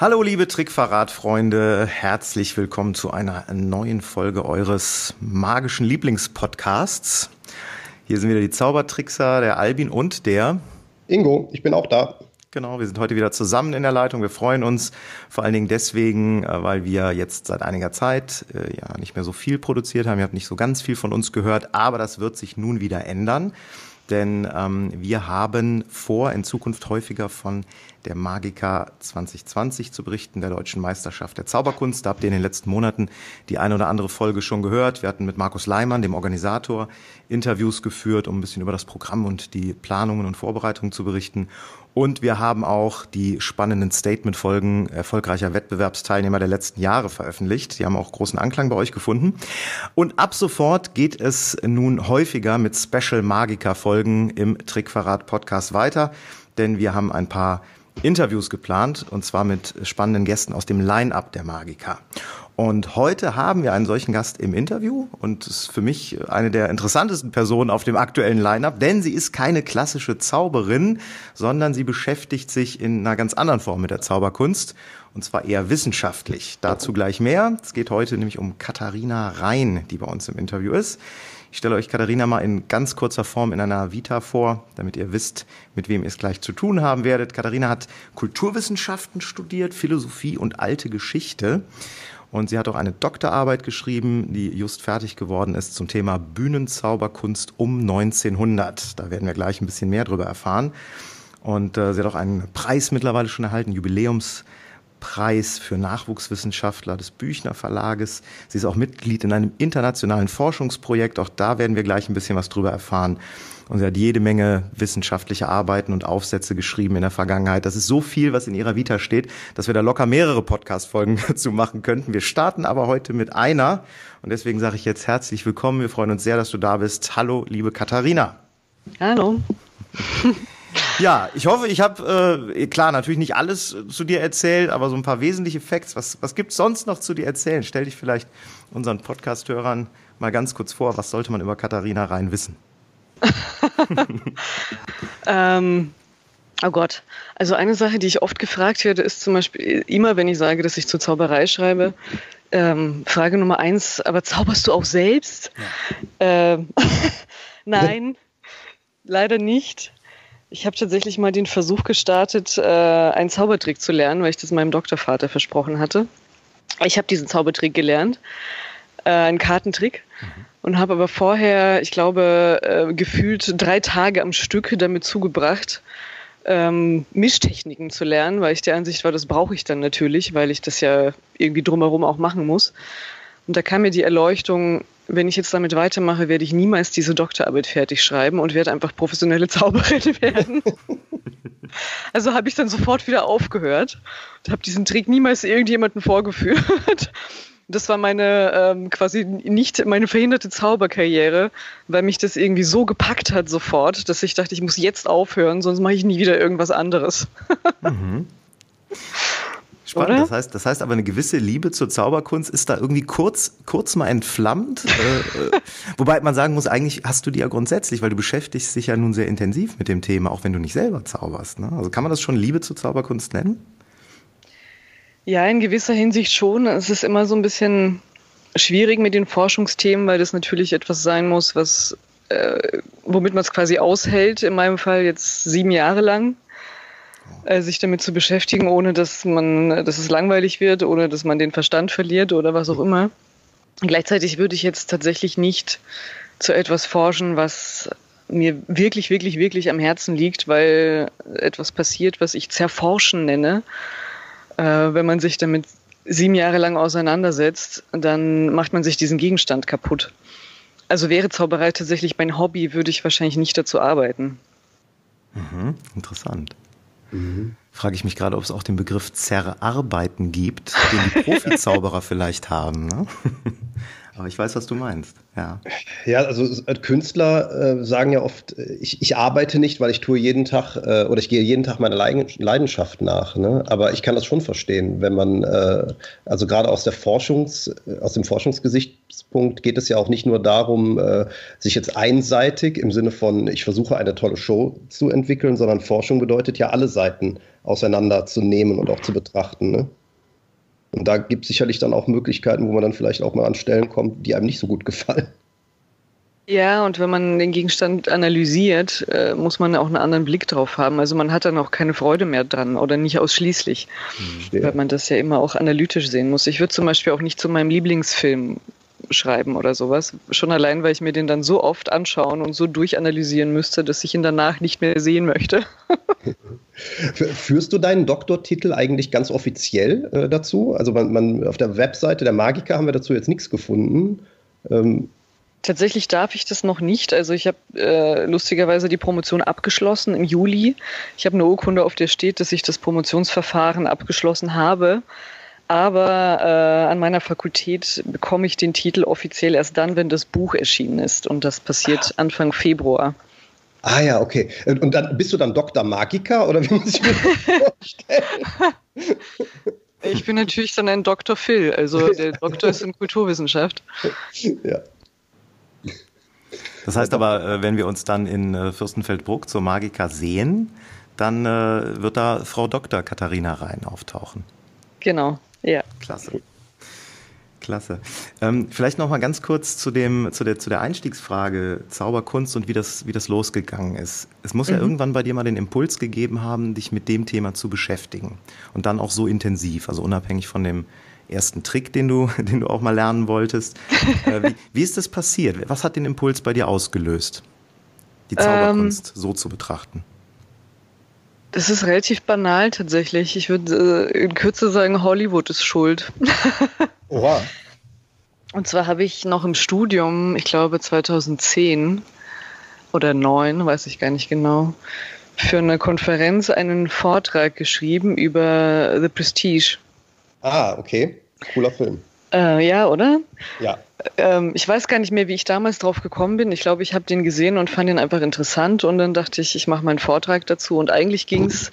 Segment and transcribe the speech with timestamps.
[0.00, 7.30] Hallo liebe Trickverrat-Freunde, herzlich willkommen zu einer neuen Folge eures magischen Lieblingspodcasts.
[8.04, 10.60] Hier sind wieder die Zaubertrickser, der Albin und der
[11.08, 12.14] Ingo, ich bin auch da.
[12.52, 14.22] Genau, wir sind heute wieder zusammen in der Leitung.
[14.22, 14.92] Wir freuen uns
[15.28, 19.24] vor allen Dingen deswegen, äh, weil wir jetzt seit einiger Zeit äh, ja nicht mehr
[19.24, 20.18] so viel produziert haben.
[20.18, 23.04] Ihr habt nicht so ganz viel von uns gehört, aber das wird sich nun wieder
[23.04, 23.52] ändern
[24.10, 27.64] denn ähm, wir haben vor, in Zukunft häufiger von
[28.08, 32.06] der Magica 2020 zu berichten, der deutschen Meisterschaft der Zauberkunst.
[32.06, 33.10] Da habt ihr in den letzten Monaten
[33.50, 35.02] die eine oder andere Folge schon gehört.
[35.02, 36.88] Wir hatten mit Markus Leimann, dem Organisator,
[37.28, 41.48] Interviews geführt, um ein bisschen über das Programm und die Planungen und Vorbereitungen zu berichten.
[41.92, 47.78] Und wir haben auch die spannenden Statement-Folgen erfolgreicher Wettbewerbsteilnehmer der letzten Jahre veröffentlicht.
[47.78, 49.34] Die haben auch großen Anklang bei euch gefunden.
[49.94, 56.12] Und ab sofort geht es nun häufiger mit Special Magica-Folgen im Trickverrat-Podcast weiter,
[56.56, 57.62] denn wir haben ein paar
[58.02, 61.98] Interviews geplant und zwar mit spannenden Gästen aus dem Line-up der Magica.
[62.54, 66.70] Und heute haben wir einen solchen Gast im Interview und ist für mich eine der
[66.70, 70.98] interessantesten Personen auf dem aktuellen Line-up, denn sie ist keine klassische Zauberin,
[71.34, 74.74] sondern sie beschäftigt sich in einer ganz anderen Form mit der Zauberkunst
[75.14, 76.58] und zwar eher wissenschaftlich.
[76.60, 77.56] Dazu gleich mehr.
[77.62, 81.00] Es geht heute nämlich um Katharina Rhein, die bei uns im Interview ist.
[81.50, 85.12] Ich stelle euch Katharina mal in ganz kurzer Form in einer Vita vor, damit ihr
[85.12, 87.32] wisst, mit wem ihr es gleich zu tun haben werdet.
[87.32, 91.62] Katharina hat Kulturwissenschaften studiert, Philosophie und alte Geschichte.
[92.30, 97.54] Und sie hat auch eine Doktorarbeit geschrieben, die just fertig geworden ist zum Thema Bühnenzauberkunst
[97.56, 98.98] um 1900.
[99.00, 100.72] Da werden wir gleich ein bisschen mehr drüber erfahren.
[101.40, 104.44] Und äh, sie hat auch einen Preis mittlerweile schon erhalten, Jubiläums
[105.00, 108.22] Preis für Nachwuchswissenschaftler des Büchner Verlages.
[108.48, 111.18] Sie ist auch Mitglied in einem internationalen Forschungsprojekt.
[111.18, 113.18] Auch da werden wir gleich ein bisschen was drüber erfahren.
[113.68, 117.66] Und sie hat jede Menge wissenschaftliche Arbeiten und Aufsätze geschrieben in der Vergangenheit.
[117.66, 121.18] Das ist so viel, was in ihrer Vita steht, dass wir da locker mehrere Podcast-Folgen
[121.28, 122.14] dazu machen könnten.
[122.14, 123.84] Wir starten aber heute mit einer.
[124.22, 125.80] Und deswegen sage ich jetzt herzlich willkommen.
[125.80, 127.16] Wir freuen uns sehr, dass du da bist.
[127.16, 128.36] Hallo, liebe Katharina.
[129.00, 129.40] Hallo.
[130.98, 134.96] Ja, ich hoffe, ich habe, äh, klar, natürlich nicht alles zu dir erzählt, aber so
[134.96, 135.96] ein paar wesentliche Facts.
[135.96, 137.62] Was, was gibt's sonst noch zu dir erzählen?
[137.62, 138.28] Stell dich vielleicht
[138.70, 139.86] unseren Podcast-Hörern
[140.18, 140.96] mal ganz kurz vor.
[140.96, 142.56] Was sollte man über Katharina Rhein wissen?
[145.26, 145.92] ähm,
[146.62, 147.02] oh Gott.
[147.36, 150.62] Also eine Sache, die ich oft gefragt werde, ist zum Beispiel immer, wenn ich sage,
[150.62, 151.94] dass ich zur Zauberei schreibe,
[152.50, 155.52] ähm, Frage Nummer eins, aber zauberst du auch selbst?
[156.20, 156.54] Ja.
[156.54, 156.68] Ähm,
[157.64, 158.16] Nein,
[159.04, 159.92] leider nicht.
[160.50, 164.50] Ich habe tatsächlich mal den Versuch gestartet, äh, einen Zaubertrick zu lernen, weil ich das
[164.50, 166.06] meinem Doktorvater versprochen hatte.
[166.84, 168.18] Ich habe diesen Zaubertrick gelernt,
[169.04, 170.44] äh, einen Kartentrick, mhm.
[170.62, 175.82] und habe aber vorher, ich glaube, äh, gefühlt drei Tage am Stück damit zugebracht,
[176.46, 180.50] ähm, Mischtechniken zu lernen, weil ich der Ansicht war, das brauche ich dann natürlich, weil
[180.50, 182.72] ich das ja irgendwie drumherum auch machen muss.
[183.46, 187.14] Und da kam mir die Erleuchtung, wenn ich jetzt damit weitermache, werde ich niemals diese
[187.14, 190.62] Doktorarbeit fertig schreiben und werde einfach professionelle Zauberin werden.
[192.12, 194.00] also habe ich dann sofort wieder aufgehört
[194.46, 197.10] und habe diesen Trick niemals irgendjemandem vorgeführt.
[197.70, 201.50] Das war meine ähm, quasi nicht meine verhinderte Zauberkarriere,
[201.86, 205.60] weil mich das irgendwie so gepackt hat sofort, dass ich dachte, ich muss jetzt aufhören,
[205.60, 207.28] sonst mache ich nie wieder irgendwas anderes.
[207.82, 208.26] mhm.
[210.04, 210.22] Spannend.
[210.22, 213.96] Das heißt, das heißt aber eine gewisse Liebe zur Zauberkunst ist da irgendwie kurz, kurz
[213.96, 214.84] mal entflammt.
[214.84, 215.60] äh, äh
[215.96, 218.96] wobei man sagen muss, eigentlich hast du die ja grundsätzlich, weil du beschäftigst dich ja
[218.96, 221.58] nun sehr intensiv mit dem Thema, auch wenn du nicht selber zauberst.
[221.58, 221.70] Ne?
[221.76, 223.64] Also kann man das schon Liebe zur Zauberkunst nennen?
[225.24, 226.66] Ja, in gewisser Hinsicht schon.
[226.66, 228.00] Es ist immer so ein bisschen
[228.56, 231.96] schwierig mit den Forschungsthemen, weil das natürlich etwas sein muss, was
[232.28, 234.42] äh, womit man es quasi aushält.
[234.42, 236.36] In meinem Fall jetzt sieben Jahre lang
[237.60, 241.52] sich damit zu beschäftigen, ohne dass man, dass es langweilig wird, ohne dass man den
[241.52, 243.10] Verstand verliert oder was auch immer.
[243.80, 245.80] Gleichzeitig würde ich jetzt tatsächlich nicht
[246.38, 247.88] zu etwas forschen, was
[248.28, 253.62] mir wirklich, wirklich, wirklich am Herzen liegt, weil etwas passiert, was ich zerforschen nenne.
[254.56, 255.64] Äh, wenn man sich damit
[256.04, 260.12] sieben Jahre lang auseinandersetzt, dann macht man sich diesen Gegenstand kaputt.
[260.88, 264.38] Also wäre Zauberei tatsächlich mein Hobby, würde ich wahrscheinlich nicht dazu arbeiten.
[265.34, 266.54] Mhm, interessant.
[267.10, 267.56] Mhm.
[267.70, 272.50] Frage ich mich gerade, ob es auch den Begriff Zerarbeiten gibt, den die Profizauberer vielleicht
[272.50, 272.86] haben.
[272.86, 273.06] Ne?
[274.18, 275.16] Aber ich weiß, was du meinst.
[275.36, 275.60] Ja,
[276.04, 276.44] ja also
[276.82, 280.76] Künstler äh, sagen ja oft, äh, ich, ich, arbeite nicht, weil ich tue jeden Tag
[280.76, 283.36] äh, oder ich gehe jeden Tag meiner Leidenschaft nach.
[283.36, 283.62] Ne?
[283.68, 285.86] Aber ich kann das schon verstehen, wenn man, äh,
[286.24, 290.98] also gerade aus Forschungs, äh, aus dem Forschungsgesichtspunkt geht es ja auch nicht nur darum,
[290.98, 291.26] äh,
[291.60, 296.18] sich jetzt einseitig im Sinne von, ich versuche eine tolle Show zu entwickeln, sondern Forschung
[296.18, 299.70] bedeutet ja alle Seiten auseinanderzunehmen und auch zu betrachten.
[299.70, 299.88] Ne?
[300.92, 303.54] Und da gibt es sicherlich dann auch Möglichkeiten, wo man dann vielleicht auch mal an
[303.54, 305.28] Stellen kommt, die einem nicht so gut gefallen.
[306.48, 310.78] Ja, und wenn man den Gegenstand analysiert, äh, muss man auch einen anderen Blick drauf
[310.78, 310.98] haben.
[310.98, 313.86] Also man hat dann auch keine Freude mehr dran oder nicht ausschließlich,
[314.18, 314.62] mhm.
[314.62, 316.46] weil man das ja immer auch analytisch sehen muss.
[316.46, 318.56] Ich würde zum Beispiel auch nicht zu meinem Lieblingsfilm
[319.10, 320.12] schreiben oder sowas.
[320.30, 324.04] Schon allein, weil ich mir den dann so oft anschauen und so durchanalysieren müsste, dass
[324.04, 325.64] ich ihn danach nicht mehr sehen möchte.
[326.72, 330.74] Führst du deinen Doktortitel eigentlich ganz offiziell äh, dazu?
[330.74, 334.20] Also man, man, auf der Webseite der Magiker haben wir dazu jetzt nichts gefunden.
[334.70, 335.08] Ähm,
[335.62, 337.12] Tatsächlich darf ich das noch nicht.
[337.12, 340.76] Also ich habe äh, lustigerweise die Promotion abgeschlossen im Juli.
[341.16, 345.02] Ich habe eine Urkunde, auf der steht, dass ich das Promotionsverfahren abgeschlossen habe.
[345.68, 350.54] Aber äh, an meiner Fakultät bekomme ich den Titel offiziell erst dann, wenn das Buch
[350.54, 351.26] erschienen ist.
[351.26, 352.22] Und das passiert ah.
[352.22, 353.14] Anfang Februar.
[353.82, 354.50] Ah ja, okay.
[354.66, 355.84] Und dann bist du dann Dr.
[355.84, 358.22] Magiker oder wie muss ich mir das vorstellen?
[360.02, 361.36] Ich bin natürlich dann ein Dr.
[361.36, 363.82] Phil, also der Doktor ist in Kulturwissenschaft.
[364.62, 364.80] Ja.
[366.86, 370.70] Das heißt aber, äh, wenn wir uns dann in äh, Fürstenfeldbruck zur Magica sehen,
[371.16, 373.02] dann äh, wird da Frau Dr.
[373.02, 374.44] Katharina Rhein auftauchen.
[375.00, 375.82] Genau, ja.
[376.00, 376.40] Klasse.
[377.60, 378.00] Klasse.
[378.40, 382.66] Ähm, vielleicht noch mal ganz kurz zu, dem, zu, der, zu der Einstiegsfrage Zauberkunst und
[382.66, 384.28] wie das, wie das losgegangen ist.
[384.42, 384.74] Es muss mhm.
[384.74, 388.38] ja irgendwann bei dir mal den Impuls gegeben haben, dich mit dem Thema zu beschäftigen.
[388.72, 390.86] Und dann auch so intensiv, also unabhängig von dem
[391.28, 393.78] ersten Trick, den du, den du auch mal lernen wolltest.
[394.24, 395.68] Äh, wie, wie, ist das passiert?
[395.68, 397.42] Was hat den Impuls bei dir ausgelöst,
[398.30, 400.04] die Zauberkunst ähm, so zu betrachten?
[401.52, 403.36] Das ist relativ banal tatsächlich.
[403.36, 406.12] Ich würde äh, in Kürze sagen, Hollywood ist schuld.
[407.08, 407.40] Oha.
[408.52, 412.02] Und zwar habe ich noch im Studium, ich glaube 2010
[412.92, 414.74] oder 9, weiß ich gar nicht genau,
[415.36, 419.78] für eine Konferenz einen Vortrag geschrieben über The Prestige.
[420.40, 421.20] Ah, okay.
[421.54, 422.02] Cooler Film.
[422.32, 423.20] Äh, ja, oder?
[423.60, 423.78] Ja.
[424.16, 426.52] Ähm, ich weiß gar nicht mehr, wie ich damals drauf gekommen bin.
[426.52, 429.56] Ich glaube, ich habe den gesehen und fand ihn einfach interessant und dann dachte ich,
[429.56, 430.78] ich mache meinen Vortrag dazu.
[430.78, 431.70] Und eigentlich ging es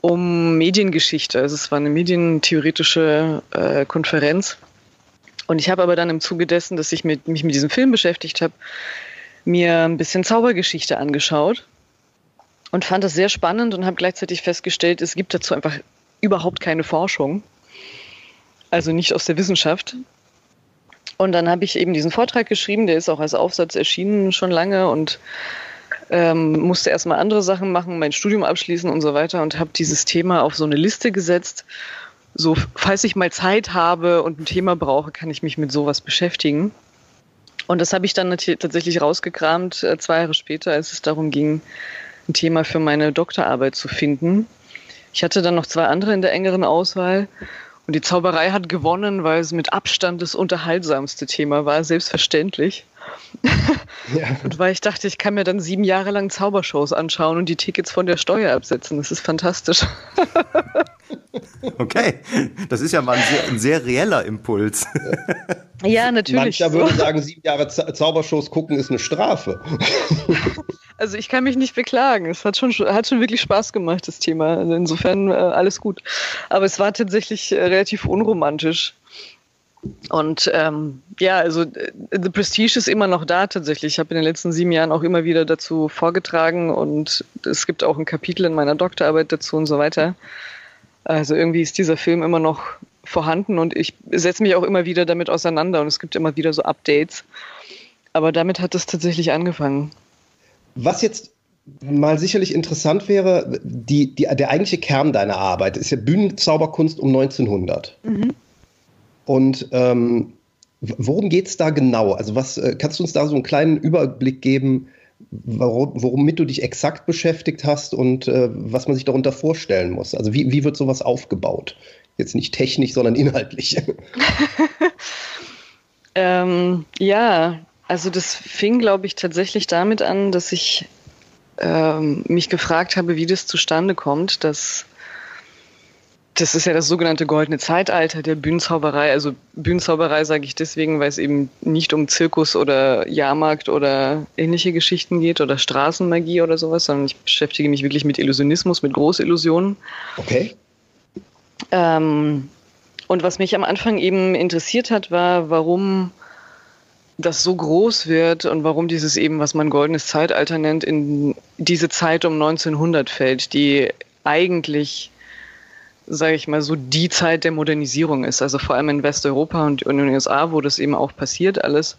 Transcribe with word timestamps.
um 0.00 0.56
Mediengeschichte. 0.56 1.40
Also 1.40 1.54
es 1.54 1.70
war 1.70 1.78
eine 1.78 1.90
medientheoretische 1.90 3.42
äh, 3.50 3.84
Konferenz. 3.84 4.56
Und 5.46 5.58
ich 5.58 5.68
habe 5.68 5.82
aber 5.82 5.96
dann 5.96 6.10
im 6.10 6.20
Zuge 6.20 6.46
dessen, 6.46 6.76
dass 6.76 6.92
ich 6.92 7.04
mit, 7.04 7.26
mich 7.26 7.42
mit 7.42 7.54
diesem 7.54 7.70
Film 7.70 7.90
beschäftigt 7.90 8.40
habe, 8.40 8.52
mir 9.44 9.80
ein 9.80 9.96
bisschen 9.96 10.22
Zaubergeschichte 10.22 10.98
angeschaut 10.98 11.64
und 12.70 12.84
fand 12.84 13.02
das 13.02 13.14
sehr 13.14 13.28
spannend 13.28 13.74
und 13.74 13.84
habe 13.84 13.96
gleichzeitig 13.96 14.42
festgestellt, 14.42 15.02
es 15.02 15.14
gibt 15.14 15.34
dazu 15.34 15.54
einfach 15.54 15.78
überhaupt 16.20 16.60
keine 16.60 16.84
Forschung 16.84 17.42
also 18.70 18.92
nicht 18.92 19.14
aus 19.14 19.24
der 19.24 19.36
Wissenschaft. 19.36 19.96
Und 21.16 21.32
dann 21.32 21.48
habe 21.48 21.64
ich 21.64 21.76
eben 21.76 21.92
diesen 21.92 22.10
Vortrag 22.10 22.46
geschrieben, 22.46 22.86
der 22.86 22.96
ist 22.96 23.10
auch 23.10 23.20
als 23.20 23.34
Aufsatz 23.34 23.74
erschienen 23.74 24.32
schon 24.32 24.50
lange 24.50 24.88
und 24.88 25.18
ähm, 26.08 26.58
musste 26.60 26.90
erstmal 26.90 27.18
andere 27.18 27.42
Sachen 27.42 27.72
machen, 27.72 27.98
mein 27.98 28.12
Studium 28.12 28.42
abschließen 28.42 28.90
und 28.90 29.00
so 29.00 29.14
weiter 29.14 29.42
und 29.42 29.58
habe 29.58 29.70
dieses 29.74 30.04
Thema 30.04 30.42
auf 30.42 30.56
so 30.56 30.64
eine 30.64 30.76
Liste 30.76 31.12
gesetzt. 31.12 31.64
So, 32.34 32.56
falls 32.74 33.04
ich 33.04 33.16
mal 33.16 33.30
Zeit 33.30 33.74
habe 33.74 34.22
und 34.22 34.40
ein 34.40 34.44
Thema 34.44 34.76
brauche, 34.76 35.10
kann 35.10 35.30
ich 35.30 35.42
mich 35.42 35.58
mit 35.58 35.72
sowas 35.72 36.00
beschäftigen. 36.00 36.72
Und 37.66 37.80
das 37.80 37.92
habe 37.92 38.06
ich 38.06 38.14
dann 38.14 38.30
tatsächlich 38.30 39.00
rausgekramt, 39.00 39.82
äh, 39.82 39.98
zwei 39.98 40.20
Jahre 40.20 40.34
später, 40.34 40.72
als 40.72 40.92
es 40.92 41.02
darum 41.02 41.30
ging, 41.30 41.60
ein 42.28 42.32
Thema 42.32 42.64
für 42.64 42.78
meine 42.78 43.12
Doktorarbeit 43.12 43.74
zu 43.74 43.88
finden. 43.88 44.46
Ich 45.12 45.22
hatte 45.22 45.42
dann 45.42 45.54
noch 45.54 45.66
zwei 45.66 45.84
andere 45.86 46.12
in 46.14 46.22
der 46.22 46.32
engeren 46.32 46.64
Auswahl 46.64 47.28
und 47.86 47.94
die 47.94 48.00
Zauberei 48.00 48.50
hat 48.50 48.68
gewonnen, 48.68 49.24
weil 49.24 49.40
es 49.40 49.52
mit 49.52 49.72
Abstand 49.72 50.22
das 50.22 50.34
unterhaltsamste 50.34 51.26
Thema 51.26 51.64
war, 51.64 51.82
selbstverständlich. 51.82 52.84
Ja. 54.14 54.36
Und 54.42 54.58
weil 54.58 54.72
ich 54.72 54.80
dachte, 54.80 55.06
ich 55.06 55.18
kann 55.18 55.34
mir 55.34 55.44
dann 55.44 55.60
sieben 55.60 55.84
Jahre 55.84 56.10
lang 56.10 56.30
Zaubershows 56.30 56.92
anschauen 56.92 57.36
und 57.36 57.48
die 57.48 57.56
Tickets 57.56 57.92
von 57.92 58.06
der 58.06 58.16
Steuer 58.16 58.56
absetzen. 58.56 58.96
Das 58.96 59.12
ist 59.12 59.20
fantastisch. 59.20 59.84
Okay, 61.78 62.20
das 62.68 62.80
ist 62.80 62.92
ja 62.92 63.02
mal 63.02 63.16
ein 63.16 63.22
sehr, 63.22 63.48
ein 63.48 63.58
sehr 63.58 63.84
reeller 63.84 64.24
Impuls. 64.24 64.86
Ja, 65.84 66.10
natürlich. 66.10 66.60
Mancher 66.60 66.70
so. 66.70 66.78
würde 66.78 66.94
sagen, 66.94 67.22
sieben 67.22 67.42
Jahre 67.44 67.68
Zaubershows 67.68 68.50
gucken 68.50 68.78
ist 68.78 68.90
eine 68.90 68.98
Strafe. 68.98 69.60
Also 70.98 71.16
ich 71.16 71.30
kann 71.30 71.44
mich 71.44 71.56
nicht 71.56 71.74
beklagen. 71.74 72.26
Es 72.26 72.44
hat 72.44 72.58
schon, 72.58 72.72
hat 72.72 73.06
schon 73.06 73.20
wirklich 73.20 73.40
Spaß 73.40 73.72
gemacht, 73.72 74.06
das 74.06 74.18
Thema. 74.18 74.58
Also 74.58 74.74
insofern 74.74 75.30
äh, 75.30 75.32
alles 75.32 75.80
gut. 75.80 76.02
Aber 76.50 76.66
es 76.66 76.78
war 76.78 76.92
tatsächlich 76.92 77.52
äh, 77.52 77.64
relativ 77.64 78.04
unromantisch. 78.04 78.92
Und 80.10 80.50
ähm, 80.52 81.02
ja, 81.18 81.38
also 81.38 81.62
äh, 81.62 81.92
The 82.10 82.30
Prestige 82.30 82.78
ist 82.78 82.88
immer 82.88 83.06
noch 83.06 83.24
da 83.24 83.46
tatsächlich. 83.46 83.94
Ich 83.94 83.98
habe 83.98 84.10
in 84.10 84.16
den 84.16 84.24
letzten 84.24 84.52
sieben 84.52 84.72
Jahren 84.72 84.92
auch 84.92 85.02
immer 85.02 85.24
wieder 85.24 85.44
dazu 85.44 85.88
vorgetragen 85.88 86.70
und 86.70 87.24
es 87.46 87.66
gibt 87.66 87.82
auch 87.82 87.98
ein 87.98 88.04
Kapitel 88.04 88.44
in 88.44 88.54
meiner 88.54 88.74
Doktorarbeit 88.74 89.32
dazu 89.32 89.56
und 89.56 89.66
so 89.66 89.78
weiter. 89.78 90.14
Also 91.04 91.34
irgendwie 91.34 91.62
ist 91.62 91.78
dieser 91.78 91.96
Film 91.96 92.22
immer 92.22 92.38
noch 92.38 92.62
vorhanden 93.04 93.58
und 93.58 93.74
ich 93.74 93.94
setze 94.10 94.42
mich 94.42 94.54
auch 94.54 94.62
immer 94.62 94.84
wieder 94.84 95.06
damit 95.06 95.30
auseinander 95.30 95.80
und 95.80 95.86
es 95.86 95.98
gibt 95.98 96.14
immer 96.14 96.36
wieder 96.36 96.52
so 96.52 96.62
Updates. 96.62 97.24
Aber 98.12 98.32
damit 98.32 98.60
hat 98.60 98.74
es 98.74 98.86
tatsächlich 98.86 99.32
angefangen. 99.32 99.92
Was 100.74 101.00
jetzt 101.00 101.32
mal 101.80 102.18
sicherlich 102.18 102.54
interessant 102.54 103.08
wäre, 103.08 103.58
die, 103.62 104.14
die, 104.14 104.26
der 104.30 104.50
eigentliche 104.50 104.78
Kern 104.78 105.12
deiner 105.12 105.36
Arbeit 105.36 105.76
ist 105.76 105.90
ja 105.90 105.96
Bühnenzauberkunst 105.96 106.98
um 106.98 107.08
1900. 107.08 107.96
Mhm. 108.02 108.34
Und 109.30 109.68
ähm, 109.70 110.32
worum 110.80 111.28
geht 111.28 111.46
es 111.46 111.56
da 111.56 111.70
genau? 111.70 112.14
Also 112.14 112.34
was 112.34 112.58
äh, 112.58 112.74
kannst 112.76 112.98
du 112.98 113.04
uns 113.04 113.12
da 113.12 113.28
so 113.28 113.34
einen 113.36 113.44
kleinen 113.44 113.76
Überblick 113.76 114.42
geben, 114.42 114.88
warum, 115.30 115.92
womit 115.94 116.40
du 116.40 116.44
dich 116.44 116.64
exakt 116.64 117.06
beschäftigt 117.06 117.62
hast 117.62 117.94
und 117.94 118.26
äh, 118.26 118.48
was 118.50 118.88
man 118.88 118.96
sich 118.96 119.04
darunter 119.04 119.30
vorstellen 119.30 119.92
muss? 119.92 120.16
Also 120.16 120.34
wie, 120.34 120.50
wie 120.50 120.64
wird 120.64 120.76
sowas 120.76 121.00
aufgebaut? 121.00 121.76
Jetzt 122.18 122.34
nicht 122.34 122.52
technisch, 122.54 122.92
sondern 122.92 123.14
inhaltlich. 123.14 123.80
ähm, 126.16 126.84
ja, 126.98 127.60
also 127.86 128.10
das 128.10 128.34
fing, 128.34 128.80
glaube 128.80 129.06
ich, 129.06 129.14
tatsächlich 129.14 129.68
damit 129.68 130.02
an, 130.02 130.32
dass 130.32 130.50
ich 130.50 130.86
ähm, 131.58 132.24
mich 132.26 132.48
gefragt 132.48 132.96
habe, 132.96 133.14
wie 133.14 133.26
das 133.26 133.46
zustande 133.46 133.94
kommt, 133.94 134.42
dass 134.42 134.86
das 136.40 136.54
ist 136.54 136.64
ja 136.64 136.72
das 136.72 136.88
sogenannte 136.88 137.26
goldene 137.26 137.58
Zeitalter 137.58 138.22
der 138.22 138.34
Bühnenzauberei. 138.34 139.12
Also 139.12 139.34
Bühnenzauberei 139.52 140.24
sage 140.24 140.44
ich 140.44 140.54
deswegen, 140.54 140.98
weil 140.98 141.08
es 141.08 141.18
eben 141.18 141.50
nicht 141.60 141.92
um 141.92 142.08
Zirkus 142.08 142.56
oder 142.56 143.06
Jahrmarkt 143.08 143.68
oder 143.68 144.26
ähnliche 144.36 144.72
Geschichten 144.72 145.20
geht 145.20 145.40
oder 145.40 145.58
Straßenmagie 145.58 146.40
oder 146.40 146.56
sowas, 146.56 146.86
sondern 146.86 147.06
ich 147.06 147.16
beschäftige 147.16 147.68
mich 147.68 147.82
wirklich 147.82 148.04
mit 148.04 148.18
Illusionismus, 148.18 148.82
mit 148.82 148.94
Großillusionen. 148.94 149.76
Okay. 150.16 150.54
Ähm, 151.72 152.48
und 153.06 153.22
was 153.22 153.38
mich 153.38 153.54
am 153.54 153.64
Anfang 153.64 153.98
eben 153.98 154.34
interessiert 154.34 154.90
hat, 154.90 155.10
war, 155.10 155.50
warum 155.50 156.10
das 157.18 157.42
so 157.42 157.54
groß 157.54 158.06
wird 158.06 158.46
und 158.46 158.64
warum 158.64 158.88
dieses 158.88 159.18
eben, 159.18 159.40
was 159.40 159.52
man 159.52 159.68
goldenes 159.68 160.06
Zeitalter 160.06 160.56
nennt, 160.56 160.84
in 160.84 161.34
diese 161.58 161.90
Zeit 161.90 162.24
um 162.24 162.34
1900 162.34 163.10
fällt, 163.10 163.52
die 163.52 163.90
eigentlich 164.24 165.10
sage 166.10 166.34
ich 166.34 166.48
mal, 166.48 166.60
so 166.60 166.74
die 166.76 167.08
Zeit 167.08 167.44
der 167.44 167.52
Modernisierung 167.52 168.24
ist. 168.24 168.42
Also 168.42 168.58
vor 168.58 168.74
allem 168.74 168.88
in 168.88 169.02
Westeuropa 169.02 169.64
und 169.64 169.82
in 169.82 169.96
den 169.96 170.08
USA, 170.08 170.50
wo 170.50 170.60
das 170.60 170.78
eben 170.78 170.94
auch 170.94 171.14
passiert 171.14 171.62
alles, 171.64 171.98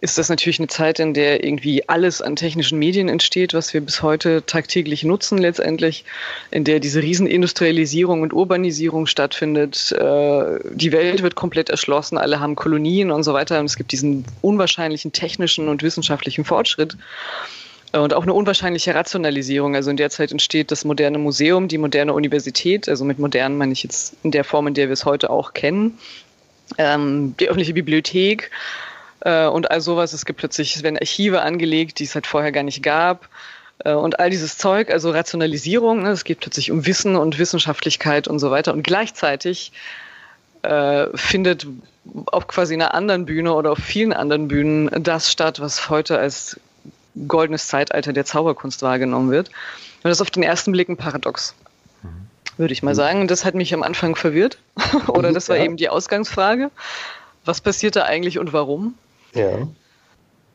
ist 0.00 0.18
das 0.18 0.28
natürlich 0.28 0.60
eine 0.60 0.68
Zeit, 0.68 1.00
in 1.00 1.14
der 1.14 1.44
irgendwie 1.44 1.88
alles 1.88 2.20
an 2.20 2.36
technischen 2.36 2.78
Medien 2.78 3.08
entsteht, 3.08 3.54
was 3.54 3.72
wir 3.72 3.80
bis 3.80 4.02
heute 4.02 4.44
tagtäglich 4.44 5.02
nutzen 5.02 5.38
letztendlich, 5.38 6.04
in 6.50 6.64
der 6.64 6.78
diese 6.78 7.02
Riesenindustrialisierung 7.02 8.20
und 8.20 8.32
Urbanisierung 8.32 9.06
stattfindet. 9.06 9.92
Äh, 9.92 10.58
die 10.72 10.92
Welt 10.92 11.22
wird 11.22 11.34
komplett 11.34 11.70
erschlossen, 11.70 12.18
alle 12.18 12.38
haben 12.38 12.54
Kolonien 12.54 13.10
und 13.10 13.24
so 13.24 13.32
weiter 13.32 13.58
und 13.58 13.66
es 13.66 13.76
gibt 13.76 13.92
diesen 13.92 14.24
unwahrscheinlichen 14.42 15.12
technischen 15.12 15.68
und 15.68 15.82
wissenschaftlichen 15.82 16.44
Fortschritt 16.44 16.96
und 17.98 18.14
auch 18.14 18.22
eine 18.22 18.32
unwahrscheinliche 18.32 18.94
Rationalisierung. 18.94 19.76
Also 19.76 19.90
in 19.90 19.96
der 19.96 20.10
Zeit 20.10 20.32
entsteht 20.32 20.70
das 20.70 20.84
moderne 20.84 21.18
Museum, 21.18 21.68
die 21.68 21.78
moderne 21.78 22.12
Universität. 22.12 22.88
Also 22.88 23.04
mit 23.04 23.18
modern 23.18 23.56
meine 23.56 23.72
ich 23.72 23.82
jetzt 23.82 24.16
in 24.22 24.30
der 24.30 24.44
Form, 24.44 24.66
in 24.66 24.74
der 24.74 24.88
wir 24.88 24.94
es 24.94 25.04
heute 25.04 25.30
auch 25.30 25.52
kennen. 25.52 25.98
Ähm, 26.78 27.34
die 27.38 27.48
öffentliche 27.48 27.74
Bibliothek 27.74 28.50
äh, 29.20 29.46
und 29.46 29.70
all 29.70 29.80
sowas. 29.80 30.12
Es 30.12 30.24
gibt 30.24 30.38
plötzlich, 30.38 30.76
es 30.76 30.82
werden 30.82 30.98
Archive 30.98 31.42
angelegt, 31.42 31.98
die 31.98 32.04
es 32.04 32.14
halt 32.14 32.26
vorher 32.26 32.52
gar 32.52 32.62
nicht 32.62 32.82
gab. 32.82 33.28
Äh, 33.84 33.92
und 33.92 34.18
all 34.18 34.30
dieses 34.30 34.58
Zeug, 34.58 34.90
also 34.90 35.10
Rationalisierung, 35.10 36.02
ne, 36.02 36.10
es 36.10 36.24
geht 36.24 36.40
plötzlich 36.40 36.70
um 36.70 36.86
Wissen 36.86 37.16
und 37.16 37.38
Wissenschaftlichkeit 37.38 38.28
und 38.28 38.38
so 38.38 38.50
weiter. 38.50 38.72
Und 38.72 38.82
gleichzeitig 38.82 39.72
äh, 40.62 41.06
findet 41.14 41.66
auf 42.26 42.46
quasi 42.48 42.74
einer 42.74 42.94
anderen 42.94 43.24
Bühne 43.26 43.54
oder 43.54 43.72
auf 43.72 43.78
vielen 43.78 44.12
anderen 44.12 44.48
Bühnen 44.48 44.90
das 45.02 45.30
statt, 45.30 45.60
was 45.60 45.88
heute 45.88 46.18
als 46.18 46.60
goldenes 47.28 47.68
Zeitalter 47.68 48.12
der 48.12 48.24
Zauberkunst 48.24 48.82
wahrgenommen 48.82 49.30
wird. 49.30 49.48
Und 49.48 50.10
das 50.10 50.18
ist 50.18 50.22
auf 50.22 50.30
den 50.30 50.42
ersten 50.42 50.72
Blick 50.72 50.88
ein 50.88 50.96
Paradox, 50.96 51.54
würde 52.56 52.72
ich 52.72 52.82
mal 52.82 52.92
mhm. 52.92 52.96
sagen. 52.96 53.20
Und 53.22 53.30
das 53.30 53.44
hat 53.44 53.54
mich 53.54 53.72
am 53.74 53.82
Anfang 53.82 54.16
verwirrt. 54.16 54.58
Oder 55.08 55.32
das 55.32 55.48
war 55.48 55.56
ja. 55.56 55.64
eben 55.64 55.76
die 55.76 55.88
Ausgangsfrage. 55.88 56.70
Was 57.44 57.60
passiert 57.60 57.96
da 57.96 58.04
eigentlich 58.04 58.38
und 58.38 58.52
warum? 58.52 58.94
Ja. 59.34 59.68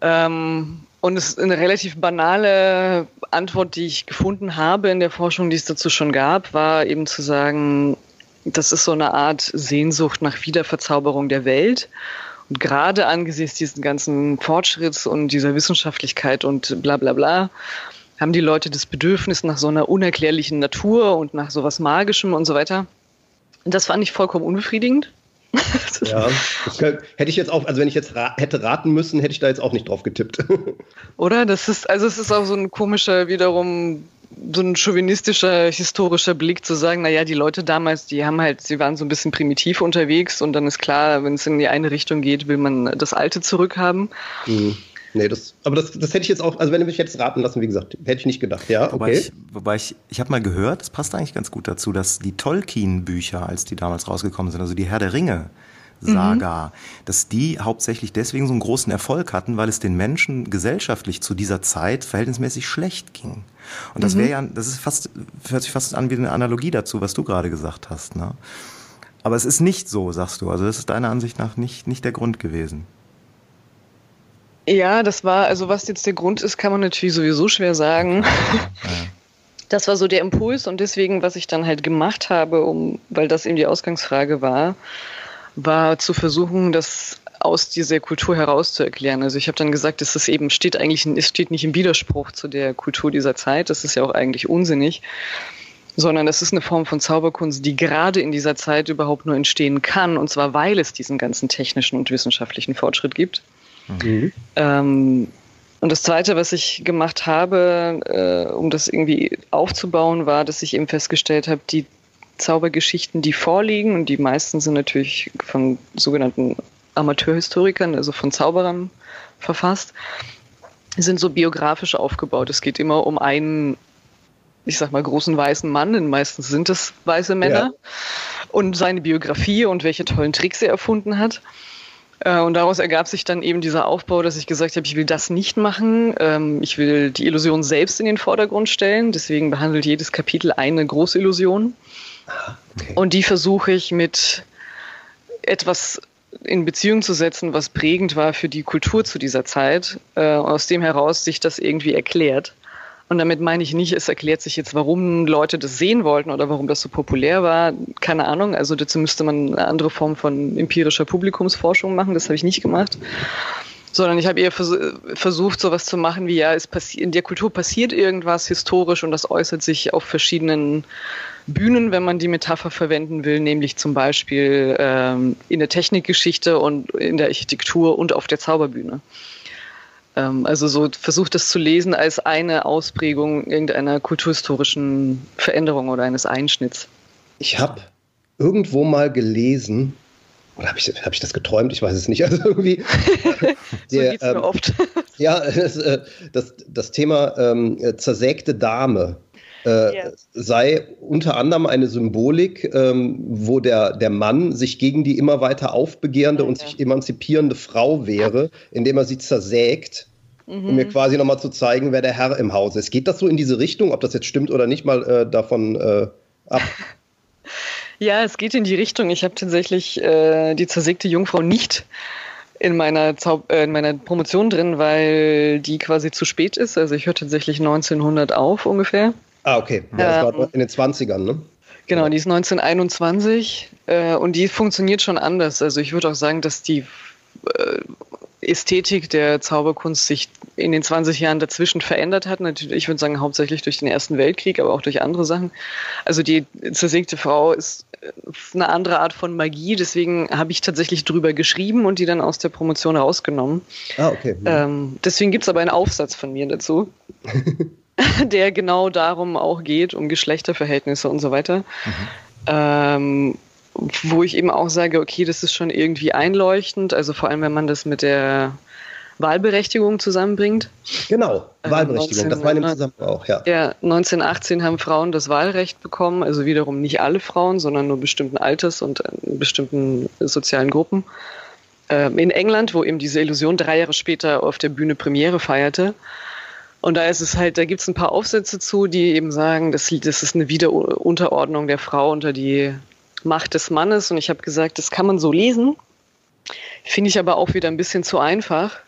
Ähm, 0.01 0.81
und 1.01 1.17
es 1.17 1.29
ist 1.29 1.39
eine 1.39 1.57
relativ 1.57 1.97
banale 1.97 3.07
Antwort, 3.31 3.75
die 3.75 3.85
ich 3.85 4.05
gefunden 4.05 4.55
habe 4.55 4.89
in 4.89 4.99
der 4.99 5.11
Forschung, 5.11 5.49
die 5.49 5.55
es 5.55 5.65
dazu 5.65 5.89
schon 5.89 6.11
gab, 6.11 6.53
war 6.53 6.85
eben 6.85 7.05
zu 7.05 7.21
sagen, 7.21 7.95
das 8.45 8.71
ist 8.71 8.85
so 8.85 8.91
eine 8.91 9.13
Art 9.13 9.41
Sehnsucht 9.41 10.21
nach 10.21 10.45
Wiederverzauberung 10.45 11.29
der 11.29 11.45
Welt. 11.45 11.89
Und 12.49 12.59
gerade 12.59 13.05
angesichts 13.05 13.57
diesen 13.57 13.81
ganzen 13.81 14.39
Fortschritts 14.39 15.05
und 15.05 15.29
dieser 15.29 15.53
Wissenschaftlichkeit 15.53 16.45
und 16.45 16.81
bla 16.81 16.97
bla 16.97 17.13
bla, 17.13 17.49
haben 18.19 18.33
die 18.33 18.41
Leute 18.41 18.69
das 18.69 18.85
Bedürfnis 18.85 19.43
nach 19.43 19.57
so 19.57 19.67
einer 19.67 19.87
unerklärlichen 19.87 20.59
Natur 20.59 21.17
und 21.17 21.33
nach 21.33 21.51
sowas 21.51 21.79
Magischem 21.79 22.33
und 22.33 22.45
so 22.45 22.53
weiter. 22.53 22.85
Und 23.63 23.73
das 23.73 23.85
fand 23.85 24.03
ich 24.03 24.11
vollkommen 24.11 24.45
unbefriedigend. 24.45 25.11
ja, 26.01 26.27
das 26.65 26.79
hätte 26.79 27.29
ich 27.29 27.35
jetzt 27.35 27.51
auch, 27.51 27.65
also 27.65 27.81
wenn 27.81 27.87
ich 27.87 27.95
jetzt 27.95 28.15
ra 28.15 28.35
hätte 28.37 28.61
raten 28.61 28.91
müssen, 28.91 29.19
hätte 29.19 29.31
ich 29.31 29.39
da 29.39 29.47
jetzt 29.47 29.61
auch 29.61 29.71
nicht 29.71 29.87
drauf 29.87 30.03
getippt. 30.03 30.43
Oder? 31.17 31.45
Das 31.45 31.69
ist, 31.69 31.89
also 31.89 32.05
es 32.05 32.17
ist 32.17 32.31
auch 32.31 32.45
so 32.45 32.53
ein 32.53 32.69
komischer, 32.69 33.27
wiederum 33.27 34.03
so 34.53 34.61
ein 34.61 34.75
chauvinistischer, 34.75 35.71
historischer 35.71 36.33
Blick 36.33 36.65
zu 36.65 36.75
sagen, 36.75 37.01
naja, 37.01 37.25
die 37.25 37.33
Leute 37.33 37.63
damals, 37.63 38.05
die 38.05 38.25
haben 38.25 38.39
halt, 38.41 38.61
sie 38.61 38.79
waren 38.79 38.95
so 38.95 39.05
ein 39.05 39.07
bisschen 39.07 39.31
primitiv 39.31 39.81
unterwegs 39.81 40.41
und 40.41 40.53
dann 40.53 40.67
ist 40.67 40.77
klar, 40.79 41.23
wenn 41.23 41.33
es 41.33 41.47
in 41.47 41.59
die 41.59 41.67
eine 41.67 41.91
Richtung 41.91 42.21
geht, 42.21 42.47
will 42.47 42.57
man 42.57 42.85
das 42.97 43.13
Alte 43.13 43.41
zurückhaben. 43.41 44.09
Mhm. 44.45 44.77
Nee, 45.13 45.27
das, 45.27 45.55
aber 45.63 45.75
das, 45.75 45.91
das 45.91 46.13
hätte 46.13 46.21
ich 46.21 46.27
jetzt 46.27 46.41
auch, 46.41 46.59
also 46.59 46.71
wenn 46.71 46.81
du 46.81 46.85
mich 46.85 46.97
jetzt 46.97 47.17
raten 47.17 47.41
lassen, 47.41 47.61
wie 47.61 47.67
gesagt, 47.67 47.97
hätte 48.05 48.19
ich 48.19 48.25
nicht 48.27 48.39
gedacht, 48.39 48.69
ja, 48.69 48.83
okay. 48.83 48.93
Wobei 48.93 49.11
ich, 49.13 49.31
wobei 49.51 49.75
ich, 49.75 49.95
ich 50.09 50.19
habe 50.19 50.29
mal 50.29 50.41
gehört, 50.41 50.81
das 50.81 50.91
passt 50.91 51.15
eigentlich 51.15 51.33
ganz 51.33 51.49
gut 51.49 51.67
dazu, 51.67 51.91
dass 51.91 52.19
die 52.19 52.33
Tolkien-Bücher, 52.33 53.49
als 53.49 53.65
die 53.65 53.75
damals 53.75 54.07
rausgekommen 54.07 54.51
sind, 54.51 54.61
also 54.61 54.75
die 54.75 54.85
Herr 54.85 54.99
der 54.99 55.13
Ringe, 55.13 55.49
Saga, 56.01 56.67
mhm. 56.67 56.71
dass 57.05 57.27
die 57.27 57.59
hauptsächlich 57.59 58.13
deswegen 58.13 58.47
so 58.47 58.53
einen 58.53 58.61
großen 58.61 58.91
Erfolg 58.91 59.33
hatten, 59.33 59.57
weil 59.57 59.69
es 59.69 59.79
den 59.79 59.95
Menschen 59.95 60.49
gesellschaftlich 60.49 61.21
zu 61.21 61.33
dieser 61.33 61.61
Zeit 61.61 62.05
verhältnismäßig 62.05 62.67
schlecht 62.67 63.13
ging. 63.13 63.43
Und 63.93 64.03
das 64.03 64.15
wäre 64.15 64.25
mhm. 64.27 64.31
ja, 64.31 64.53
das 64.53 64.67
ist 64.67 64.79
fast, 64.79 65.09
hört 65.49 65.63
sich 65.63 65.71
fast 65.71 65.93
an 65.95 66.09
wie 66.09 66.15
eine 66.15 66.31
Analogie 66.31 66.71
dazu, 66.71 67.01
was 67.01 67.13
du 67.13 67.23
gerade 67.23 67.49
gesagt 67.49 67.89
hast. 67.89 68.15
Ne? 68.15 68.31
Aber 69.23 69.35
es 69.35 69.45
ist 69.45 69.59
nicht 69.59 69.89
so, 69.89 70.11
sagst 70.11 70.41
du. 70.41 70.49
Also 70.49 70.65
das 70.65 70.77
ist 70.77 70.89
deiner 70.89 71.09
Ansicht 71.09 71.37
nach 71.39 71.57
nicht, 71.57 71.87
nicht 71.87 72.05
der 72.05 72.11
Grund 72.11 72.39
gewesen. 72.39 72.85
Ja, 74.67 75.03
das 75.03 75.23
war, 75.23 75.47
also 75.47 75.67
was 75.67 75.87
jetzt 75.87 76.05
der 76.05 76.13
Grund 76.13 76.41
ist, 76.41 76.57
kann 76.57 76.71
man 76.71 76.81
natürlich 76.81 77.15
sowieso 77.15 77.47
schwer 77.47 77.75
sagen. 77.75 78.23
Ja. 78.23 78.89
Das 79.69 79.87
war 79.87 79.97
so 79.97 80.07
der 80.07 80.21
Impuls 80.21 80.65
und 80.65 80.79
deswegen, 80.79 81.21
was 81.21 81.35
ich 81.35 81.45
dann 81.45 81.63
halt 81.63 81.83
gemacht 81.83 82.31
habe, 82.31 82.65
um, 82.65 82.99
weil 83.09 83.27
das 83.27 83.45
eben 83.45 83.55
die 83.55 83.67
Ausgangsfrage 83.67 84.41
war, 84.41 84.73
war 85.65 85.99
zu 85.99 86.13
versuchen, 86.13 86.71
das 86.71 87.19
aus 87.39 87.69
dieser 87.69 87.99
Kultur 87.99 88.35
heraus 88.35 88.73
zu 88.73 88.83
erklären. 88.83 89.23
Also 89.23 89.37
ich 89.37 89.47
habe 89.47 89.55
dann 89.57 89.71
gesagt, 89.71 90.01
dass 90.01 90.15
es 90.15 90.27
eben 90.27 90.49
steht 90.49 90.75
eigentlich, 90.75 91.05
es 91.05 91.27
steht 91.27 91.51
nicht 91.51 91.63
im 91.63 91.73
Widerspruch 91.73 92.31
zu 92.31 92.47
der 92.47 92.73
Kultur 92.73 93.11
dieser 93.11 93.35
Zeit. 93.35 93.69
Das 93.69 93.83
ist 93.83 93.95
ja 93.95 94.03
auch 94.03 94.11
eigentlich 94.11 94.49
unsinnig, 94.49 95.01
sondern 95.95 96.25
das 96.25 96.41
ist 96.41 96.51
eine 96.51 96.61
Form 96.61 96.85
von 96.85 96.99
Zauberkunst, 96.99 97.65
die 97.65 97.75
gerade 97.75 98.19
in 98.19 98.31
dieser 98.31 98.55
Zeit 98.55 98.89
überhaupt 98.89 99.25
nur 99.25 99.35
entstehen 99.35 99.81
kann, 99.81 100.17
und 100.17 100.29
zwar 100.29 100.53
weil 100.53 100.79
es 100.79 100.91
diesen 100.91 101.17
ganzen 101.17 101.47
technischen 101.47 101.97
und 101.97 102.11
wissenschaftlichen 102.11 102.75
Fortschritt 102.75 103.15
gibt. 103.15 103.41
Mhm. 103.87 104.33
Ähm, 104.55 105.27
und 105.81 105.91
das 105.91 106.03
Zweite, 106.03 106.35
was 106.35 106.51
ich 106.51 106.81
gemacht 106.83 107.25
habe, 107.25 108.01
äh, 108.05 108.51
um 108.51 108.69
das 108.69 108.89
irgendwie 108.89 109.37
aufzubauen, 109.49 110.25
war, 110.25 110.43
dass 110.43 110.61
ich 110.61 110.73
eben 110.73 110.87
festgestellt 110.87 111.47
habe, 111.47 111.61
die 111.69 111.85
Zaubergeschichten, 112.39 113.21
die 113.21 113.33
vorliegen, 113.33 113.95
und 113.95 114.07
die 114.07 114.17
meisten 114.17 114.59
sind 114.59 114.73
natürlich 114.73 115.31
von 115.43 115.77
sogenannten 115.95 116.55
Amateurhistorikern, 116.95 117.95
also 117.95 118.11
von 118.11 118.31
Zauberern 118.31 118.89
verfasst, 119.39 119.93
sind 120.97 121.19
so 121.19 121.29
biografisch 121.29 121.95
aufgebaut. 121.95 122.49
Es 122.49 122.61
geht 122.61 122.79
immer 122.79 123.05
um 123.05 123.17
einen, 123.17 123.77
ich 124.65 124.77
sag 124.77 124.91
mal, 124.91 125.03
großen 125.03 125.35
weißen 125.35 125.69
Mann, 125.69 125.93
denn 125.93 126.07
meistens 126.07 126.47
sind 126.47 126.69
es 126.69 126.93
weiße 127.05 127.35
Männer, 127.35 127.71
ja. 127.73 127.89
und 128.49 128.75
seine 128.75 129.01
Biografie 129.01 129.65
und 129.65 129.83
welche 129.83 130.05
tollen 130.05 130.33
Tricks 130.33 130.61
er 130.61 130.69
erfunden 130.69 131.19
hat. 131.19 131.41
Äh, 132.19 132.39
und 132.39 132.53
daraus 132.53 132.79
ergab 132.79 133.07
sich 133.07 133.23
dann 133.23 133.43
eben 133.43 133.61
dieser 133.61 133.85
Aufbau, 133.85 134.21
dass 134.21 134.37
ich 134.37 134.47
gesagt 134.47 134.75
habe, 134.75 134.85
ich 134.85 134.95
will 134.95 135.05
das 135.05 135.29
nicht 135.29 135.57
machen. 135.57 136.13
Ähm, 136.19 136.61
ich 136.61 136.77
will 136.77 137.11
die 137.11 137.25
Illusion 137.25 137.63
selbst 137.63 137.99
in 137.99 138.05
den 138.05 138.17
Vordergrund 138.17 138.67
stellen. 138.69 139.11
Deswegen 139.11 139.51
behandelt 139.51 139.85
jedes 139.85 140.11
Kapitel 140.11 140.51
eine 140.51 140.85
große 140.85 141.17
Illusion. 141.17 141.75
Und 142.95 143.13
die 143.13 143.23
versuche 143.23 143.71
ich 143.71 143.91
mit 143.91 144.43
etwas 145.41 146.01
in 146.43 146.65
Beziehung 146.65 147.01
zu 147.01 147.13
setzen, 147.13 147.53
was 147.53 147.69
prägend 147.69 148.15
war 148.15 148.33
für 148.33 148.49
die 148.49 148.63
Kultur 148.63 149.03
zu 149.03 149.19
dieser 149.19 149.45
Zeit, 149.45 149.99
äh, 150.15 150.35
aus 150.35 150.67
dem 150.67 150.81
heraus 150.81 151.23
sich 151.23 151.39
das 151.39 151.59
irgendwie 151.59 151.93
erklärt. 151.93 152.53
Und 153.09 153.17
damit 153.17 153.41
meine 153.41 153.63
ich 153.63 153.73
nicht, 153.73 153.93
es 153.93 154.07
erklärt 154.07 154.41
sich 154.41 154.55
jetzt, 154.55 154.75
warum 154.75 155.25
Leute 155.25 155.57
das 155.57 155.79
sehen 155.79 156.03
wollten 156.03 156.29
oder 156.29 156.47
warum 156.47 156.67
das 156.67 156.81
so 156.81 156.89
populär 156.89 157.41
war. 157.41 157.73
Keine 158.01 158.27
Ahnung. 158.27 158.53
Also 158.53 158.75
dazu 158.75 158.99
müsste 158.99 159.23
man 159.23 159.53
eine 159.53 159.67
andere 159.67 159.89
Form 159.89 160.15
von 160.15 160.55
empirischer 160.57 161.05
Publikumsforschung 161.05 161.95
machen. 161.95 162.13
Das 162.13 162.25
habe 162.25 162.35
ich 162.35 162.43
nicht 162.43 162.61
gemacht. 162.61 162.99
Sondern 163.91 164.19
ich 164.19 164.27
habe 164.27 164.39
eher 164.39 164.51
vers 164.51 164.71
versucht, 165.15 165.59
sowas 165.59 165.85
zu 165.85 165.97
machen 165.97 166.27
wie, 166.27 166.35
ja, 166.35 166.55
in 166.95 167.11
der 167.11 167.21
Kultur 167.23 167.51
passiert 167.51 167.91
irgendwas 167.91 168.47
historisch 168.47 169.03
und 169.03 169.11
das 169.11 169.29
äußert 169.31 169.63
sich 169.63 169.93
auf 169.93 170.03
verschiedenen 170.03 170.83
Bühnen, 171.47 171.91
wenn 171.91 172.03
man 172.03 172.19
die 172.19 172.27
Metapher 172.27 172.69
verwenden 172.69 173.25
will, 173.25 173.39
nämlich 173.39 173.75
zum 173.77 173.93
Beispiel 173.93 174.75
ähm, 174.77 175.35
in 175.49 175.59
der 175.59 175.69
Technikgeschichte 175.69 176.59
und 176.59 176.91
in 176.91 177.17
der 177.17 177.27
Architektur 177.27 177.97
und 177.97 178.13
auf 178.13 178.27
der 178.27 178.39
Zauberbühne. 178.39 179.01
Ähm, 180.15 180.45
also 180.45 180.67
so 180.67 180.89
versucht 180.91 181.35
das 181.35 181.49
zu 181.49 181.59
lesen 181.59 181.93
als 181.93 182.19
eine 182.19 182.65
Ausprägung 182.65 183.45
irgendeiner 183.47 183.99
kulturhistorischen 183.99 185.25
Veränderung 185.37 185.89
oder 185.89 186.03
eines 186.03 186.25
Einschnitts. 186.25 186.87
Ich 187.39 187.59
habe 187.59 187.81
irgendwo 188.37 188.83
mal 188.83 189.11
gelesen, 189.11 189.93
oder 190.59 190.67
habe 190.67 190.77
ich, 190.77 190.93
hab 191.03 191.13
ich 191.13 191.19
das 191.19 191.33
geträumt? 191.33 191.73
Ich 191.73 191.81
weiß 191.81 191.93
es 191.93 192.07
nicht. 192.07 192.23
Also 192.29 192.49
irgendwie. 192.49 192.83
so 193.87 193.99
der, 193.99 194.21
ähm, 194.21 194.33
mir 194.33 194.43
oft. 194.43 194.73
ja, 195.17 195.39
das, 195.39 195.77
äh, 195.77 195.99
das, 196.31 196.53
das 196.67 196.91
Thema 196.91 197.35
ähm, 197.37 197.79
zersägte 197.97 198.53
Dame 198.53 199.17
äh, 199.65 199.69
yeah. 199.69 200.11
sei 200.33 200.87
unter 201.01 201.37
anderem 201.37 201.65
eine 201.65 201.87
Symbolik, 201.87 202.73
ähm, 202.73 203.19
wo 203.27 203.59
der, 203.59 203.97
der 203.97 204.09
Mann 204.09 204.53
sich 204.53 204.79
gegen 204.79 205.03
die 205.03 205.17
immer 205.17 205.41
weiter 205.41 205.73
aufbegehrende 205.73 206.43
okay. 206.43 206.49
und 206.49 206.59
sich 206.59 206.79
emanzipierende 206.79 207.55
Frau 207.55 208.07
wäre, 208.07 208.49
indem 208.71 208.97
er 208.97 209.05
sie 209.05 209.17
zersägt, 209.17 210.07
mhm. 210.47 210.65
um 210.65 210.75
mir 210.75 210.85
quasi 210.85 211.17
nochmal 211.17 211.39
zu 211.39 211.49
zeigen, 211.49 211.91
wer 211.91 212.01
der 212.01 212.13
Herr 212.13 212.37
im 212.37 212.53
Hause 212.53 212.79
ist. 212.79 212.91
Geht 212.91 213.07
das 213.07 213.19
so 213.19 213.27
in 213.27 213.37
diese 213.37 213.59
Richtung? 213.59 213.91
Ob 213.91 214.01
das 214.01 214.13
jetzt 214.13 214.25
stimmt 214.25 214.51
oder 214.51 214.67
nicht, 214.67 214.85
mal 214.85 215.03
äh, 215.03 215.29
davon 215.29 215.75
äh, 215.75 216.07
ab. 216.47 216.61
Ja, 217.99 218.23
es 218.23 218.37
geht 218.37 218.53
in 218.53 218.63
die 218.63 218.75
Richtung. 218.75 219.09
Ich 219.09 219.23
habe 219.23 219.35
tatsächlich 219.35 220.01
äh, 220.01 220.55
die 220.55 220.67
zersägte 220.67 221.07
Jungfrau 221.07 221.41
nicht 221.41 221.85
in 222.57 222.75
meiner, 222.77 223.17
Zau 223.17 223.43
äh, 223.49 223.63
in 223.63 223.71
meiner 223.71 223.93
Promotion 223.93 224.49
drin, 224.49 224.77
weil 224.77 225.59
die 225.59 225.77
quasi 225.77 226.09
zu 226.11 226.25
spät 226.25 226.57
ist. 226.57 226.77
Also 226.77 226.95
ich 226.95 227.05
höre 227.05 227.13
tatsächlich 227.13 227.59
1900 227.59 228.33
auf 228.33 228.65
ungefähr. 228.65 229.13
Ah, 229.43 229.57
okay. 229.57 229.83
Ja, 229.97 230.23
das 230.23 230.33
war 230.33 230.43
ähm, 230.43 230.49
in 230.53 230.59
den 230.59 230.69
20ern, 230.69 231.19
ne? 231.19 231.41
Genau, 231.87 232.07
die 232.07 232.17
ist 232.17 232.27
1921 232.27 233.69
äh, 233.87 234.13
und 234.13 234.33
die 234.33 234.47
funktioniert 234.47 235.01
schon 235.01 235.17
anders. 235.17 235.61
Also 235.61 235.81
ich 235.81 235.91
würde 235.91 236.09
auch 236.09 236.15
sagen, 236.15 236.41
dass 236.41 236.61
die 236.61 236.85
äh, 237.57 237.79
Ästhetik 238.41 239.09
der 239.09 239.41
Zauberkunst 239.41 240.05
sich 240.05 240.29
in 240.59 240.71
den 240.71 240.83
20 240.83 241.19
Jahren 241.19 241.39
dazwischen 241.39 241.81
verändert 241.81 242.27
hat. 242.27 242.39
Natürlich, 242.39 242.75
ich 242.75 242.87
würde 242.87 242.99
sagen, 242.99 243.19
hauptsächlich 243.19 243.61
durch 243.61 243.77
den 243.77 243.87
Ersten 243.87 244.17
Weltkrieg, 244.17 244.59
aber 244.59 244.73
auch 244.73 244.81
durch 244.81 245.01
andere 245.01 245.25
Sachen. 245.25 245.51
Also 246.05 246.23
die 246.23 246.45
zersägte 246.71 247.17
Frau 247.17 247.53
ist 247.53 247.85
äh, 248.01 248.11
eine 248.53 248.69
andere 248.69 248.99
Art 248.99 249.13
von 249.13 249.35
Magie, 249.35 249.75
deswegen 249.75 250.29
habe 250.29 250.51
ich 250.51 250.61
tatsächlich 250.61 251.05
drüber 251.05 251.33
geschrieben 251.33 251.85
und 251.85 251.99
die 251.99 252.05
dann 252.05 252.21
aus 252.21 252.37
der 252.37 252.49
Promotion 252.49 252.95
rausgenommen. 252.95 253.61
Ah, 253.97 254.09
okay. 254.09 254.35
Ähm, 254.45 254.99
deswegen 255.03 255.31
gibt 255.31 255.43
es 255.43 255.49
aber 255.49 255.61
einen 255.61 255.69
Aufsatz 255.69 256.15
von 256.15 256.33
mir 256.33 256.47
dazu. 256.47 256.91
der 258.23 258.51
genau 258.51 258.89
darum 258.89 259.35
auch 259.37 259.63
geht, 259.63 259.93
um 259.93 260.09
Geschlechterverhältnisse 260.09 261.09
und 261.09 261.19
so 261.19 261.31
weiter. 261.31 261.57
Mhm. 261.57 262.07
Ähm, 262.47 263.37
wo 264.03 264.23
ich 264.23 264.35
eben 264.35 264.49
auch 264.49 264.69
sage, 264.69 264.99
okay, 264.99 265.25
das 265.25 265.43
ist 265.43 265.53
schon 265.53 265.69
irgendwie 265.69 266.13
einleuchtend, 266.13 266.93
also 266.93 267.13
vor 267.13 267.29
allem, 267.29 267.41
wenn 267.41 267.53
man 267.53 267.67
das 267.67 267.85
mit 267.85 268.01
der 268.01 268.53
Wahlberechtigung 269.19 269.99
zusammenbringt. 269.99 270.69
Genau, 271.09 271.49
äh, 271.61 271.69
Wahlberechtigung, 271.69 272.29
19, 272.29 272.29
das 272.29 272.43
war 272.43 272.51
in 272.51 272.61
dem 272.61 272.69
Zusammenhang 272.69 273.07
auch, 273.07 273.25
ja. 273.27 273.43
Ja, 273.45 273.75
1918 273.81 274.63
haben 274.63 274.79
Frauen 274.79 275.11
das 275.11 275.29
Wahlrecht 275.29 275.81
bekommen, 275.81 276.23
also 276.23 276.45
wiederum 276.45 276.81
nicht 276.81 277.01
alle 277.01 277.19
Frauen, 277.19 277.59
sondern 277.59 277.87
nur 277.87 277.99
bestimmten 277.99 278.37
Alters 278.37 278.81
und 278.81 279.03
bestimmten 279.21 280.09
sozialen 280.19 280.69
Gruppen. 280.69 281.03
Ähm, 281.89 282.17
in 282.17 282.31
England, 282.31 282.73
wo 282.73 282.83
eben 282.83 282.97
diese 282.97 283.19
Illusion 283.19 283.57
drei 283.57 283.79
Jahre 283.79 283.93
später 283.93 284.41
auf 284.41 284.57
der 284.57 284.69
Bühne 284.69 284.95
Premiere 284.95 285.39
feierte, 285.39 285.93
und 286.81 286.95
da 286.95 287.05
ist 287.07 287.19
es 287.19 287.35
halt, 287.35 287.57
da 287.57 287.65
gibt 287.65 287.81
es 287.81 287.87
ein 287.87 287.93
paar 287.93 288.11
Aufsätze 288.11 288.57
zu, 288.57 288.87
die 288.87 289.13
eben 289.13 289.31
sagen, 289.31 289.71
das, 289.71 289.93
das 290.01 290.23
ist 290.23 290.35
eine 290.35 290.47
Wiederunterordnung 290.47 291.67
der 291.67 291.77
Frau 291.77 292.11
unter 292.11 292.31
die 292.31 292.73
Macht 293.23 293.53
des 293.53 293.69
Mannes. 293.69 294.11
Und 294.11 294.17
ich 294.17 294.29
habe 294.29 294.41
gesagt, 294.41 294.77
das 294.77 294.89
kann 294.89 295.05
man 295.05 295.19
so 295.19 295.31
lesen. 295.31 295.75
Finde 296.85 297.09
ich 297.09 297.19
aber 297.19 297.35
auch 297.35 297.53
wieder 297.53 297.67
ein 297.67 297.75
bisschen 297.75 298.03
zu 298.03 298.17
einfach. 298.19 298.79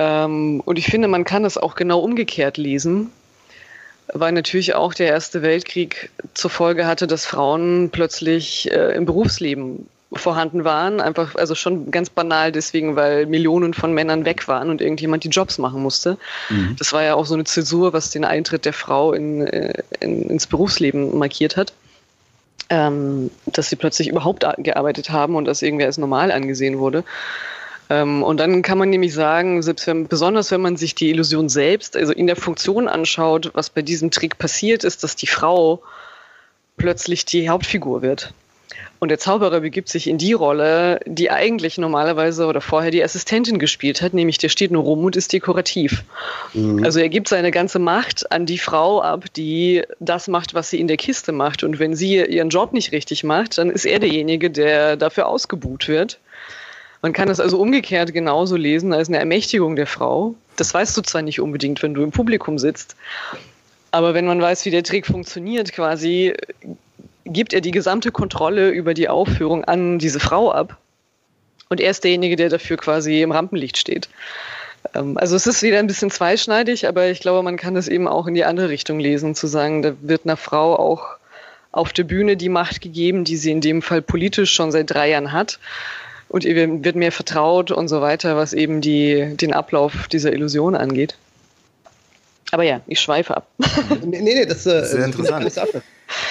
Ähm, 0.00 0.62
und 0.64 0.78
ich 0.78 0.86
finde, 0.86 1.08
man 1.08 1.24
kann 1.24 1.44
es 1.44 1.58
auch 1.58 1.74
genau 1.74 2.00
umgekehrt 2.00 2.56
lesen, 2.56 3.10
weil 4.14 4.32
natürlich 4.32 4.74
auch 4.74 4.94
der 4.94 5.08
Erste 5.08 5.42
Weltkrieg 5.42 6.10
zur 6.32 6.48
Folge 6.48 6.86
hatte, 6.86 7.06
dass 7.06 7.26
Frauen 7.26 7.90
plötzlich 7.92 8.72
äh, 8.72 8.94
im 8.94 9.04
Berufsleben 9.04 9.86
vorhanden 10.10 10.64
waren. 10.64 11.02
Einfach, 11.02 11.34
also 11.34 11.54
schon 11.54 11.90
ganz 11.90 12.08
banal 12.08 12.50
deswegen, 12.50 12.96
weil 12.96 13.26
Millionen 13.26 13.74
von 13.74 13.92
Männern 13.92 14.24
weg 14.24 14.48
waren 14.48 14.70
und 14.70 14.80
irgendjemand 14.80 15.24
die 15.24 15.28
Jobs 15.28 15.58
machen 15.58 15.82
musste. 15.82 16.16
Mhm. 16.48 16.76
Das 16.78 16.94
war 16.94 17.02
ja 17.02 17.14
auch 17.14 17.26
so 17.26 17.34
eine 17.34 17.44
Zäsur, 17.44 17.92
was 17.92 18.08
den 18.08 18.24
Eintritt 18.24 18.64
der 18.64 18.72
Frau 18.72 19.12
in, 19.12 19.46
äh, 19.46 19.82
in, 20.00 20.30
ins 20.30 20.46
Berufsleben 20.46 21.18
markiert 21.18 21.58
hat. 21.58 21.74
Ähm, 22.70 23.30
dass 23.46 23.68
sie 23.68 23.76
plötzlich 23.76 24.08
überhaupt 24.08 24.46
gearbeitet 24.58 25.10
haben 25.10 25.34
und 25.34 25.44
das 25.44 25.60
irgendwie 25.60 25.84
als 25.84 25.98
normal 25.98 26.32
angesehen 26.32 26.78
wurde. 26.78 27.04
Ähm, 27.90 28.22
und 28.22 28.38
dann 28.38 28.62
kann 28.62 28.78
man 28.78 28.88
nämlich 28.88 29.12
sagen, 29.12 29.62
selbst 29.62 29.86
wenn, 29.86 30.06
besonders 30.06 30.50
wenn 30.52 30.60
man 30.60 30.76
sich 30.76 30.94
die 30.94 31.10
Illusion 31.10 31.48
selbst, 31.48 31.96
also 31.96 32.12
in 32.12 32.28
der 32.28 32.36
Funktion 32.36 32.88
anschaut, 32.88 33.50
was 33.52 33.68
bei 33.68 33.82
diesem 33.82 34.10
Trick 34.10 34.38
passiert 34.38 34.84
ist, 34.84 35.02
dass 35.02 35.16
die 35.16 35.26
Frau 35.26 35.82
plötzlich 36.76 37.24
die 37.24 37.48
Hauptfigur 37.48 38.00
wird. 38.00 38.32
Und 39.00 39.08
der 39.08 39.18
Zauberer 39.18 39.60
begibt 39.60 39.88
sich 39.88 40.06
in 40.06 40.18
die 40.18 40.34
Rolle, 40.34 41.00
die 41.06 41.30
eigentlich 41.30 41.78
normalerweise 41.78 42.46
oder 42.46 42.60
vorher 42.60 42.90
die 42.90 43.02
Assistentin 43.02 43.58
gespielt 43.58 44.02
hat, 44.02 44.12
nämlich 44.12 44.36
der 44.36 44.50
steht 44.50 44.70
nur 44.70 44.82
rum 44.82 45.04
und 45.04 45.16
ist 45.16 45.32
dekorativ. 45.32 46.04
Mhm. 46.52 46.84
Also 46.84 47.00
er 47.00 47.08
gibt 47.08 47.26
seine 47.26 47.50
ganze 47.50 47.78
Macht 47.78 48.30
an 48.30 48.44
die 48.44 48.58
Frau 48.58 49.00
ab, 49.00 49.24
die 49.34 49.82
das 50.00 50.28
macht, 50.28 50.52
was 50.52 50.68
sie 50.70 50.78
in 50.78 50.86
der 50.86 50.98
Kiste 50.98 51.32
macht. 51.32 51.64
Und 51.64 51.78
wenn 51.78 51.96
sie 51.96 52.22
ihren 52.22 52.50
Job 52.50 52.74
nicht 52.74 52.92
richtig 52.92 53.24
macht, 53.24 53.56
dann 53.56 53.70
ist 53.70 53.86
er 53.86 53.98
derjenige, 53.98 54.50
der 54.50 54.96
dafür 54.96 55.26
ausgebuht 55.26 55.88
wird. 55.88 56.18
Man 57.02 57.12
kann 57.12 57.28
es 57.28 57.40
also 57.40 57.58
umgekehrt 57.58 58.12
genauso 58.12 58.56
lesen 58.56 58.92
als 58.92 59.08
eine 59.08 59.18
Ermächtigung 59.18 59.74
der 59.76 59.86
Frau. 59.86 60.34
Das 60.56 60.74
weißt 60.74 60.96
du 60.96 61.02
zwar 61.02 61.22
nicht 61.22 61.40
unbedingt, 61.40 61.82
wenn 61.82 61.94
du 61.94 62.02
im 62.02 62.10
Publikum 62.10 62.58
sitzt, 62.58 62.96
aber 63.90 64.14
wenn 64.14 64.26
man 64.26 64.40
weiß, 64.40 64.64
wie 64.64 64.70
der 64.70 64.82
Trick 64.82 65.06
funktioniert, 65.06 65.72
quasi 65.72 66.34
gibt 67.24 67.52
er 67.52 67.60
die 67.60 67.70
gesamte 67.70 68.12
Kontrolle 68.12 68.70
über 68.70 68.94
die 68.94 69.08
Aufführung 69.08 69.64
an 69.64 69.98
diese 69.98 70.20
Frau 70.20 70.52
ab. 70.52 70.78
Und 71.68 71.80
er 71.80 71.90
ist 71.90 72.04
derjenige, 72.04 72.36
der 72.36 72.48
dafür 72.48 72.76
quasi 72.76 73.22
im 73.22 73.32
Rampenlicht 73.32 73.78
steht. 73.78 74.08
Ähm, 74.94 75.16
also 75.18 75.36
es 75.36 75.46
ist 75.46 75.62
wieder 75.62 75.78
ein 75.78 75.86
bisschen 75.86 76.10
zweischneidig, 76.10 76.88
aber 76.88 77.08
ich 77.08 77.20
glaube, 77.20 77.42
man 77.42 77.56
kann 77.56 77.76
es 77.76 77.88
eben 77.88 78.08
auch 78.08 78.26
in 78.26 78.34
die 78.34 78.44
andere 78.44 78.68
Richtung 78.68 78.98
lesen, 78.98 79.34
zu 79.34 79.46
sagen, 79.46 79.82
da 79.82 79.94
wird 80.00 80.24
einer 80.24 80.36
Frau 80.36 80.76
auch 80.76 81.16
auf 81.72 81.92
der 81.92 82.04
Bühne 82.04 82.36
die 82.36 82.48
Macht 82.48 82.80
gegeben, 82.80 83.24
die 83.24 83.36
sie 83.36 83.52
in 83.52 83.60
dem 83.60 83.82
Fall 83.82 84.02
politisch 84.02 84.52
schon 84.52 84.72
seit 84.72 84.90
drei 84.90 85.10
Jahren 85.10 85.32
hat. 85.32 85.60
Und 86.30 86.44
ihr 86.44 86.54
wird 86.84 86.94
mehr 86.96 87.12
vertraut 87.12 87.72
und 87.72 87.88
so 87.88 88.00
weiter, 88.00 88.36
was 88.36 88.52
eben 88.52 88.80
die, 88.80 89.36
den 89.36 89.52
Ablauf 89.52 90.06
dieser 90.08 90.32
Illusion 90.32 90.76
angeht. 90.76 91.16
Aber 92.52 92.62
ja, 92.62 92.80
ich 92.86 93.00
schweife 93.00 93.36
ab. 93.36 93.48
nee, 94.04 94.20
nee, 94.20 94.46
das 94.46 94.64
äh, 94.66 94.82
ist 94.82 94.92
sehr 94.92 95.04
interessant. 95.04 95.52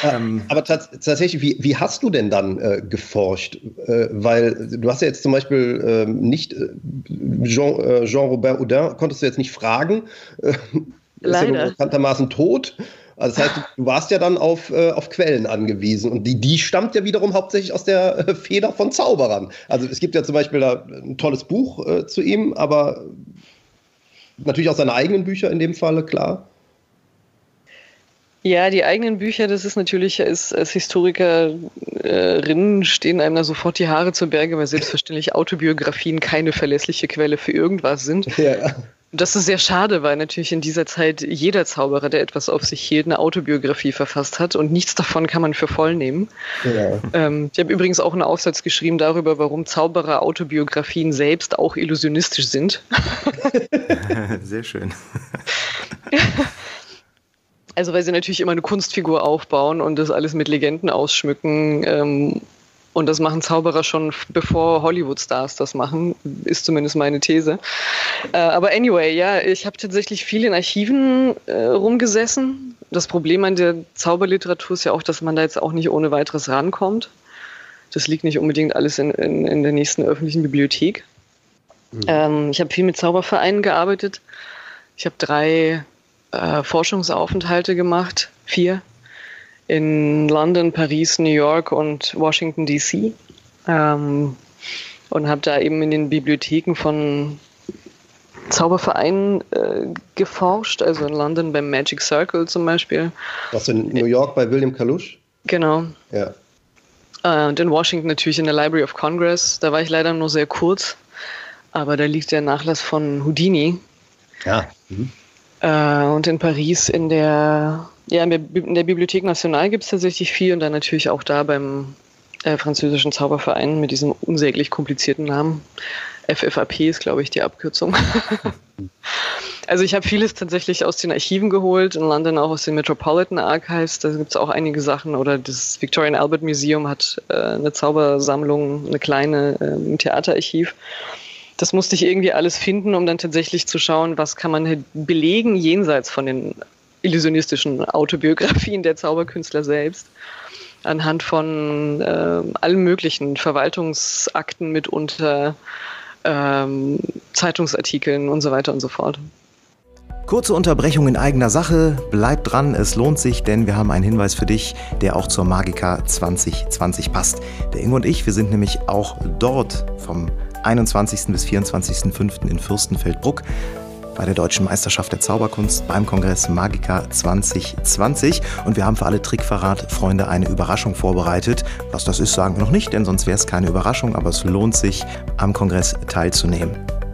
Ähm, 0.03 0.41
Aber 0.49 0.63
tatsächlich, 0.63 1.41
wie, 1.41 1.57
wie 1.59 1.75
hast 1.75 2.03
du 2.03 2.09
denn 2.09 2.29
dann 2.29 2.59
äh, 2.59 2.81
geforscht? 2.81 3.59
Äh, 3.87 4.07
weil 4.11 4.67
du 4.71 4.89
hast 4.89 5.01
ja 5.01 5.07
jetzt 5.07 5.23
zum 5.23 5.31
Beispiel 5.31 5.81
ähm, 5.85 6.21
nicht 6.21 6.53
äh, 6.53 6.69
Jean, 7.43 7.79
äh, 7.79 8.05
Jean-Robert 8.05 8.59
Houdin, 8.59 8.97
konntest 8.97 9.21
du 9.21 9.25
jetzt 9.25 9.37
nicht 9.37 9.51
fragen. 9.51 10.03
Äh, 10.41 10.53
Leider. 11.21 11.49
Ist 11.49 11.55
ja 11.55 11.69
bekanntermaßen 11.69 12.29
tot. 12.29 12.75
Also 13.19 13.35
das 13.35 13.49
heißt, 13.49 13.59
du 13.75 13.85
warst 13.85 14.11
ja 14.11 14.17
dann 14.17 14.37
auf, 14.37 14.69
äh, 14.69 14.91
auf 14.91 15.09
Quellen 15.09 15.45
angewiesen 15.45 16.09
und 16.11 16.23
die, 16.23 16.39
die 16.39 16.57
stammt 16.57 16.95
ja 16.95 17.03
wiederum 17.03 17.33
hauptsächlich 17.33 17.73
aus 17.73 17.83
der 17.83 18.29
äh, 18.29 18.33
Feder 18.33 18.71
von 18.71 18.93
Zauberern. 18.93 19.51
Also 19.67 19.87
es 19.87 19.99
gibt 19.99 20.15
ja 20.15 20.23
zum 20.23 20.31
Beispiel 20.33 20.61
da 20.61 20.85
ein 20.87 21.17
tolles 21.17 21.43
Buch 21.43 21.85
äh, 21.85 22.07
zu 22.07 22.21
ihm, 22.21 22.53
aber 22.53 23.03
natürlich 24.37 24.69
auch 24.69 24.77
seine 24.77 24.93
eigenen 24.93 25.25
Bücher 25.25 25.51
in 25.51 25.59
dem 25.59 25.73
Falle, 25.73 26.05
klar. 26.05 26.47
Ja, 28.41 28.69
die 28.69 28.85
eigenen 28.85 29.17
Bücher, 29.17 29.47
das 29.47 29.65
ist 29.65 29.75
natürlich, 29.75 30.21
als, 30.21 30.53
als 30.53 30.71
Historikerin 30.71 32.85
stehen 32.85 33.19
einem 33.19 33.35
da 33.35 33.43
sofort 33.43 33.79
die 33.79 33.89
Haare 33.89 34.13
zu 34.13 34.27
Berge, 34.27 34.57
weil 34.57 34.65
selbstverständlich 34.65 35.35
Autobiografien 35.35 36.21
keine 36.21 36.53
verlässliche 36.53 37.09
Quelle 37.09 37.35
für 37.35 37.51
irgendwas 37.51 38.05
sind. 38.05 38.27
Ja. 38.37 38.77
Das 39.11 39.35
ist 39.35 39.47
sehr 39.47 39.57
schade, 39.57 40.03
weil 40.03 40.17
natürlich 40.17 40.51
in 40.51 40.61
dieser 40.61 40.85
Zeit 40.85 41.21
jeder 41.21 41.65
Zauberer, 41.65 42.09
der 42.09 42.21
etwas 42.21 42.47
auf 42.47 42.63
sich 42.63 42.81
hielt, 42.81 43.07
eine 43.07 43.17
Autobiografie 43.17 43.91
verfasst 43.91 44.39
hat 44.39 44.55
und 44.55 44.71
nichts 44.71 44.93
davon 44.93 45.25
kann 45.25 45.41
man 45.41 45.55
für 45.55 45.67
voll 45.67 45.95
nehmen. 45.95 46.27
Ja. 46.63 46.99
Ähm, 47.13 47.49
ich 47.51 47.59
habe 47.59 47.73
übrigens 47.73 47.99
auch 47.99 48.13
einen 48.13 48.21
Aufsatz 48.21 48.61
geschrieben 48.61 48.99
darüber, 48.99 49.39
warum 49.39 49.65
Zauberer 49.65 50.21
Autobiografien 50.21 51.11
selbst 51.11 51.57
auch 51.57 51.75
illusionistisch 51.75 52.47
sind. 52.47 52.83
sehr 54.43 54.63
schön. 54.63 54.93
Also 57.75 57.93
weil 57.93 58.03
sie 58.03 58.11
natürlich 58.11 58.41
immer 58.41 58.51
eine 58.51 58.61
Kunstfigur 58.61 59.23
aufbauen 59.23 59.79
und 59.79 59.95
das 59.95 60.11
alles 60.11 60.33
mit 60.33 60.49
Legenden 60.49 60.89
ausschmücken. 60.89 61.85
Ähm, 61.85 62.41
und 62.99 63.05
das 63.05 63.19
machen 63.19 63.41
Zauberer 63.41 63.83
schon 63.83 64.13
bevor 64.29 64.81
Hollywood-Stars 64.81 65.55
das 65.55 65.73
machen, 65.73 66.15
ist 66.45 66.65
zumindest 66.65 66.95
meine 66.95 67.19
These. 67.19 67.57
Äh, 68.33 68.37
aber 68.37 68.71
anyway, 68.71 69.15
ja, 69.15 69.41
ich 69.41 69.65
habe 69.65 69.77
tatsächlich 69.77 70.25
viel 70.25 70.45
in 70.45 70.53
Archiven 70.53 71.35
äh, 71.45 71.63
rumgesessen. 71.63 72.75
Das 72.91 73.07
Problem 73.07 73.43
an 73.45 73.55
der 73.55 73.75
Zauberliteratur 73.95 74.73
ist 74.73 74.83
ja 74.83 74.91
auch, 74.91 75.01
dass 75.01 75.21
man 75.21 75.35
da 75.35 75.41
jetzt 75.41 75.61
auch 75.61 75.71
nicht 75.71 75.89
ohne 75.89 76.11
weiteres 76.11 76.49
rankommt. 76.49 77.09
Das 77.93 78.07
liegt 78.07 78.23
nicht 78.23 78.37
unbedingt 78.37 78.75
alles 78.75 78.99
in, 78.99 79.11
in, 79.11 79.47
in 79.47 79.63
der 79.63 79.71
nächsten 79.71 80.03
öffentlichen 80.03 80.43
Bibliothek. 80.43 81.03
Mhm. 81.91 82.01
Ähm, 82.07 82.49
ich 82.51 82.59
habe 82.59 82.71
viel 82.71 82.83
mit 82.83 82.97
Zaubervereinen 82.97 83.61
gearbeitet. 83.61 84.21
Ich 84.97 85.05
habe 85.05 85.15
drei 85.17 85.85
äh, 86.31 86.63
Forschungsaufenthalte 86.63 87.75
gemacht, 87.75 88.29
vier, 88.45 88.81
in 89.69 90.27
London, 90.27 90.71
Paris, 90.71 91.19
New 91.19 91.29
York 91.29 91.71
und 91.71 92.13
Washington, 92.15 92.65
DC. 92.65 93.13
Ähm, 93.67 94.35
und 95.09 95.27
habe 95.27 95.41
da 95.41 95.59
eben 95.59 95.81
in 95.83 95.91
den 95.91 96.09
Bibliotheken 96.09 96.73
von 96.73 97.39
Zaubervereinen 98.49 99.41
äh, 99.51 99.85
geforscht, 100.15 100.81
also 100.81 101.05
in 101.05 101.13
London 101.13 101.53
beim 101.53 101.69
Magic 101.69 102.01
Circle 102.01 102.47
zum 102.47 102.65
Beispiel. 102.65 103.11
Was 103.51 103.67
in 103.67 103.89
New 103.89 104.05
York 104.05 104.33
bei 104.33 104.49
William 104.49 104.73
Kalush? 104.75 105.19
Genau. 105.45 105.85
Ja. 106.11 106.33
Äh, 107.23 107.47
und 107.47 107.59
in 107.59 107.69
Washington 107.69 108.07
natürlich 108.07 108.39
in 108.39 108.45
der 108.45 108.55
Library 108.55 108.83
of 108.83 108.95
Congress. 108.95 109.59
Da 109.59 109.71
war 109.71 109.81
ich 109.81 109.89
leider 109.89 110.13
nur 110.13 110.29
sehr 110.29 110.47
kurz, 110.47 110.97
aber 111.73 111.95
da 111.95 112.05
liegt 112.05 112.31
der 112.31 112.41
Nachlass 112.41 112.81
von 112.81 113.23
Houdini. 113.23 113.77
Ja. 114.45 114.67
Mhm. 114.89 115.11
Äh, 115.59 116.05
und 116.05 116.25
in 116.25 116.39
Paris 116.39 116.89
in 116.89 117.09
der, 117.09 117.87
ja, 118.09 118.23
in 118.23 118.29
der, 118.29 118.83
Bibliothek 118.83 119.23
Nationale 119.23 119.69
gibt 119.69 119.83
es 119.83 119.89
tatsächlich 119.89 120.31
viel 120.31 120.53
und 120.53 120.59
dann 120.59 120.71
natürlich 120.71 121.09
auch 121.09 121.23
da 121.23 121.43
beim 121.43 121.95
äh, 122.43 122.57
französischen 122.57 123.11
Zauberverein 123.11 123.79
mit 123.79 123.91
diesem 123.91 124.13
unsäglich 124.21 124.69
komplizierten 124.69 125.25
Namen. 125.25 125.61
FFAP 126.27 126.81
ist, 126.81 126.99
glaube 126.99 127.21
ich, 127.21 127.29
die 127.29 127.41
Abkürzung. 127.41 127.95
Also 129.67 129.83
ich 129.83 129.93
habe 129.93 130.07
vieles 130.07 130.33
tatsächlich 130.33 130.83
aus 130.83 130.97
den 130.97 131.11
Archiven 131.11 131.51
geholt, 131.51 131.95
in 131.95 132.01
London 132.01 132.39
auch 132.39 132.49
aus 132.49 132.63
den 132.63 132.73
Metropolitan 132.73 133.37
Archives, 133.37 133.99
da 133.99 134.09
gibt 134.09 134.31
es 134.31 134.35
auch 134.35 134.49
einige 134.49 134.81
Sachen. 134.81 135.13
Oder 135.13 135.37
das 135.37 135.79
Victorian 135.79 136.15
Albert 136.15 136.41
Museum 136.41 136.87
hat 136.87 137.21
äh, 137.27 137.35
eine 137.35 137.71
Zaubersammlung, 137.71 138.87
eine 138.87 138.97
kleine 138.97 139.57
äh, 139.59 139.97
Theaterarchiv. 139.97 140.73
Das 141.57 141.71
musste 141.71 141.93
ich 141.93 142.03
irgendwie 142.03 142.33
alles 142.33 142.57
finden, 142.57 142.95
um 142.95 143.05
dann 143.05 143.19
tatsächlich 143.19 143.67
zu 143.67 143.77
schauen, 143.77 144.17
was 144.17 144.35
kann 144.35 144.49
man 144.49 144.85
belegen 144.95 145.55
jenseits 145.55 146.09
von 146.09 146.25
den 146.25 146.55
illusionistischen 147.01 147.83
Autobiografien 147.85 148.83
der 148.83 148.95
Zauberkünstler 148.95 149.63
selbst 149.63 150.07
anhand 150.83 151.23
von 151.23 152.01
äh, 152.01 152.41
allen 152.61 152.83
möglichen 152.83 153.37
Verwaltungsakten 153.37 154.71
mitunter, 154.71 155.55
ähm, 156.23 156.99
Zeitungsartikeln 157.33 158.29
und 158.29 158.41
so 158.41 158.51
weiter 158.51 158.73
und 158.73 158.79
so 158.79 158.87
fort. 158.87 159.19
Kurze 160.25 160.53
Unterbrechung 160.53 161.07
in 161.07 161.17
eigener 161.17 161.49
Sache. 161.49 161.97
Bleib 162.11 162.43
dran, 162.43 162.75
es 162.75 162.95
lohnt 162.95 163.17
sich, 163.17 163.41
denn 163.41 163.65
wir 163.65 163.75
haben 163.75 163.89
einen 163.89 164.03
Hinweis 164.03 164.35
für 164.35 164.45
dich, 164.45 164.75
der 165.01 165.15
auch 165.15 165.27
zur 165.27 165.43
Magica 165.43 166.05
2020 166.05 167.11
passt. 167.11 167.41
Der 167.73 167.81
Ingo 167.81 167.95
und 167.95 168.05
ich, 168.05 168.27
wir 168.27 168.33
sind 168.33 168.51
nämlich 168.51 168.77
auch 168.87 169.17
dort 169.39 169.85
vom 169.97 170.29
21. 170.63 171.27
bis 171.29 171.45
24.05. 171.45 172.47
in 172.47 172.59
Fürstenfeldbruck 172.59 173.41
bei 174.19 174.25
der 174.25 174.33
Deutschen 174.33 174.65
Meisterschaft 174.65 175.13
der 175.13 175.21
Zauberkunst 175.21 175.87
beim 175.87 176.05
Kongress 176.05 176.49
Magica 176.49 177.09
2020. 177.09 178.41
Und 178.65 178.75
wir 178.75 178.85
haben 178.85 178.97
für 178.97 179.05
alle 179.05 179.21
Trickverrat-Freunde 179.21 180.27
eine 180.27 180.49
Überraschung 180.49 180.93
vorbereitet. 180.93 181.63
Was 181.93 182.03
das 182.03 182.19
ist, 182.19 182.33
sagen 182.33 182.57
wir 182.57 182.65
noch 182.65 182.71
nicht, 182.71 182.91
denn 182.91 183.05
sonst 183.05 183.27
wäre 183.27 183.35
es 183.35 183.47
keine 183.47 183.69
Überraschung, 183.69 184.17
aber 184.17 184.31
es 184.31 184.43
lohnt 184.43 184.75
sich, 184.75 185.05
am 185.37 185.53
Kongress 185.53 185.95
teilzunehmen. 186.09 186.71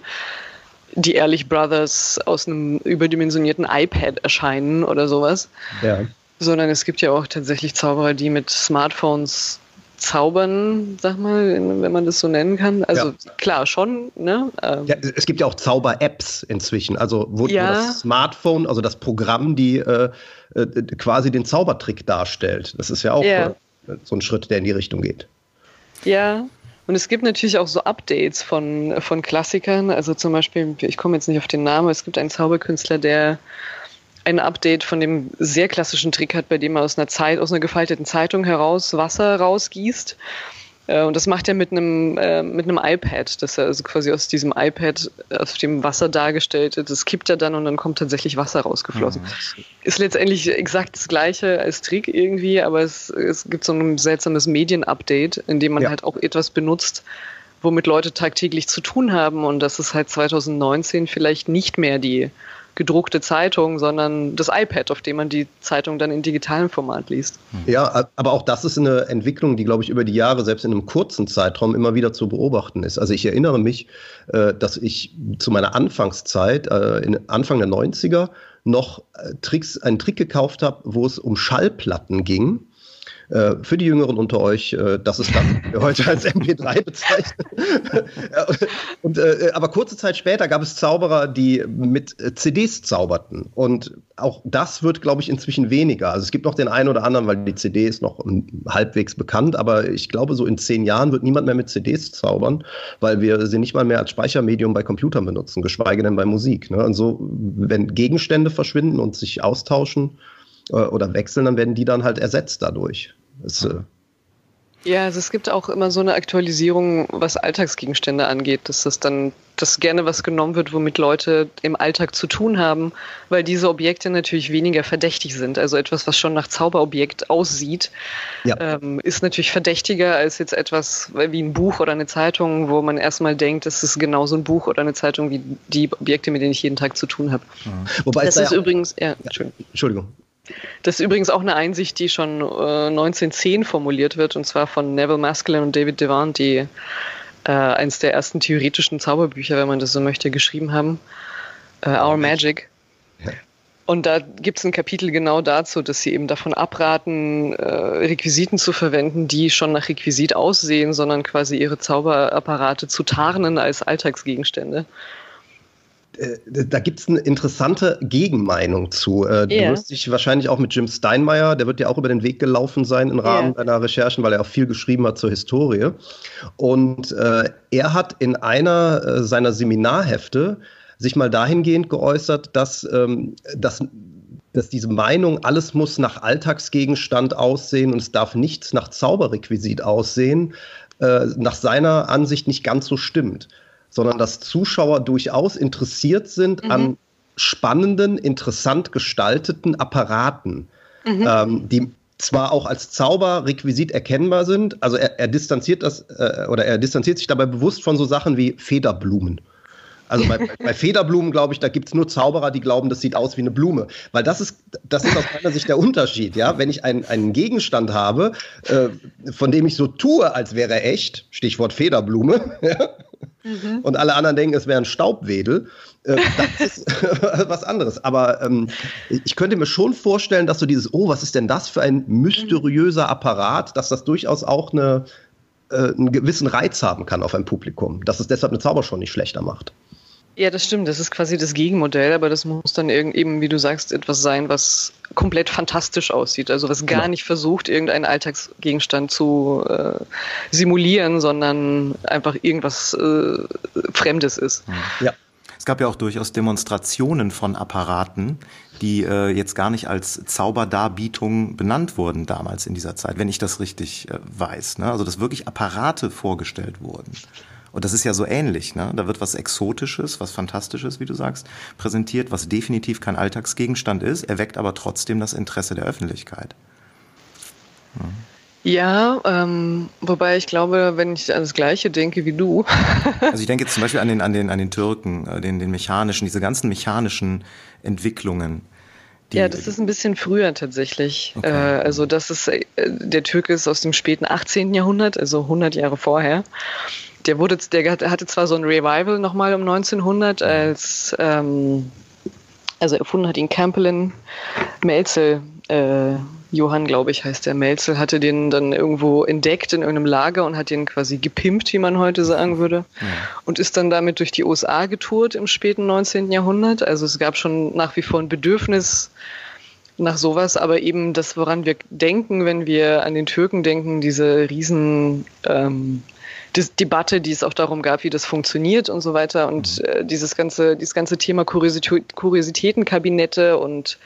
die 0.94 1.14
Ehrlich 1.14 1.48
Brothers 1.48 2.20
aus 2.26 2.48
einem 2.48 2.78
überdimensionierten 2.80 3.66
iPad 3.70 4.20
erscheinen 4.24 4.84
oder 4.84 5.08
sowas, 5.08 5.50
ja. 5.82 6.02
sondern 6.40 6.70
es 6.70 6.86
gibt 6.86 7.02
ja 7.02 7.12
auch 7.12 7.28
tatsächlich 7.28 7.76
Zauberer, 7.76 8.14
die 8.14 8.30
mit 8.30 8.50
Smartphones 8.50 9.60
zaubern, 10.02 10.98
sag 11.00 11.20
mal, 11.20 11.54
wenn 11.54 11.92
man 11.92 12.06
das 12.06 12.20
so 12.20 12.28
nennen 12.28 12.58
kann. 12.58 12.84
Also 12.84 13.10
ja. 13.10 13.32
klar, 13.38 13.68
schon. 13.68 14.12
Ne? 14.16 14.52
Ähm, 14.64 14.88
ja, 14.88 14.96
es 15.16 15.26
gibt 15.28 15.40
ja 15.40 15.46
auch 15.46 15.54
Zauber-Apps 15.54 16.44
inzwischen, 16.44 16.98
also 16.98 17.28
wo, 17.30 17.48
ja. 17.48 17.72
das 17.72 18.00
Smartphone, 18.00 18.66
also 18.66 18.82
das 18.82 18.96
Programm, 18.96 19.56
die 19.56 19.78
äh, 19.78 20.10
äh, 20.56 20.66
quasi 20.98 21.30
den 21.30 21.46
Zaubertrick 21.46 22.06
darstellt. 22.06 22.74
Das 22.80 22.90
ist 22.90 23.04
ja 23.04 23.14
auch 23.14 23.24
äh, 23.24 23.52
so 24.04 24.16
ein 24.16 24.22
Schritt, 24.22 24.50
der 24.50 24.58
in 24.58 24.64
die 24.64 24.72
Richtung 24.72 25.02
geht. 25.02 25.28
Ja, 26.04 26.46
und 26.88 26.96
es 26.96 27.08
gibt 27.08 27.24
natürlich 27.24 27.58
auch 27.58 27.68
so 27.68 27.84
Updates 27.84 28.42
von, 28.42 29.00
von 29.00 29.22
Klassikern. 29.22 29.92
Also 29.92 30.14
zum 30.14 30.34
Beispiel, 30.34 30.76
ich 30.82 30.98
komme 30.98 31.16
jetzt 31.16 31.28
nicht 31.28 31.38
auf 31.38 31.48
den 31.48 31.64
Namen, 31.64 31.90
es 31.90 32.04
gibt 32.04 32.18
einen 32.18 32.30
Zauberkünstler, 32.30 32.98
der 32.98 33.38
ein 34.24 34.40
Update 34.40 34.84
von 34.84 35.00
dem 35.00 35.32
sehr 35.40 35.68
klassischen 35.68 36.12
Trick 36.12 36.36
hat, 36.36 36.50
bei 36.50 36.58
dem 36.58 36.76
er 36.76 36.84
aus 36.84 36.98
einer 36.98 37.08
Zeit, 37.08 37.40
aus 37.40 37.52
einer 37.52 37.60
gefalteten 37.60 38.06
Zeitung 38.06 38.44
heraus 38.44 38.94
Wasser 38.94 39.38
rausgießt 39.38 40.18
und 41.00 41.16
das 41.16 41.28
macht 41.28 41.48
er 41.48 41.54
mit 41.54 41.72
einem, 41.72 42.18
äh, 42.18 42.44
mit 42.44 42.68
einem 42.68 42.80
iPad, 42.82 43.42
dass 43.42 43.58
er 43.58 43.66
also 43.66 43.84
quasi 43.84 44.12
aus 44.12 44.28
diesem 44.28 44.54
iPad, 44.56 45.12
auf 45.30 45.58
dem 45.58 45.84
Wasser 45.84 46.10
dargestellt 46.10 46.78
ist, 46.78 46.90
das 46.90 47.06
kippt 47.06 47.30
er 47.30 47.38
dann 47.38 47.56
und 47.56 47.66
dann 47.66 47.78
kommt 47.78 48.00
tatsächlich 48.00 48.38
Wasser 48.38 48.62
rausgeflossen. 48.62 49.22
Mhm. 49.22 49.64
Ist 49.84 50.00
letztendlich 50.00 50.50
exakt 50.50 50.96
das 50.96 51.08
gleiche 51.08 51.60
als 51.60 51.82
Trick 51.82 52.08
irgendwie, 52.08 52.62
aber 52.62 52.82
es, 52.82 53.10
es 53.10 53.46
gibt 53.50 53.64
so 53.64 53.74
ein 53.74 53.98
seltsames 53.98 54.48
Medien-Update, 54.48 55.38
in 55.48 55.60
dem 55.60 55.74
man 55.74 55.84
ja. 55.84 55.90
halt 55.90 56.04
auch 56.04 56.18
etwas 56.18 56.50
benutzt, 56.50 57.04
womit 57.62 57.88
Leute 57.88 58.14
tagtäglich 58.14 58.68
zu 58.68 58.82
tun 58.82 59.14
haben 59.14 59.46
und 59.46 59.60
das 59.60 59.80
ist 59.80 59.94
halt 59.94 60.10
2019 60.10 61.08
vielleicht 61.08 61.48
nicht 61.48 61.78
mehr 61.78 62.00
die 62.00 62.32
gedruckte 62.82 63.22
Zeitung, 63.22 63.78
sondern 63.78 64.36
das 64.36 64.50
iPad, 64.52 64.90
auf 64.90 65.04
dem 65.04 65.18
man 65.18 65.30
die 65.30 65.46
Zeitung 65.60 66.00
dann 66.00 66.10
in 66.10 66.24
digitalem 66.24 66.68
Format 66.68 67.12
liest. 67.12 67.38
Ja, 67.68 68.08
aber 68.16 68.32
auch 68.34 68.42
das 68.42 68.66
ist 68.66 68.76
eine 68.76 69.08
Entwicklung, 69.08 69.56
die, 69.56 69.66
glaube 69.66 69.84
ich, 69.84 69.90
über 69.90 70.04
die 70.04 70.16
Jahre, 70.16 70.44
selbst 70.44 70.66
in 70.66 70.72
einem 70.72 70.88
kurzen 70.88 71.28
Zeitraum, 71.28 71.76
immer 71.76 71.94
wieder 71.94 72.12
zu 72.12 72.28
beobachten 72.28 72.82
ist. 72.82 72.98
Also 72.98 73.14
ich 73.14 73.24
erinnere 73.24 73.60
mich, 73.60 73.86
äh, 74.34 74.56
dass 74.56 74.78
ich 74.78 75.16
zu 75.38 75.52
meiner 75.52 75.76
Anfangszeit, 75.76 76.66
äh, 76.72 77.20
Anfang 77.28 77.60
der 77.60 77.68
90er, 77.68 78.30
noch 78.64 79.04
äh, 79.14 79.36
Tricks, 79.44 79.78
einen 79.78 80.00
Trick 80.00 80.16
gekauft 80.16 80.64
habe, 80.64 80.80
wo 80.84 81.06
es 81.06 81.20
um 81.20 81.36
Schallplatten 81.36 82.24
ging 82.24 82.62
äh, 83.32 83.56
für 83.64 83.78
die 83.78 83.86
Jüngeren 83.86 84.18
unter 84.18 84.42
euch, 84.42 84.74
äh, 84.74 85.00
das 85.02 85.20
ist 85.20 85.34
das, 85.34 85.42
was 85.42 85.72
wir 85.72 85.82
heute 85.82 86.08
als 86.08 86.26
MP3 86.26 86.82
bezeichnen. 86.86 87.48
und, 89.02 89.18
äh, 89.18 89.52
aber 89.54 89.70
kurze 89.70 89.96
Zeit 89.96 90.18
später 90.18 90.50
gab 90.50 90.62
es 90.62 90.76
Zauberer, 90.76 91.28
die 91.28 91.64
mit 91.66 92.16
CDs 92.36 92.82
zauberten. 92.82 93.50
Und 93.56 93.96
auch 94.18 94.42
das 94.44 94.84
wird, 94.84 95.02
glaube 95.02 95.22
ich, 95.22 95.30
inzwischen 95.30 95.70
weniger. 95.70 96.12
Also 96.12 96.26
es 96.26 96.32
gibt 96.32 96.44
noch 96.44 96.56
den 96.56 96.68
einen 96.68 96.90
oder 96.90 97.06
anderen, 97.06 97.26
weil 97.26 97.38
die 97.38 97.56
CD 97.56 97.88
ist 97.88 98.02
noch 98.02 98.20
halbwegs 98.68 99.16
bekannt, 99.16 99.56
aber 99.56 99.90
ich 99.90 100.10
glaube, 100.10 100.36
so 100.36 100.46
in 100.46 100.58
zehn 100.58 100.84
Jahren 100.84 101.14
wird 101.14 101.24
niemand 101.24 101.46
mehr 101.46 101.56
mit 101.56 101.70
CDs 101.70 102.12
zaubern, 102.12 102.66
weil 103.00 103.22
wir 103.22 103.48
sie 103.48 103.60
nicht 103.60 103.74
mal 103.74 103.86
mehr 103.86 104.00
als 104.00 104.10
Speichermedium 104.10 104.74
bei 104.74 104.84
Computern 104.84 105.26
benutzen, 105.26 105.62
geschweige 105.62 106.04
denn 106.04 106.18
bei 106.18 106.26
Musik. 106.26 106.70
Ne? 106.70 106.84
Und 106.84 106.96
so, 106.96 107.18
wenn 107.22 107.96
Gegenstände 107.96 108.50
verschwinden 108.50 109.00
und 109.00 109.16
sich 109.16 109.42
austauschen, 109.42 110.18
oder 110.70 111.14
wechseln, 111.14 111.46
dann 111.46 111.58
werden 111.58 111.76
die 111.76 111.84
dann 111.84 112.04
halt 112.04 112.18
ersetzt 112.18 112.62
dadurch. 112.62 113.14
Das, 113.40 113.64
äh 113.66 113.82
ja, 114.84 115.04
also 115.04 115.20
es 115.20 115.30
gibt 115.30 115.50
auch 115.50 115.70
immer 115.70 115.92
so 115.92 116.00
eine 116.00 116.16
Aktualisierung, 116.16 117.08
was 117.12 117.38
Alltagsgegenstände 117.38 118.26
angeht, 118.26 118.62
dass 118.64 118.82
das 118.82 119.00
dann, 119.00 119.32
dass 119.56 119.80
gerne 119.80 120.06
was 120.06 120.24
genommen 120.24 120.56
wird, 120.56 120.74
womit 120.74 120.98
Leute 120.98 121.50
im 121.62 121.76
Alltag 121.76 122.16
zu 122.16 122.26
tun 122.26 122.58
haben, 122.58 122.92
weil 123.30 123.44
diese 123.44 123.70
Objekte 123.70 124.10
natürlich 124.10 124.52
weniger 124.52 124.84
verdächtig 124.84 125.36
sind. 125.36 125.60
Also 125.60 125.78
etwas, 125.78 126.08
was 126.08 126.18
schon 126.18 126.34
nach 126.34 126.48
Zauberobjekt 126.48 127.30
aussieht, 127.30 127.92
ja. 128.44 128.60
ähm, 128.60 129.00
ist 129.02 129.22
natürlich 129.22 129.52
verdächtiger 129.52 130.16
als 130.16 130.40
jetzt 130.40 130.54
etwas 130.54 131.12
wie 131.14 131.44
ein 131.44 131.54
Buch 131.54 131.80
oder 131.80 131.92
eine 131.92 132.08
Zeitung, 132.08 132.70
wo 132.70 132.82
man 132.82 132.98
erstmal 132.98 133.36
denkt, 133.36 133.68
das 133.68 133.84
ist 133.84 134.00
genauso 134.00 134.36
ein 134.36 134.44
Buch 134.44 134.66
oder 134.66 134.82
eine 134.82 134.96
Zeitung 134.96 135.30
wie 135.30 135.44
die 135.68 135.92
Objekte, 135.94 136.32
mit 136.32 136.42
denen 136.42 136.54
ich 136.54 136.64
jeden 136.64 136.76
Tag 136.76 136.98
zu 136.98 137.06
tun 137.06 137.32
habe. 137.32 137.44
Mhm. 137.66 137.86
Wobei 138.06 138.26
das 138.26 138.38
ist 138.38 138.52
ja 138.52 138.58
übrigens, 138.58 138.96
ja, 139.00 139.16
Entschuldigung. 139.24 139.66
Entschuldigung. 139.70 140.08
Das 140.84 141.00
ist 141.00 141.06
übrigens 141.06 141.30
auch 141.30 141.42
eine 141.42 141.56
Einsicht, 141.56 142.00
die 142.00 142.10
schon 142.10 142.42
äh, 142.42 142.88
1910 142.88 143.64
formuliert 143.64 144.18
wird, 144.18 144.36
und 144.36 144.46
zwar 144.46 144.68
von 144.68 144.96
Neville 144.96 145.18
Maskelyne 145.18 145.64
und 145.64 145.76
David 145.76 146.02
Devant, 146.02 146.38
die 146.38 146.68
äh, 147.44 147.52
eines 147.52 148.00
der 148.00 148.14
ersten 148.14 148.40
theoretischen 148.40 149.00
Zauberbücher, 149.00 149.58
wenn 149.58 149.68
man 149.68 149.80
das 149.80 149.92
so 149.92 150.02
möchte, 150.02 150.32
geschrieben 150.32 150.74
haben. 150.74 151.00
Äh, 151.82 151.90
Our 151.90 152.18
Magic. 152.18 152.70
Und 153.86 154.06
da 154.06 154.20
gibt 154.20 154.60
es 154.60 154.64
ein 154.64 154.72
Kapitel 154.72 155.12
genau 155.12 155.42
dazu, 155.42 155.82
dass 155.82 156.02
sie 156.02 156.14
eben 156.14 156.28
davon 156.28 156.54
abraten, 156.54 157.54
äh, 157.54 157.66
Requisiten 157.66 158.58
zu 158.58 158.72
verwenden, 158.72 159.28
die 159.28 159.50
schon 159.50 159.74
nach 159.74 159.90
Requisit 159.90 160.36
aussehen, 160.36 160.94
sondern 160.94 161.24
quasi 161.24 161.58
ihre 161.58 161.78
Zauberapparate 161.78 162.88
zu 162.88 163.04
tarnen 163.04 163.58
als 163.58 163.82
Alltagsgegenstände. 163.82 164.86
Äh, 166.18 166.38
da 166.46 166.80
gibt 166.80 167.00
es 167.00 167.08
eine 167.08 167.20
interessante 167.20 167.98
Gegenmeinung 168.02 168.92
zu. 168.92 169.26
Äh, 169.26 169.48
du 169.48 169.56
yeah. 169.56 169.72
wirst 169.72 169.90
dich 169.90 170.10
wahrscheinlich 170.12 170.50
auch 170.50 170.60
mit 170.60 170.74
Jim 170.74 170.88
Steinmeier, 170.88 171.56
der 171.56 171.68
wird 171.68 171.80
ja 171.80 171.88
auch 171.88 171.98
über 171.98 172.10
den 172.10 172.24
Weg 172.24 172.40
gelaufen 172.40 172.86
sein 172.86 173.10
im 173.10 173.20
Rahmen 173.20 173.54
yeah. 173.54 173.64
deiner 173.64 173.82
Recherchen, 173.82 174.24
weil 174.24 174.34
er 174.34 174.42
auch 174.42 174.46
viel 174.46 174.66
geschrieben 174.66 175.06
hat 175.08 175.18
zur 175.18 175.30
Historie. 175.30 175.92
Und 176.58 177.12
äh, 177.12 177.50
er 177.72 177.94
hat 177.94 178.16
in 178.20 178.36
einer 178.36 179.02
äh, 179.06 179.24
seiner 179.24 179.54
Seminarhefte 179.54 180.58
sich 180.98 181.16
mal 181.16 181.30
dahingehend 181.30 181.90
geäußert, 181.90 182.56
dass, 182.56 182.88
ähm, 182.92 183.36
dass, 183.58 183.84
dass 184.54 184.70
diese 184.70 184.88
Meinung, 184.88 185.44
alles 185.44 185.74
muss 185.74 185.98
nach 185.98 186.22
Alltagsgegenstand 186.22 187.36
aussehen 187.36 187.92
und 187.92 188.00
es 188.00 188.12
darf 188.12 188.36
nichts 188.36 188.74
nach 188.74 188.90
Zauberrequisit 188.90 189.82
aussehen, 189.84 190.54
äh, 191.00 191.26
nach 191.38 191.56
seiner 191.56 192.10
Ansicht 192.10 192.48
nicht 192.48 192.64
ganz 192.64 192.86
so 192.86 192.98
stimmt 192.98 193.48
sondern 193.92 194.18
dass 194.18 194.40
Zuschauer 194.40 195.02
durchaus 195.02 195.56
interessiert 195.56 196.28
sind 196.28 196.64
mhm. 196.64 196.72
an 196.72 196.98
spannenden, 197.36 198.18
interessant 198.18 198.92
gestalteten 198.92 199.76
Apparaten, 199.76 200.68
mhm. 201.06 201.28
ähm, 201.28 201.70
die 201.70 201.92
zwar 202.18 202.52
auch 202.52 202.66
als 202.66 202.92
Zauberrequisit 202.92 203.92
erkennbar 203.92 204.46
sind, 204.46 204.82
also 204.82 204.96
er, 204.96 205.20
er 205.20 205.28
distanziert 205.28 205.84
das 205.84 206.06
äh, 206.10 206.48
oder 206.48 206.66
er 206.66 206.78
distanziert 206.78 207.18
sich 207.18 207.28
dabei 207.28 207.46
bewusst 207.46 207.84
von 207.84 207.98
so 207.98 208.06
Sachen 208.06 208.38
wie 208.38 208.56
Federblumen. 208.58 209.42
Also 210.12 210.28
bei, 210.28 210.50
bei 210.62 210.74
Federblumen, 210.74 211.32
glaube 211.32 211.54
ich, 211.54 211.60
da 211.60 211.70
gibt 211.70 211.88
es 211.88 211.94
nur 211.94 212.08
Zauberer, 212.08 212.52
die 212.52 212.60
glauben, 212.60 212.90
das 212.90 213.00
sieht 213.00 213.16
aus 213.16 213.38
wie 213.38 213.42
eine 213.42 213.52
Blume. 213.52 213.88
Weil 214.12 214.24
das 214.24 214.42
ist, 214.42 214.58
das 214.88 215.06
ist 215.06 215.16
aus 215.16 215.24
meiner 215.34 215.54
Sicht 215.54 215.70
der 215.70 215.78
Unterschied. 215.78 216.36
Ja? 216.36 216.58
Wenn 216.58 216.70
ich 216.70 216.84
ein, 216.84 217.06
einen 217.06 217.32
Gegenstand 217.32 217.94
habe, 217.94 218.34
äh, 218.68 218.90
von 219.32 219.52
dem 219.52 219.66
ich 219.66 219.76
so 219.76 219.88
tue, 219.88 220.36
als 220.36 220.54
wäre 220.54 220.74
er 220.74 220.86
echt, 220.86 221.28
Stichwort 221.32 221.72
Federblume, 221.72 222.42
mhm. 223.44 223.80
und 223.84 223.96
alle 223.96 224.16
anderen 224.16 224.36
denken, 224.36 224.54
es 224.54 224.68
wäre 224.68 224.80
ein 224.80 224.86
Staubwedel, 224.86 225.68
äh, 226.04 226.18
das 226.60 226.78
ist 226.78 227.04
was 227.48 227.64
anderes. 227.64 228.04
Aber 228.04 228.42
ähm, 228.42 228.68
ich 229.10 229.38
könnte 229.38 229.56
mir 229.56 229.66
schon 229.66 229.94
vorstellen, 229.94 230.46
dass 230.46 230.60
so 230.60 230.66
dieses, 230.66 230.94
oh, 230.94 231.08
was 231.08 231.24
ist 231.24 231.36
denn 231.36 231.48
das 231.48 231.70
für 231.70 231.82
ein 231.82 232.04
mysteriöser 232.08 233.08
Apparat, 233.08 233.78
dass 233.78 233.88
das 233.88 234.04
durchaus 234.04 234.44
auch 234.44 234.74
eine, 234.74 235.06
äh, 235.70 235.76
einen 235.76 236.12
gewissen 236.12 236.48
Reiz 236.48 236.84
haben 236.84 237.06
kann 237.06 237.24
auf 237.24 237.34
ein 237.34 237.46
Publikum, 237.46 238.04
dass 238.04 238.20
es 238.20 238.28
deshalb 238.28 238.52
eine 238.52 238.60
Zaubershow 238.60 238.98
nicht 238.98 239.12
schlechter 239.12 239.42
macht. 239.42 239.72
Ja, 240.36 240.50
das 240.50 240.64
stimmt. 240.64 240.88
Das 240.88 241.00
ist 241.00 241.12
quasi 241.12 241.38
das 241.38 241.54
Gegenmodell, 241.54 242.14
aber 242.14 242.30
das 242.30 242.46
muss 242.46 242.74
dann 242.74 242.90
eben, 242.90 243.42
wie 243.42 243.50
du 243.50 243.60
sagst, 243.60 243.92
etwas 243.92 244.22
sein, 244.22 244.48
was 244.48 244.94
komplett 245.14 245.50
fantastisch 245.50 246.12
aussieht. 246.12 246.50
Also 246.50 246.70
was 246.70 246.86
gar 246.86 247.02
genau. 247.02 247.10
nicht 247.10 247.24
versucht, 247.24 247.68
irgendeinen 247.68 248.06
Alltagsgegenstand 248.06 249.12
zu 249.12 249.66
äh, 249.68 250.00
simulieren, 250.52 251.20
sondern 251.20 251.96
einfach 252.04 252.38
irgendwas 252.42 252.94
äh, 252.94 253.40
Fremdes 253.94 254.38
ist. 254.38 254.64
Ja. 255.02 255.14
Es 255.58 255.66
gab 255.66 255.80
ja 255.80 255.88
auch 255.88 255.96
durchaus 255.96 256.32
Demonstrationen 256.32 257.30
von 257.30 257.56
Apparaten, 257.56 258.40
die 258.82 259.04
äh, 259.04 259.28
jetzt 259.28 259.54
gar 259.54 259.70
nicht 259.70 259.88
als 259.88 260.26
Zauberdarbietung 260.26 261.56
benannt 261.56 262.00
wurden 262.00 262.26
damals 262.26 262.66
in 262.66 262.74
dieser 262.74 262.96
Zeit, 262.96 263.20
wenn 263.20 263.30
ich 263.30 263.38
das 263.38 263.60
richtig 263.60 264.10
äh, 264.10 264.18
weiß. 264.24 264.80
Ne? 264.80 264.92
Also 264.92 265.04
dass 265.04 265.20
wirklich 265.20 265.48
Apparate 265.48 266.10
vorgestellt 266.10 266.82
wurden. 266.82 267.12
Und 267.72 267.86
das 267.86 267.94
ist 267.94 268.04
ja 268.04 268.14
so 268.14 268.26
ähnlich. 268.26 268.76
Ne? 268.76 268.92
Da 268.96 269.08
wird 269.08 269.22
was 269.22 269.36
Exotisches, 269.36 270.20
was 270.20 270.32
Fantastisches, 270.32 271.00
wie 271.00 271.06
du 271.06 271.14
sagst, 271.14 271.48
präsentiert, 271.78 272.32
was 272.32 272.50
definitiv 272.50 273.00
kein 273.00 273.16
Alltagsgegenstand 273.16 274.04
ist, 274.04 274.24
erweckt 274.24 274.58
aber 274.58 274.74
trotzdem 274.74 275.20
das 275.20 275.34
Interesse 275.34 275.76
der 275.76 275.86
Öffentlichkeit. 275.86 276.56
Ja. 278.00 278.06
Ja, 278.64 279.20
ähm, 279.26 279.90
wobei 280.02 280.38
ich 280.38 280.46
glaube, 280.46 280.94
wenn 280.96 281.14
ich 281.14 281.34
an 281.34 281.42
das 281.42 281.56
Gleiche 281.56 281.90
denke 281.90 282.26
wie 282.26 282.34
du. 282.34 282.64
also 283.20 283.42
ich 283.42 283.48
denke 283.48 283.64
jetzt 283.64 283.74
zum 283.74 283.82
Beispiel 283.82 284.00
an 284.00 284.08
den, 284.08 284.22
an 284.22 284.34
den, 284.34 284.52
an 284.52 284.60
den 284.60 284.70
Türken, 284.70 285.26
äh, 285.26 285.42
den, 285.42 285.58
den 285.58 285.72
mechanischen, 285.72 286.26
diese 286.26 286.40
ganzen 286.40 286.70
mechanischen 286.70 287.44
Entwicklungen. 287.82 288.62
ja, 289.34 289.50
das 289.50 289.66
ist 289.66 289.80
ein 289.80 289.88
bisschen 289.88 290.16
früher 290.16 290.54
tatsächlich. 290.54 291.34
Okay. 291.38 291.50
Äh, 291.50 291.82
also 291.82 292.06
das 292.06 292.30
ist, 292.30 292.50
äh, 292.50 292.64
der 292.76 293.24
Türke 293.24 293.54
ist 293.54 293.68
aus 293.68 293.82
dem 293.82 293.94
späten 293.94 294.26
18. 294.26 294.76
Jahrhundert, 294.76 295.20
also 295.20 295.42
100 295.42 295.74
Jahre 295.74 295.98
vorher 295.98 296.44
der 297.26 297.38
wurde, 297.38 297.58
der 297.58 297.92
hatte 297.92 298.26
zwar 298.26 298.48
so 298.48 298.56
ein 298.56 298.64
Revival 298.64 299.20
nochmal 299.20 299.54
um 299.54 299.62
1900, 299.62 300.42
als 300.42 301.16
ähm, 301.20 301.92
also 302.80 302.96
erfunden 302.96 303.28
hat 303.28 303.38
ihn 303.38 303.50
Campbellin 303.50 304.12
Melzel, 304.84 305.42
äh, 305.68 306.16
Johann, 306.54 306.86
glaube 306.86 307.12
ich, 307.12 307.24
heißt 307.24 307.46
der 307.46 307.54
Melzel, 307.54 307.98
hatte 307.98 308.20
den 308.20 308.50
dann 308.50 308.74
irgendwo 308.74 309.24
entdeckt 309.24 309.72
in 309.72 309.82
irgendeinem 309.82 310.08
Lager 310.08 310.46
und 310.46 310.58
hat 310.58 310.70
den 310.70 310.86
quasi 310.86 311.18
gepimpt, 311.18 311.72
wie 311.72 311.80
man 311.80 311.98
heute 311.98 312.26
sagen 312.26 312.58
würde, 312.58 312.84
ja. 313.00 313.08
und 313.46 313.58
ist 313.58 313.78
dann 313.78 313.90
damit 313.90 314.20
durch 314.20 314.32
die 314.32 314.44
USA 314.44 314.88
getourt 314.88 315.36
im 315.36 315.48
späten 315.48 315.86
19. 315.86 316.32
Jahrhundert. 316.32 316.86
Also 316.86 317.06
es 317.06 317.20
gab 317.20 317.38
schon 317.38 317.76
nach 317.76 317.96
wie 317.96 318.02
vor 318.02 318.20
ein 318.20 318.28
Bedürfnis 318.28 319.12
nach 319.98 320.18
sowas, 320.18 320.58
aber 320.58 320.82
eben 320.82 321.14
das, 321.14 321.38
woran 321.38 321.66
wir 321.66 321.76
denken, 321.90 322.44
wenn 322.44 322.66
wir 322.66 323.06
an 323.06 323.14
den 323.14 323.28
Türken 323.28 323.64
denken, 323.64 324.02
diese 324.02 324.50
riesen 324.50 325.26
ähm, 325.46 326.04
Dis 326.56 326.76
Debatte, 326.76 327.22
die 327.22 327.32
es 327.32 327.44
auch 327.44 327.54
darum 327.54 327.82
gab, 327.82 328.04
wie 328.04 328.10
das 328.10 328.26
funktioniert 328.26 328.90
und 328.90 329.00
so 329.02 329.14
weiter. 329.14 329.48
Und 329.48 329.80
mhm. 329.80 329.86
äh, 329.86 330.06
dieses 330.06 330.36
ganze, 330.36 330.76
dieses 330.76 330.94
ganze 330.94 331.18
Thema 331.18 331.46
Kuriositätenkabinette 331.46 333.58
und 333.58 333.98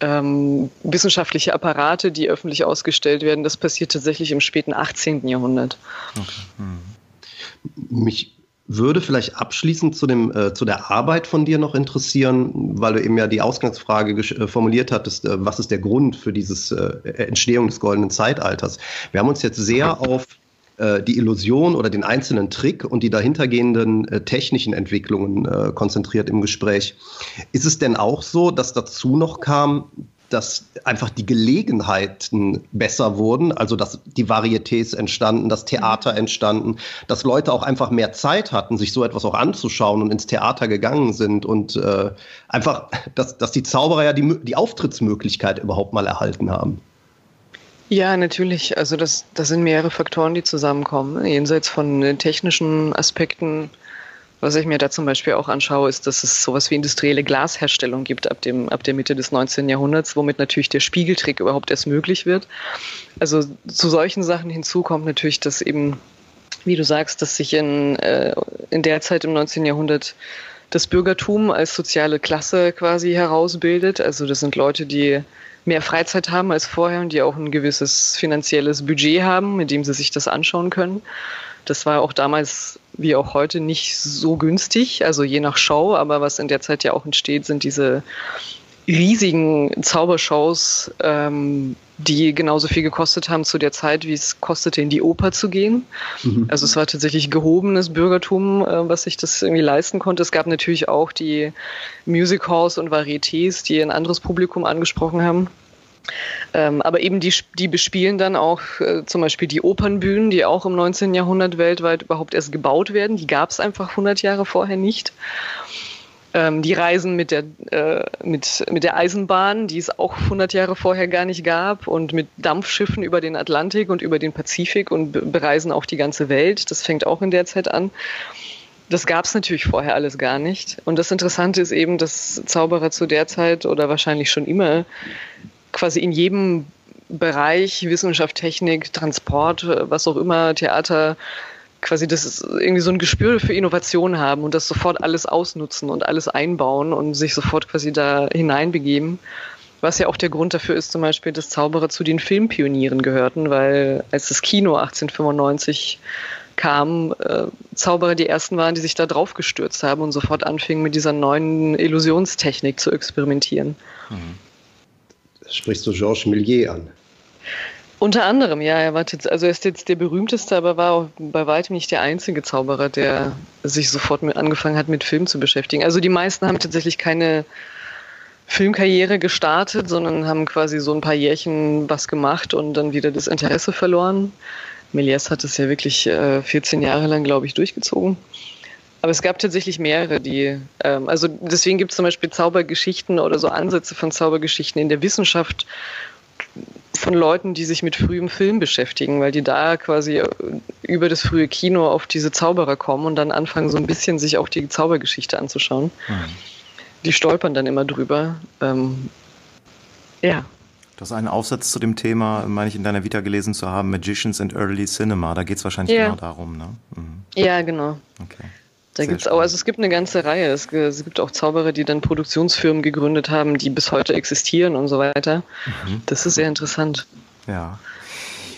ähm, 0.00 0.70
wissenschaftliche 0.84 1.54
Apparate, 1.54 2.12
die 2.12 2.28
öffentlich 2.28 2.64
ausgestellt 2.64 3.22
werden, 3.22 3.42
das 3.42 3.56
passiert 3.56 3.92
tatsächlich 3.92 4.30
im 4.30 4.40
späten 4.40 4.74
18. 4.74 5.26
Jahrhundert. 5.26 5.78
Okay. 6.16 6.30
Mhm. 6.58 8.04
Mich 8.04 8.38
würde 8.68 9.00
vielleicht 9.00 9.36
abschließend 9.36 9.96
zu, 9.96 10.06
dem, 10.06 10.30
äh, 10.36 10.52
zu 10.52 10.66
der 10.66 10.90
Arbeit 10.90 11.26
von 11.26 11.46
dir 11.46 11.58
noch 11.58 11.74
interessieren, 11.74 12.78
weil 12.78 12.92
du 12.92 13.02
eben 13.02 13.16
ja 13.16 13.26
die 13.26 13.40
Ausgangsfrage 13.40 14.12
äh, 14.12 14.46
formuliert 14.46 14.92
hattest, 14.92 15.24
äh, 15.24 15.44
was 15.44 15.58
ist 15.58 15.70
der 15.70 15.78
Grund 15.78 16.16
für 16.16 16.34
diese 16.34 17.02
äh, 17.04 17.24
Entstehung 17.24 17.66
des 17.66 17.80
goldenen 17.80 18.10
Zeitalters? 18.10 18.78
Wir 19.10 19.20
haben 19.20 19.28
uns 19.28 19.42
jetzt 19.42 19.56
sehr 19.56 20.00
auf 20.00 20.26
äh, 20.78 21.02
die 21.02 21.18
Illusion 21.18 21.74
oder 21.74 21.90
den 21.90 22.04
einzelnen 22.04 22.50
Trick 22.50 22.84
und 22.84 23.02
die 23.02 23.10
dahintergehenden 23.10 24.08
äh, 24.08 24.20
technischen 24.22 24.72
Entwicklungen 24.72 25.44
äh, 25.44 25.72
konzentriert 25.74 26.30
im 26.30 26.40
Gespräch. 26.40 26.94
Ist 27.52 27.66
es 27.66 27.78
denn 27.78 27.96
auch 27.96 28.22
so, 28.22 28.50
dass 28.50 28.72
dazu 28.72 29.16
noch 29.16 29.40
kam, 29.40 29.90
dass 30.30 30.66
einfach 30.84 31.10
die 31.10 31.24
Gelegenheiten 31.24 32.60
besser 32.72 33.16
wurden, 33.16 33.52
also 33.52 33.76
dass 33.76 34.00
die 34.04 34.26
Varietés 34.26 34.94
entstanden, 34.94 35.48
das 35.48 35.64
Theater 35.64 36.14
entstanden, 36.16 36.76
dass 37.06 37.24
Leute 37.24 37.52
auch 37.52 37.62
einfach 37.62 37.90
mehr 37.90 38.12
Zeit 38.12 38.52
hatten, 38.52 38.76
sich 38.76 38.92
so 38.92 39.04
etwas 39.04 39.24
auch 39.24 39.34
anzuschauen 39.34 40.02
und 40.02 40.12
ins 40.12 40.26
Theater 40.26 40.68
gegangen 40.68 41.12
sind 41.12 41.46
und 41.46 41.76
äh, 41.76 42.10
einfach, 42.48 42.90
dass, 43.14 43.38
dass 43.38 43.52
die 43.52 43.62
Zauberer 43.62 44.04
ja 44.04 44.12
die, 44.12 44.38
die 44.42 44.56
Auftrittsmöglichkeit 44.56 45.58
überhaupt 45.58 45.92
mal 45.92 46.06
erhalten 46.06 46.50
haben. 46.50 46.80
Ja, 47.88 48.16
natürlich. 48.16 48.76
Also 48.76 48.96
das, 48.96 49.24
das 49.34 49.48
sind 49.48 49.62
mehrere 49.62 49.90
Faktoren, 49.90 50.34
die 50.34 50.42
zusammenkommen. 50.42 51.24
Jenseits 51.24 51.68
von 51.68 52.02
äh, 52.02 52.14
technischen 52.16 52.94
Aspekten, 52.94 53.70
was 54.40 54.54
ich 54.56 54.66
mir 54.66 54.76
da 54.76 54.90
zum 54.90 55.06
Beispiel 55.06 55.32
auch 55.32 55.48
anschaue, 55.48 55.88
ist, 55.88 56.06
dass 56.06 56.22
es 56.22 56.42
sowas 56.42 56.70
wie 56.70 56.74
industrielle 56.74 57.24
Glasherstellung 57.24 58.04
gibt 58.04 58.30
ab, 58.30 58.42
dem, 58.42 58.68
ab 58.68 58.82
der 58.84 58.92
Mitte 58.92 59.16
des 59.16 59.32
19. 59.32 59.68
Jahrhunderts, 59.70 60.16
womit 60.16 60.38
natürlich 60.38 60.68
der 60.68 60.80
Spiegeltrick 60.80 61.40
überhaupt 61.40 61.70
erst 61.70 61.86
möglich 61.86 62.26
wird. 62.26 62.46
Also 63.20 63.42
zu 63.66 63.88
solchen 63.88 64.22
Sachen 64.22 64.50
hinzu 64.50 64.82
kommt 64.82 65.06
natürlich, 65.06 65.40
dass 65.40 65.62
eben, 65.62 65.98
wie 66.66 66.76
du 66.76 66.84
sagst, 66.84 67.22
dass 67.22 67.36
sich 67.36 67.54
in, 67.54 67.96
äh, 67.96 68.34
in 68.68 68.82
der 68.82 69.00
Zeit 69.00 69.24
im 69.24 69.32
19. 69.32 69.64
Jahrhundert 69.64 70.14
das 70.68 70.86
Bürgertum 70.86 71.50
als 71.50 71.74
soziale 71.74 72.18
Klasse 72.18 72.72
quasi 72.72 73.12
herausbildet. 73.12 74.02
Also 74.02 74.26
das 74.26 74.40
sind 74.40 74.56
Leute, 74.56 74.84
die 74.84 75.22
mehr 75.68 75.82
Freizeit 75.82 76.30
haben 76.30 76.50
als 76.50 76.66
vorher 76.66 77.00
und 77.00 77.12
die 77.12 77.22
auch 77.22 77.36
ein 77.36 77.50
gewisses 77.50 78.16
finanzielles 78.16 78.84
Budget 78.84 79.22
haben, 79.22 79.56
mit 79.56 79.70
dem 79.70 79.84
sie 79.84 79.94
sich 79.94 80.10
das 80.10 80.26
anschauen 80.26 80.70
können. 80.70 81.02
Das 81.64 81.86
war 81.86 82.00
auch 82.00 82.12
damals 82.12 82.80
wie 82.94 83.14
auch 83.14 83.34
heute 83.34 83.60
nicht 83.60 83.98
so 83.98 84.36
günstig, 84.36 85.04
also 85.04 85.22
je 85.22 85.40
nach 85.40 85.56
Show, 85.56 85.94
aber 85.94 86.20
was 86.20 86.38
in 86.38 86.48
der 86.48 86.60
Zeit 86.60 86.82
ja 86.82 86.92
auch 86.92 87.04
entsteht, 87.04 87.44
sind 87.44 87.62
diese 87.62 88.02
riesigen 88.88 89.82
Zaubershows, 89.82 90.90
ähm, 91.00 91.76
die 91.98 92.32
genauso 92.32 92.68
viel 92.68 92.82
gekostet 92.84 93.28
haben 93.28 93.44
zu 93.44 93.58
der 93.58 93.72
Zeit, 93.72 94.06
wie 94.06 94.12
es 94.12 94.40
kostete, 94.40 94.80
in 94.80 94.88
die 94.88 95.02
Oper 95.02 95.32
zu 95.32 95.50
gehen. 95.50 95.84
Mhm. 96.22 96.46
Also 96.48 96.64
es 96.64 96.76
war 96.76 96.86
tatsächlich 96.86 97.30
gehobenes 97.30 97.92
Bürgertum, 97.92 98.64
äh, 98.64 98.88
was 98.88 99.02
sich 99.02 99.16
das 99.16 99.42
irgendwie 99.42 99.62
leisten 99.62 99.98
konnte. 99.98 100.22
Es 100.22 100.30
gab 100.30 100.46
natürlich 100.46 100.88
auch 100.88 101.12
die 101.12 101.52
Music 102.06 102.48
Halls 102.48 102.78
und 102.78 102.90
Varietés, 102.90 103.64
die 103.64 103.82
ein 103.82 103.90
anderes 103.90 104.20
Publikum 104.20 104.64
angesprochen 104.64 105.22
haben. 105.22 105.48
Ähm, 106.54 106.80
aber 106.82 107.00
eben 107.00 107.20
die, 107.20 107.34
die 107.58 107.68
bespielen 107.68 108.16
dann 108.16 108.36
auch 108.36 108.60
äh, 108.80 109.04
zum 109.04 109.20
Beispiel 109.20 109.48
die 109.48 109.60
Opernbühnen, 109.60 110.30
die 110.30 110.44
auch 110.44 110.64
im 110.64 110.74
19. 110.74 111.14
Jahrhundert 111.14 111.58
weltweit 111.58 112.02
überhaupt 112.02 112.32
erst 112.32 112.52
gebaut 112.52 112.92
werden. 112.92 113.16
Die 113.16 113.26
gab 113.26 113.50
es 113.50 113.60
einfach 113.60 113.90
100 113.90 114.22
Jahre 114.22 114.46
vorher 114.46 114.76
nicht 114.76 115.12
ähm, 116.34 116.62
die 116.62 116.74
Reisen 116.74 117.16
mit 117.16 117.30
der, 117.30 117.44
äh, 117.70 118.04
mit, 118.22 118.64
mit 118.70 118.84
der 118.84 118.96
Eisenbahn, 118.96 119.66
die 119.66 119.78
es 119.78 119.98
auch 119.98 120.16
100 120.18 120.52
Jahre 120.52 120.76
vorher 120.76 121.08
gar 121.08 121.24
nicht 121.24 121.44
gab, 121.44 121.86
und 121.86 122.12
mit 122.12 122.28
Dampfschiffen 122.36 123.02
über 123.02 123.20
den 123.20 123.36
Atlantik 123.36 123.88
und 123.88 124.02
über 124.02 124.18
den 124.18 124.32
Pazifik 124.32 124.90
und 124.90 125.32
bereisen 125.32 125.72
auch 125.72 125.86
die 125.86 125.96
ganze 125.96 126.28
Welt. 126.28 126.70
Das 126.70 126.82
fängt 126.82 127.06
auch 127.06 127.22
in 127.22 127.30
der 127.30 127.46
Zeit 127.46 127.70
an. 127.70 127.90
das 128.90 129.06
gab 129.06 129.26
es 129.26 129.34
natürlich 129.34 129.64
vorher 129.64 129.94
alles 129.94 130.16
gar 130.18 130.38
nicht. 130.38 130.78
Und 130.84 130.98
das 130.98 131.10
Interessante 131.10 131.60
ist 131.60 131.72
eben, 131.72 131.98
dass 131.98 132.42
Zauberer 132.46 132.90
zu 132.90 133.06
der 133.06 133.26
Zeit 133.26 133.66
oder 133.66 133.88
wahrscheinlich 133.88 134.30
schon 134.30 134.46
immer 134.46 134.84
quasi 135.72 136.00
in 136.00 136.12
jedem 136.12 136.66
Bereich 137.08 137.84
Wissenschaft, 137.84 138.36
Technik, 138.36 138.92
Transport, 138.92 139.66
was 139.66 140.06
auch 140.06 140.16
immer, 140.16 140.54
Theater, 140.54 141.16
quasi 141.80 142.06
das 142.06 142.40
irgendwie 142.40 142.80
so 142.80 142.90
ein 142.90 142.98
Gespür 142.98 143.40
für 143.40 143.52
Innovation 143.52 144.18
haben 144.18 144.42
und 144.42 144.54
das 144.54 144.66
sofort 144.66 145.02
alles 145.02 145.26
ausnutzen 145.26 145.90
und 145.90 146.06
alles 146.06 146.28
einbauen 146.28 146.92
und 146.92 147.14
sich 147.14 147.34
sofort 147.34 147.68
quasi 147.68 147.92
da 147.92 148.28
hineinbegeben. 148.32 149.18
Was 149.80 149.98
ja 149.98 150.08
auch 150.08 150.16
der 150.16 150.28
Grund 150.28 150.54
dafür 150.54 150.74
ist, 150.74 150.90
zum 150.90 151.02
Beispiel, 151.02 151.30
dass 151.32 151.50
Zauberer 151.50 151.88
zu 151.88 152.02
den 152.02 152.18
Filmpionieren 152.18 153.00
gehörten, 153.00 153.48
weil 153.48 154.02
als 154.10 154.28
das 154.28 154.42
Kino 154.42 154.74
1895 154.74 156.00
kam, 156.56 157.14
äh, 157.20 157.44
Zauberer 157.74 158.16
die 158.16 158.28
ersten 158.28 158.56
waren, 158.56 158.74
die 158.74 158.80
sich 158.80 158.96
da 158.96 159.06
drauf 159.06 159.34
gestürzt 159.34 159.84
haben 159.84 160.02
und 160.02 160.10
sofort 160.10 160.44
anfingen, 160.44 160.82
mit 160.82 160.96
dieser 160.96 161.12
neuen 161.12 161.78
Illusionstechnik 161.78 162.80
zu 162.80 162.90
experimentieren. 162.90 163.76
Mhm. 164.10 164.34
Sprichst 165.48 165.86
du 165.86 165.92
Georges 165.92 166.26
Millier 166.26 166.72
an? 166.72 166.88
Unter 167.98 168.24
anderem, 168.24 168.60
ja. 168.60 168.78
Er 168.78 168.94
war 168.94 169.04
jetzt, 169.10 169.30
also 169.30 169.46
er 169.46 169.50
ist 169.50 169.64
jetzt 169.64 169.88
der 169.88 169.96
berühmteste, 169.96 170.56
aber 170.56 170.76
war 170.76 170.92
auch 170.92 171.08
bei 171.18 171.46
weitem 171.46 171.74
nicht 171.74 171.90
der 171.90 172.00
einzige 172.00 172.42
Zauberer, 172.42 172.88
der 172.88 173.32
sich 173.64 173.90
sofort 173.90 174.22
mit 174.22 174.36
angefangen 174.36 174.76
hat, 174.76 174.88
mit 174.88 175.02
Film 175.02 175.26
zu 175.26 175.40
beschäftigen. 175.40 175.82
Also 175.82 175.98
die 175.98 176.08
meisten 176.08 176.46
haben 176.46 176.58
tatsächlich 176.58 176.96
keine 176.98 177.44
Filmkarriere 178.46 179.18
gestartet, 179.18 179.88
sondern 179.88 180.26
haben 180.26 180.46
quasi 180.46 180.78
so 180.78 180.94
ein 180.94 181.00
paar 181.00 181.14
Jährchen 181.14 181.90
was 181.90 182.08
gemacht 182.08 182.54
und 182.54 182.74
dann 182.74 182.92
wieder 182.92 183.10
das 183.10 183.26
Interesse 183.26 183.72
verloren. 183.72 184.32
Méliès 184.94 185.30
hat 185.30 185.44
es 185.44 185.56
ja 185.58 185.68
wirklich 185.68 186.06
äh, 186.06 186.40
14 186.40 186.80
Jahre 186.80 187.06
lang, 187.08 187.24
glaube 187.24 187.46
ich, 187.46 187.54
durchgezogen. 187.54 188.16
Aber 189.02 189.10
es 189.10 189.22
gab 189.22 189.38
tatsächlich 189.38 189.78
mehrere, 189.78 190.20
die, 190.20 190.58
ähm, 190.82 191.08
also 191.08 191.28
deswegen 191.28 191.78
gibt 191.78 191.92
es 191.92 191.96
zum 191.96 192.04
Beispiel 192.04 192.30
Zaubergeschichten 192.30 193.18
oder 193.18 193.38
so 193.38 193.48
Ansätze 193.48 193.94
von 193.94 194.10
Zaubergeschichten 194.10 194.80
in 194.80 194.88
der 194.88 195.02
Wissenschaft 195.02 195.66
von 196.98 197.14
Leuten, 197.14 197.54
die 197.54 197.64
sich 197.64 197.82
mit 197.82 197.96
frühem 197.96 198.28
Film 198.28 198.58
beschäftigen, 198.58 199.20
weil 199.20 199.32
die 199.32 199.42
da 199.42 199.76
quasi 199.76 200.18
äh, 200.18 200.28
über 200.82 201.08
das 201.08 201.22
frühe 201.22 201.48
Kino 201.48 201.88
auf 201.88 202.06
diese 202.06 202.32
Zauberer 202.32 202.76
kommen 202.76 203.06
und 203.06 203.16
dann 203.16 203.30
anfangen, 203.30 203.70
so 203.70 203.76
ein 203.76 203.86
bisschen 203.86 204.18
sich 204.18 204.36
auch 204.36 204.48
die 204.48 204.68
Zaubergeschichte 204.68 205.38
anzuschauen. 205.38 205.90
Mhm. 206.08 206.14
Die 207.04 207.12
stolpern 207.12 207.54
dann 207.54 207.66
immer 207.66 207.84
drüber. 207.84 208.36
Ähm, 208.60 209.08
ja. 210.20 210.44
Du 210.96 211.02
hast 211.02 211.12
einen 211.12 211.28
Aufsatz 211.28 211.70
zu 211.70 211.78
dem 211.78 211.94
Thema, 211.94 212.44
meine 212.48 212.68
ich, 212.68 212.74
in 212.74 212.82
deiner 212.82 213.04
Vita 213.04 213.20
gelesen 213.20 213.54
zu 213.54 213.68
haben, 213.68 213.90
Magicians 213.90 214.40
and 214.40 214.52
Early 214.52 214.84
Cinema. 214.86 215.32
Da 215.34 215.44
geht 215.44 215.58
es 215.58 215.64
wahrscheinlich 215.64 215.96
ja. 215.96 216.06
genau 216.06 216.16
darum, 216.16 216.58
ne? 216.58 216.68
Mhm. 216.96 217.22
Ja, 217.36 217.62
genau. 217.62 217.98
Okay. 218.20 218.47
Da 218.98 219.06
gibt 219.06 219.20
es 219.20 219.28
auch, 219.28 219.38
also 219.38 219.54
es 219.54 219.64
gibt 219.64 219.78
eine 219.78 219.88
ganze 219.88 220.24
Reihe. 220.24 220.46
Es, 220.46 220.66
es, 220.66 221.04
gibt 221.04 221.20
auch 221.20 221.30
Zauberer, 221.30 221.70
die 221.70 221.84
dann 221.84 222.00
Produktionsfirmen 222.00 222.82
gegründet 222.82 223.30
haben, 223.30 223.56
die 223.56 223.70
bis 223.70 223.92
heute 223.92 224.12
existieren 224.12 224.74
und 224.74 224.88
so 224.88 224.98
weiter. 224.98 225.44
Mhm. 225.86 226.02
Das 226.06 226.26
ist 226.26 226.34
sehr 226.34 226.48
interessant. 226.48 227.06
Ja. 227.46 227.78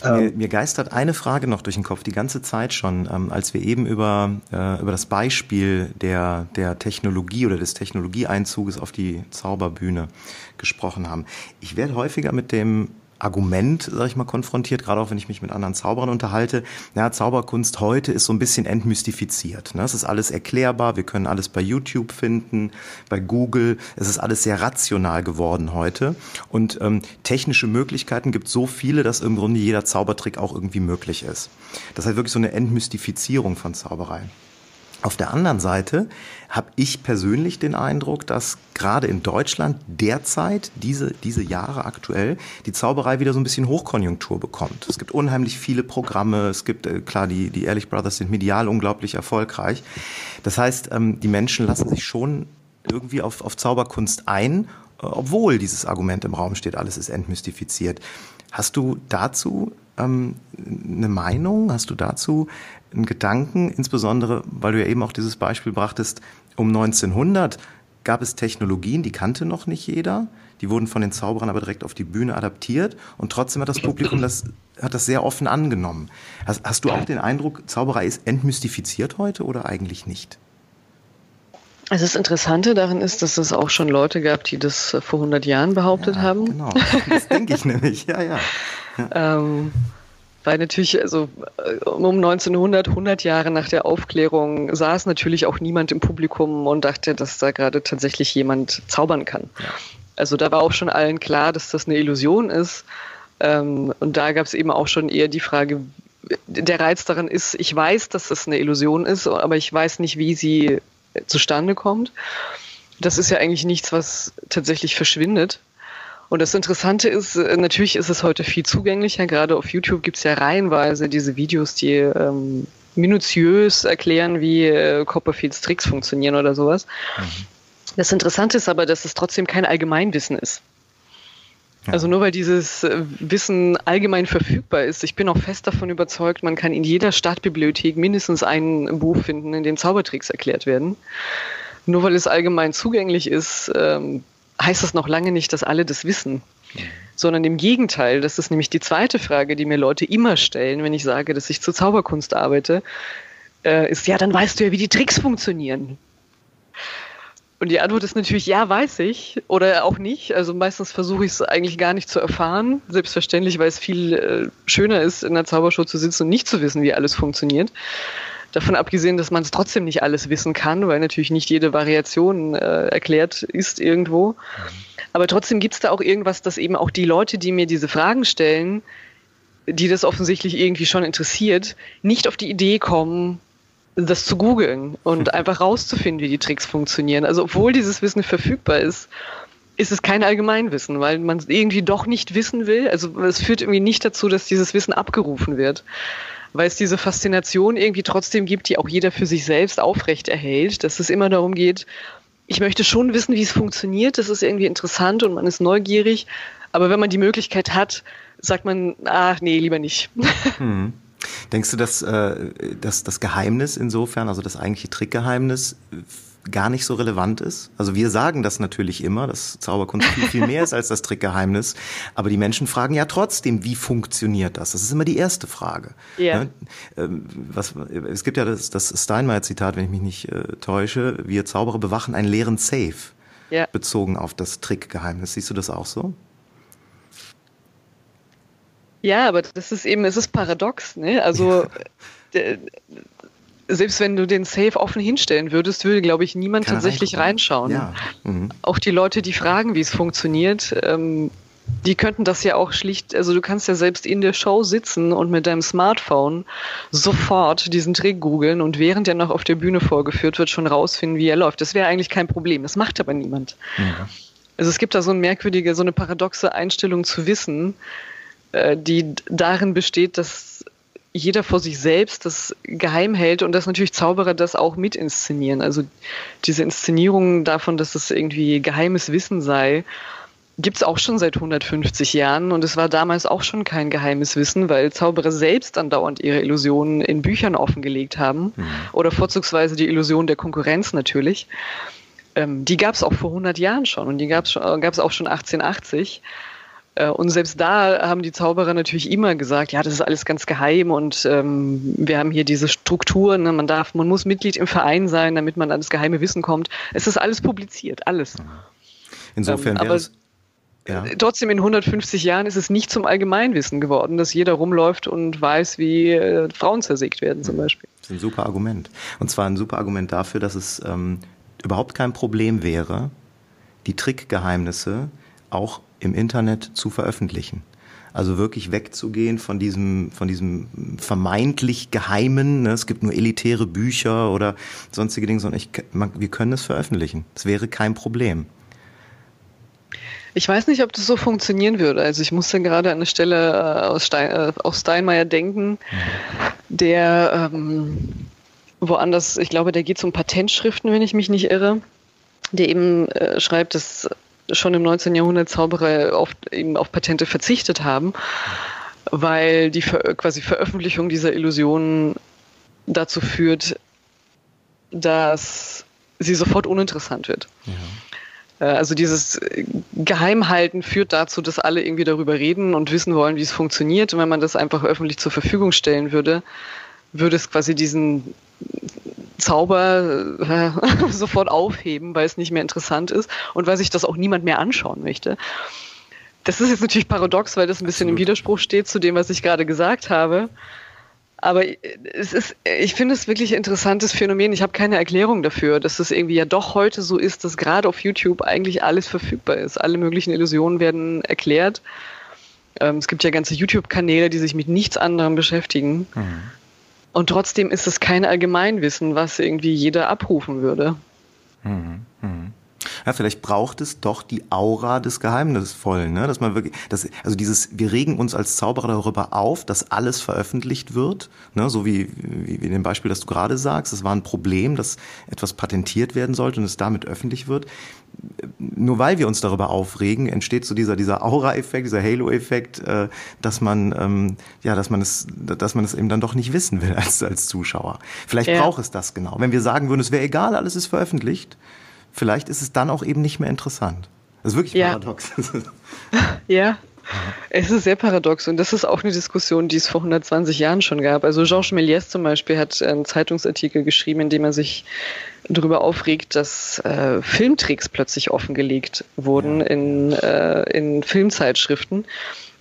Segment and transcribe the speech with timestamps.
[0.03, 0.17] Ähm.
[0.17, 3.53] Mir, mir, geistert eine Frage noch durch den Kopf, die ganze Zeit schon, ähm, als
[3.53, 9.23] wir eben über, äh, über das Beispiel der, der Technologie oder des Technologieeinzuges auf die
[9.29, 10.09] Zauberbühne
[10.57, 11.27] gesprochen haben.
[11.61, 12.89] Ich werde häufiger mit dem
[13.21, 16.65] Argument, sag ich mal, konfrontiert, gerade auch wenn ich mich mit anderen Zauberern unterhalte.
[16.95, 19.75] Ja, Zauberkunst heute ist so ein bisschen entmystifiziert.
[19.75, 19.83] Ne?
[19.83, 22.73] Es ist alles erklärbar, wir können alles bei YouTube finden,
[23.09, 23.79] bei Google.
[23.97, 26.15] Es ist alles sehr rational geworden heute.
[26.49, 31.23] Und ähm, technische Möglichkeiten gibt so viele, dass im Grunde jeder Zaubertrick auch irgendwie möglich
[31.23, 31.51] ist.
[31.95, 34.23] Das heißt wirklich so eine Entmystifizierung von Zauberei.
[35.03, 36.09] Auf der anderen Seite
[36.51, 42.37] habe ich persönlich den Eindruck, dass gerade in Deutschland derzeit, diese, diese Jahre aktuell,
[42.67, 44.87] die Zauberei wieder so ein bisschen Hochkonjunktur bekommt.
[44.89, 48.69] Es gibt unheimlich viele Programme, es gibt, äh, klar, die, die Ehrlich Brothers sind medial
[48.69, 49.83] unglaublich erfolgreich.
[50.43, 52.47] Das heißt, ähm, die Menschen lassen sich schon
[52.91, 54.65] irgendwie auf, auf Zauberkunst ein,
[55.03, 58.01] äh, obwohl dieses Argument im Raum steht, alles ist entmystifiziert.
[58.51, 61.73] Hast du dazu ähm, eine Meinung?
[61.73, 62.49] Hast du dazu
[62.93, 66.21] einen Gedanken, insbesondere weil du ja eben auch dieses Beispiel brachtest,
[66.57, 67.59] um 1900
[68.05, 70.27] gab es Technologien, die kannte noch nicht jeder.
[70.61, 73.81] Die wurden von den Zauberern aber direkt auf die Bühne adaptiert und trotzdem hat das
[73.81, 74.45] Publikum das,
[74.81, 76.11] hat das sehr offen angenommen.
[76.47, 80.39] Hast, hast du auch den Eindruck, Zauberei ist entmystifiziert heute oder eigentlich nicht?
[81.89, 85.45] Also das Interessante daran ist, dass es auch schon Leute gab, die das vor 100
[85.45, 86.45] Jahren behauptet ja, haben.
[86.45, 86.73] Genau,
[87.09, 88.39] das denke ich nämlich, ja, ja.
[88.97, 89.39] ja.
[89.39, 89.73] Ähm,
[90.45, 91.29] weil natürlich, also
[91.59, 96.85] äh, um 1900, 100 Jahre nach der Aufklärung, saß natürlich auch niemand im Publikum und
[96.85, 99.51] dachte, dass da gerade tatsächlich jemand zaubern kann.
[100.17, 102.85] Also da war auch schon allen klar, dass das eine Illusion ist.
[103.41, 105.81] Ähm, und da gab es eben auch schon eher die Frage,
[106.47, 110.19] der Reiz daran ist, ich weiß, dass das eine Illusion ist, aber ich weiß nicht,
[110.19, 110.81] wie sie
[111.27, 112.13] zustande kommt.
[113.01, 115.59] Das ist ja eigentlich nichts, was tatsächlich verschwindet.
[116.31, 119.27] Und das Interessante ist, äh, natürlich ist es heute viel zugänglicher.
[119.27, 125.05] Gerade auf YouTube gibt es ja reihenweise diese Videos, die ähm, minutiös erklären, wie äh,
[125.05, 126.87] Copperfields Tricks funktionieren oder sowas.
[127.19, 127.47] Mhm.
[127.97, 130.63] Das Interessante ist aber, dass es trotzdem kein Allgemeinwissen ist.
[131.89, 131.95] Ja.
[131.95, 136.45] Also nur weil dieses äh, Wissen allgemein verfügbar ist, ich bin auch fest davon überzeugt,
[136.45, 140.95] man kann in jeder Stadtbibliothek mindestens ein Buch finden, in dem Zaubertricks erklärt werden.
[141.87, 144.23] Nur weil es allgemein zugänglich ist, ähm,
[144.61, 146.43] heißt das noch lange nicht, dass alle das wissen.
[147.17, 150.95] Sondern im Gegenteil, das ist nämlich die zweite Frage, die mir Leute immer stellen, wenn
[150.95, 152.83] ich sage, dass ich zur Zauberkunst arbeite,
[153.65, 155.99] äh, ist, ja, dann weißt du ja, wie die Tricks funktionieren.
[157.59, 160.35] Und die Antwort ist natürlich, ja, weiß ich oder auch nicht.
[160.35, 162.81] Also meistens versuche ich es eigentlich gar nicht zu erfahren.
[162.89, 166.63] Selbstverständlich, weil es viel äh, schöner ist, in der Zaubershow zu sitzen und nicht zu
[166.63, 167.71] wissen, wie alles funktioniert.
[168.53, 172.55] Davon abgesehen, dass man es trotzdem nicht alles wissen kann, weil natürlich nicht jede Variation
[172.55, 174.35] äh, erklärt ist irgendwo.
[175.13, 177.89] Aber trotzdem gibt es da auch irgendwas, dass eben auch die Leute, die mir diese
[177.89, 178.83] Fragen stellen,
[179.67, 183.41] die das offensichtlich irgendwie schon interessiert, nicht auf die Idee kommen,
[183.95, 187.25] das zu googeln und einfach rauszufinden, wie die Tricks funktionieren.
[187.25, 189.09] Also obwohl dieses Wissen verfügbar ist,
[189.77, 192.89] ist es kein Allgemeinwissen, weil man es irgendwie doch nicht wissen will.
[192.89, 195.85] Also es führt irgendwie nicht dazu, dass dieses Wissen abgerufen wird.
[196.53, 200.85] Weil es diese Faszination irgendwie trotzdem gibt, die auch jeder für sich selbst aufrecht erhält,
[200.85, 201.87] dass es immer darum geht,
[202.47, 206.27] ich möchte schon wissen, wie es funktioniert, das ist irgendwie interessant und man ist neugierig,
[206.73, 208.03] aber wenn man die Möglichkeit hat,
[208.41, 210.11] sagt man, ach nee, lieber nicht.
[210.59, 210.93] Hm.
[211.53, 212.35] Denkst du, dass, äh,
[212.81, 215.77] dass das Geheimnis insofern, also das eigentliche Trickgeheimnis,
[216.51, 217.71] gar nicht so relevant ist.
[217.77, 221.75] Also wir sagen das natürlich immer, dass Zauberkunst viel, viel mehr ist als das Trickgeheimnis.
[222.15, 224.73] Aber die Menschen fragen ja trotzdem, wie funktioniert das?
[224.73, 225.95] Das ist immer die erste Frage.
[226.17, 226.45] Ja.
[226.45, 226.51] Ne?
[226.97, 227.75] Ähm, was,
[228.11, 232.15] es gibt ja das, das Steinmeier-Zitat, wenn ich mich nicht äh, täusche, wir Zauberer bewachen
[232.15, 232.95] einen leeren Safe.
[233.51, 233.67] Ja.
[233.71, 235.35] Bezogen auf das Trickgeheimnis.
[235.35, 236.15] Siehst du das auch so?
[239.03, 241.23] Ja, aber das ist eben, es ist paradox, ne?
[241.23, 241.67] Also
[243.71, 247.71] selbst wenn du den Safe offen hinstellen würdest, würde, glaube ich, niemand Kann tatsächlich reinschauen.
[247.71, 247.95] Ja.
[248.25, 248.51] Mhm.
[248.63, 251.31] Auch die Leute, die fragen, wie es funktioniert, ähm,
[251.87, 255.13] die könnten das ja auch schlicht, also du kannst ja selbst in der Show sitzen
[255.13, 256.45] und mit deinem Smartphone
[256.91, 261.19] sofort diesen Trick googeln und während er noch auf der Bühne vorgeführt wird, schon rausfinden,
[261.19, 261.61] wie er läuft.
[261.61, 262.63] Das wäre eigentlich kein Problem.
[262.63, 263.57] Das macht aber niemand.
[263.79, 264.09] Ja.
[264.57, 267.75] Also es gibt da so eine merkwürdige, so eine paradoxe Einstellung zu wissen,
[268.53, 270.65] äh, die darin besteht, dass
[271.13, 275.61] jeder vor sich selbst das geheim hält und dass natürlich Zauberer das auch mit inszenieren.
[275.61, 275.83] Also
[276.45, 279.85] diese Inszenierung davon, dass es irgendwie geheimes Wissen sei,
[280.59, 284.37] gibt es auch schon seit 150 Jahren und es war damals auch schon kein geheimes
[284.37, 288.67] Wissen, weil Zauberer selbst andauernd ihre Illusionen in Büchern offengelegt haben mhm.
[288.93, 291.49] oder vorzugsweise die Illusion der Konkurrenz natürlich.
[292.35, 295.27] Ähm, die gab es auch vor 100 Jahren schon und die gab es auch schon
[295.27, 296.23] 1880.
[297.01, 300.47] Äh, und selbst da haben die Zauberer natürlich immer gesagt, ja, das ist alles ganz
[300.47, 304.67] geheim und ähm, wir haben hier diese Strukturen, ne, man darf, man muss Mitglied im
[304.67, 306.69] Verein sein, damit man an das geheime Wissen kommt.
[306.93, 308.37] Es ist alles publiziert, alles.
[309.35, 310.13] Insofern ähm, wäre es
[310.89, 311.05] ja.
[311.19, 315.77] Trotzdem in 150 Jahren ist es nicht zum Allgemeinwissen geworden, dass jeder rumläuft und weiß,
[315.79, 317.89] wie äh, Frauen zersägt werden zum Beispiel.
[318.01, 318.91] Das ist ein super Argument.
[319.21, 321.19] Und zwar ein super Argument dafür, dass es ähm,
[321.63, 323.11] überhaupt kein Problem wäre,
[323.87, 325.11] die Trickgeheimnisse
[325.51, 327.63] auch im Internet zu veröffentlichen.
[328.13, 330.67] Also wirklich wegzugehen von diesem, von diesem
[330.99, 334.57] vermeintlich geheimen, ne, es gibt nur elitäre Bücher oder
[334.91, 337.25] sonstige Dinge, sondern ich, man, wir können es veröffentlichen.
[337.37, 338.47] Es wäre kein Problem.
[340.35, 342.03] Ich weiß nicht, ob das so funktionieren würde.
[342.03, 345.79] Also ich musste gerade an eine Stelle äh, aus, Stein, äh, aus Steinmeier denken,
[346.69, 348.29] der ähm,
[348.81, 351.81] woanders, ich glaube, der geht um Patentschriften, wenn ich mich nicht irre,
[352.53, 354.09] der eben äh, schreibt, dass
[354.53, 355.15] schon im 19.
[355.15, 358.13] Jahrhundert Zauberer oft eben auf Patente verzichtet haben,
[359.11, 362.17] weil die Ver quasi Veröffentlichung dieser Illusionen
[362.87, 363.79] dazu führt,
[364.91, 365.85] dass
[366.19, 367.49] sie sofort uninteressant wird.
[367.67, 367.73] Ja.
[368.61, 369.41] Äh, also dieses
[369.93, 374.13] Geheimhalten führt dazu, dass alle irgendwie darüber reden und wissen wollen, wie es funktioniert.
[374.13, 376.43] Und wenn man das einfach öffentlich zur Verfügung stellen würde,
[377.13, 378.35] würde es quasi diesen
[379.41, 384.17] Zauber äh, sofort aufheben, weil es nicht mehr interessant ist und weil sich das auch
[384.17, 385.37] niemand mehr anschauen möchte.
[386.45, 388.19] Das ist jetzt natürlich paradox, weil das ein bisschen Absolut.
[388.19, 390.49] im Widerspruch steht zu dem, was ich gerade gesagt habe.
[391.43, 391.65] Aber
[392.13, 394.53] es ist, ich finde es wirklich ein interessantes Phänomen.
[394.53, 397.89] Ich habe keine Erklärung dafür, dass es irgendwie ja doch heute so ist, dass gerade
[397.89, 399.79] auf YouTube eigentlich alles verfügbar ist.
[399.79, 401.81] Alle möglichen Illusionen werden erklärt.
[402.79, 406.07] Ähm, es gibt ja ganze YouTube-Kanäle, die sich mit nichts anderem beschäftigen.
[406.15, 406.43] Mhm.
[407.13, 410.97] Und trotzdem ist es kein Allgemeinwissen, was irgendwie jeder abrufen würde.
[411.65, 412.07] Mhm.
[412.23, 412.53] Mhm.
[413.05, 416.27] Ja, vielleicht braucht es doch die Aura des Geheimnisvollen, ne?
[416.27, 420.21] dass man wirklich, dass, also dieses, wir regen uns als Zauberer darüber auf, dass alles
[420.21, 421.69] veröffentlicht wird, ne?
[421.69, 424.77] so wie, wie, wie in dem Beispiel, das du gerade sagst, es war ein Problem,
[424.77, 424.97] dass
[425.31, 427.67] etwas patentiert werden sollte und es damit öffentlich wird
[428.59, 433.09] nur weil wir uns darüber aufregen, entsteht so dieser, dieser Aura-Effekt, dieser Halo-Effekt, äh,
[433.41, 436.83] dass man, ähm, ja, dass man es, dass man es eben dann doch nicht wissen
[436.83, 437.99] will als, als Zuschauer.
[438.27, 438.61] Vielleicht ja.
[438.61, 439.37] braucht es das genau.
[439.39, 441.57] Wenn wir sagen würden, es wäre egal, alles ist veröffentlicht,
[442.13, 444.09] vielleicht ist es dann auch eben nicht mehr interessant.
[444.43, 444.89] Das ist wirklich ja.
[444.89, 445.33] paradox.
[446.49, 446.79] ja.
[447.49, 450.83] Es ist sehr paradox und das ist auch eine Diskussion, die es vor 120 Jahren
[450.83, 451.25] schon gab.
[451.25, 454.85] Also Georges Méliès zum Beispiel hat einen Zeitungsartikel geschrieben, in dem er sich
[455.49, 462.05] darüber aufregt, dass äh, Filmtricks plötzlich offengelegt wurden in, äh, in Filmzeitschriften.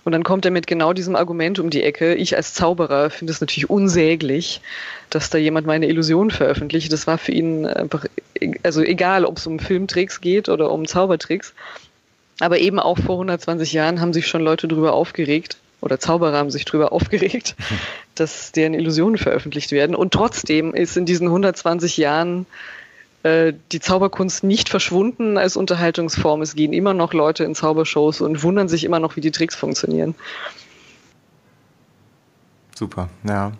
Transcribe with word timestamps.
Und 0.02 0.12
dann 0.12 0.22
kommt 0.22 0.44
er 0.44 0.50
mit 0.50 0.66
genau 0.66 0.92
diesem 0.92 1.14
Argument 1.14 1.58
um 1.58 1.68
die 1.68 1.82
Ecke. 1.82 2.14
Ich 2.14 2.34
als 2.34 2.54
Zauberer 2.54 3.10
finde 3.10 3.32
es 3.32 3.40
natürlich 3.40 3.68
unsäglich, 3.68 4.62
dass 5.10 5.28
da 5.28 5.36
jemand 5.36 5.66
meine 5.66 5.86
Illusion 5.86 6.30
veröffentlicht. 6.30 6.90
Das 6.92 7.06
war 7.06 7.18
für 7.18 7.32
ihn 7.32 7.66
einfach, 7.66 8.06
also 8.62 8.80
egal, 8.82 9.24
ob 9.24 9.36
es 9.36 9.46
um 9.46 9.58
Filmtricks 9.58 10.20
geht 10.20 10.48
oder 10.48 10.72
um 10.72 10.86
Zaubertricks. 10.86 11.54
Aber 12.40 12.58
eben 12.58 12.80
auch 12.80 12.98
vor 12.98 13.16
120 13.16 13.72
Jahren 13.72 14.00
haben 14.00 14.12
sich 14.12 14.26
schon 14.26 14.42
Leute 14.42 14.66
darüber 14.66 14.94
aufgeregt, 14.94 15.58
oder 15.80 15.98
Zauberer 15.98 16.36
haben 16.36 16.50
sich 16.50 16.64
darüber 16.64 16.92
aufgeregt, 16.92 17.54
dass 18.14 18.52
deren 18.52 18.74
Illusionen 18.74 19.18
veröffentlicht 19.18 19.72
werden. 19.72 19.94
Und 19.94 20.12
trotzdem 20.12 20.74
ist 20.74 20.96
in 20.96 21.06
diesen 21.06 21.28
120 21.28 21.96
Jahren 21.96 22.46
äh, 23.22 23.52
die 23.72 23.80
Zauberkunst 23.80 24.44
nicht 24.44 24.68
verschwunden 24.68 25.38
als 25.38 25.56
Unterhaltungsform. 25.56 26.42
Es 26.42 26.54
gehen 26.54 26.72
immer 26.72 26.94
noch 26.94 27.12
Leute 27.12 27.44
in 27.44 27.54
Zaubershows 27.54 28.20
und 28.20 28.42
wundern 28.42 28.68
sich 28.68 28.84
immer 28.84 28.98
noch, 28.98 29.16
wie 29.16 29.20
die 29.20 29.30
Tricks 29.30 29.54
funktionieren. 29.54 30.14
Super, 32.74 33.10
ja. 33.28 33.52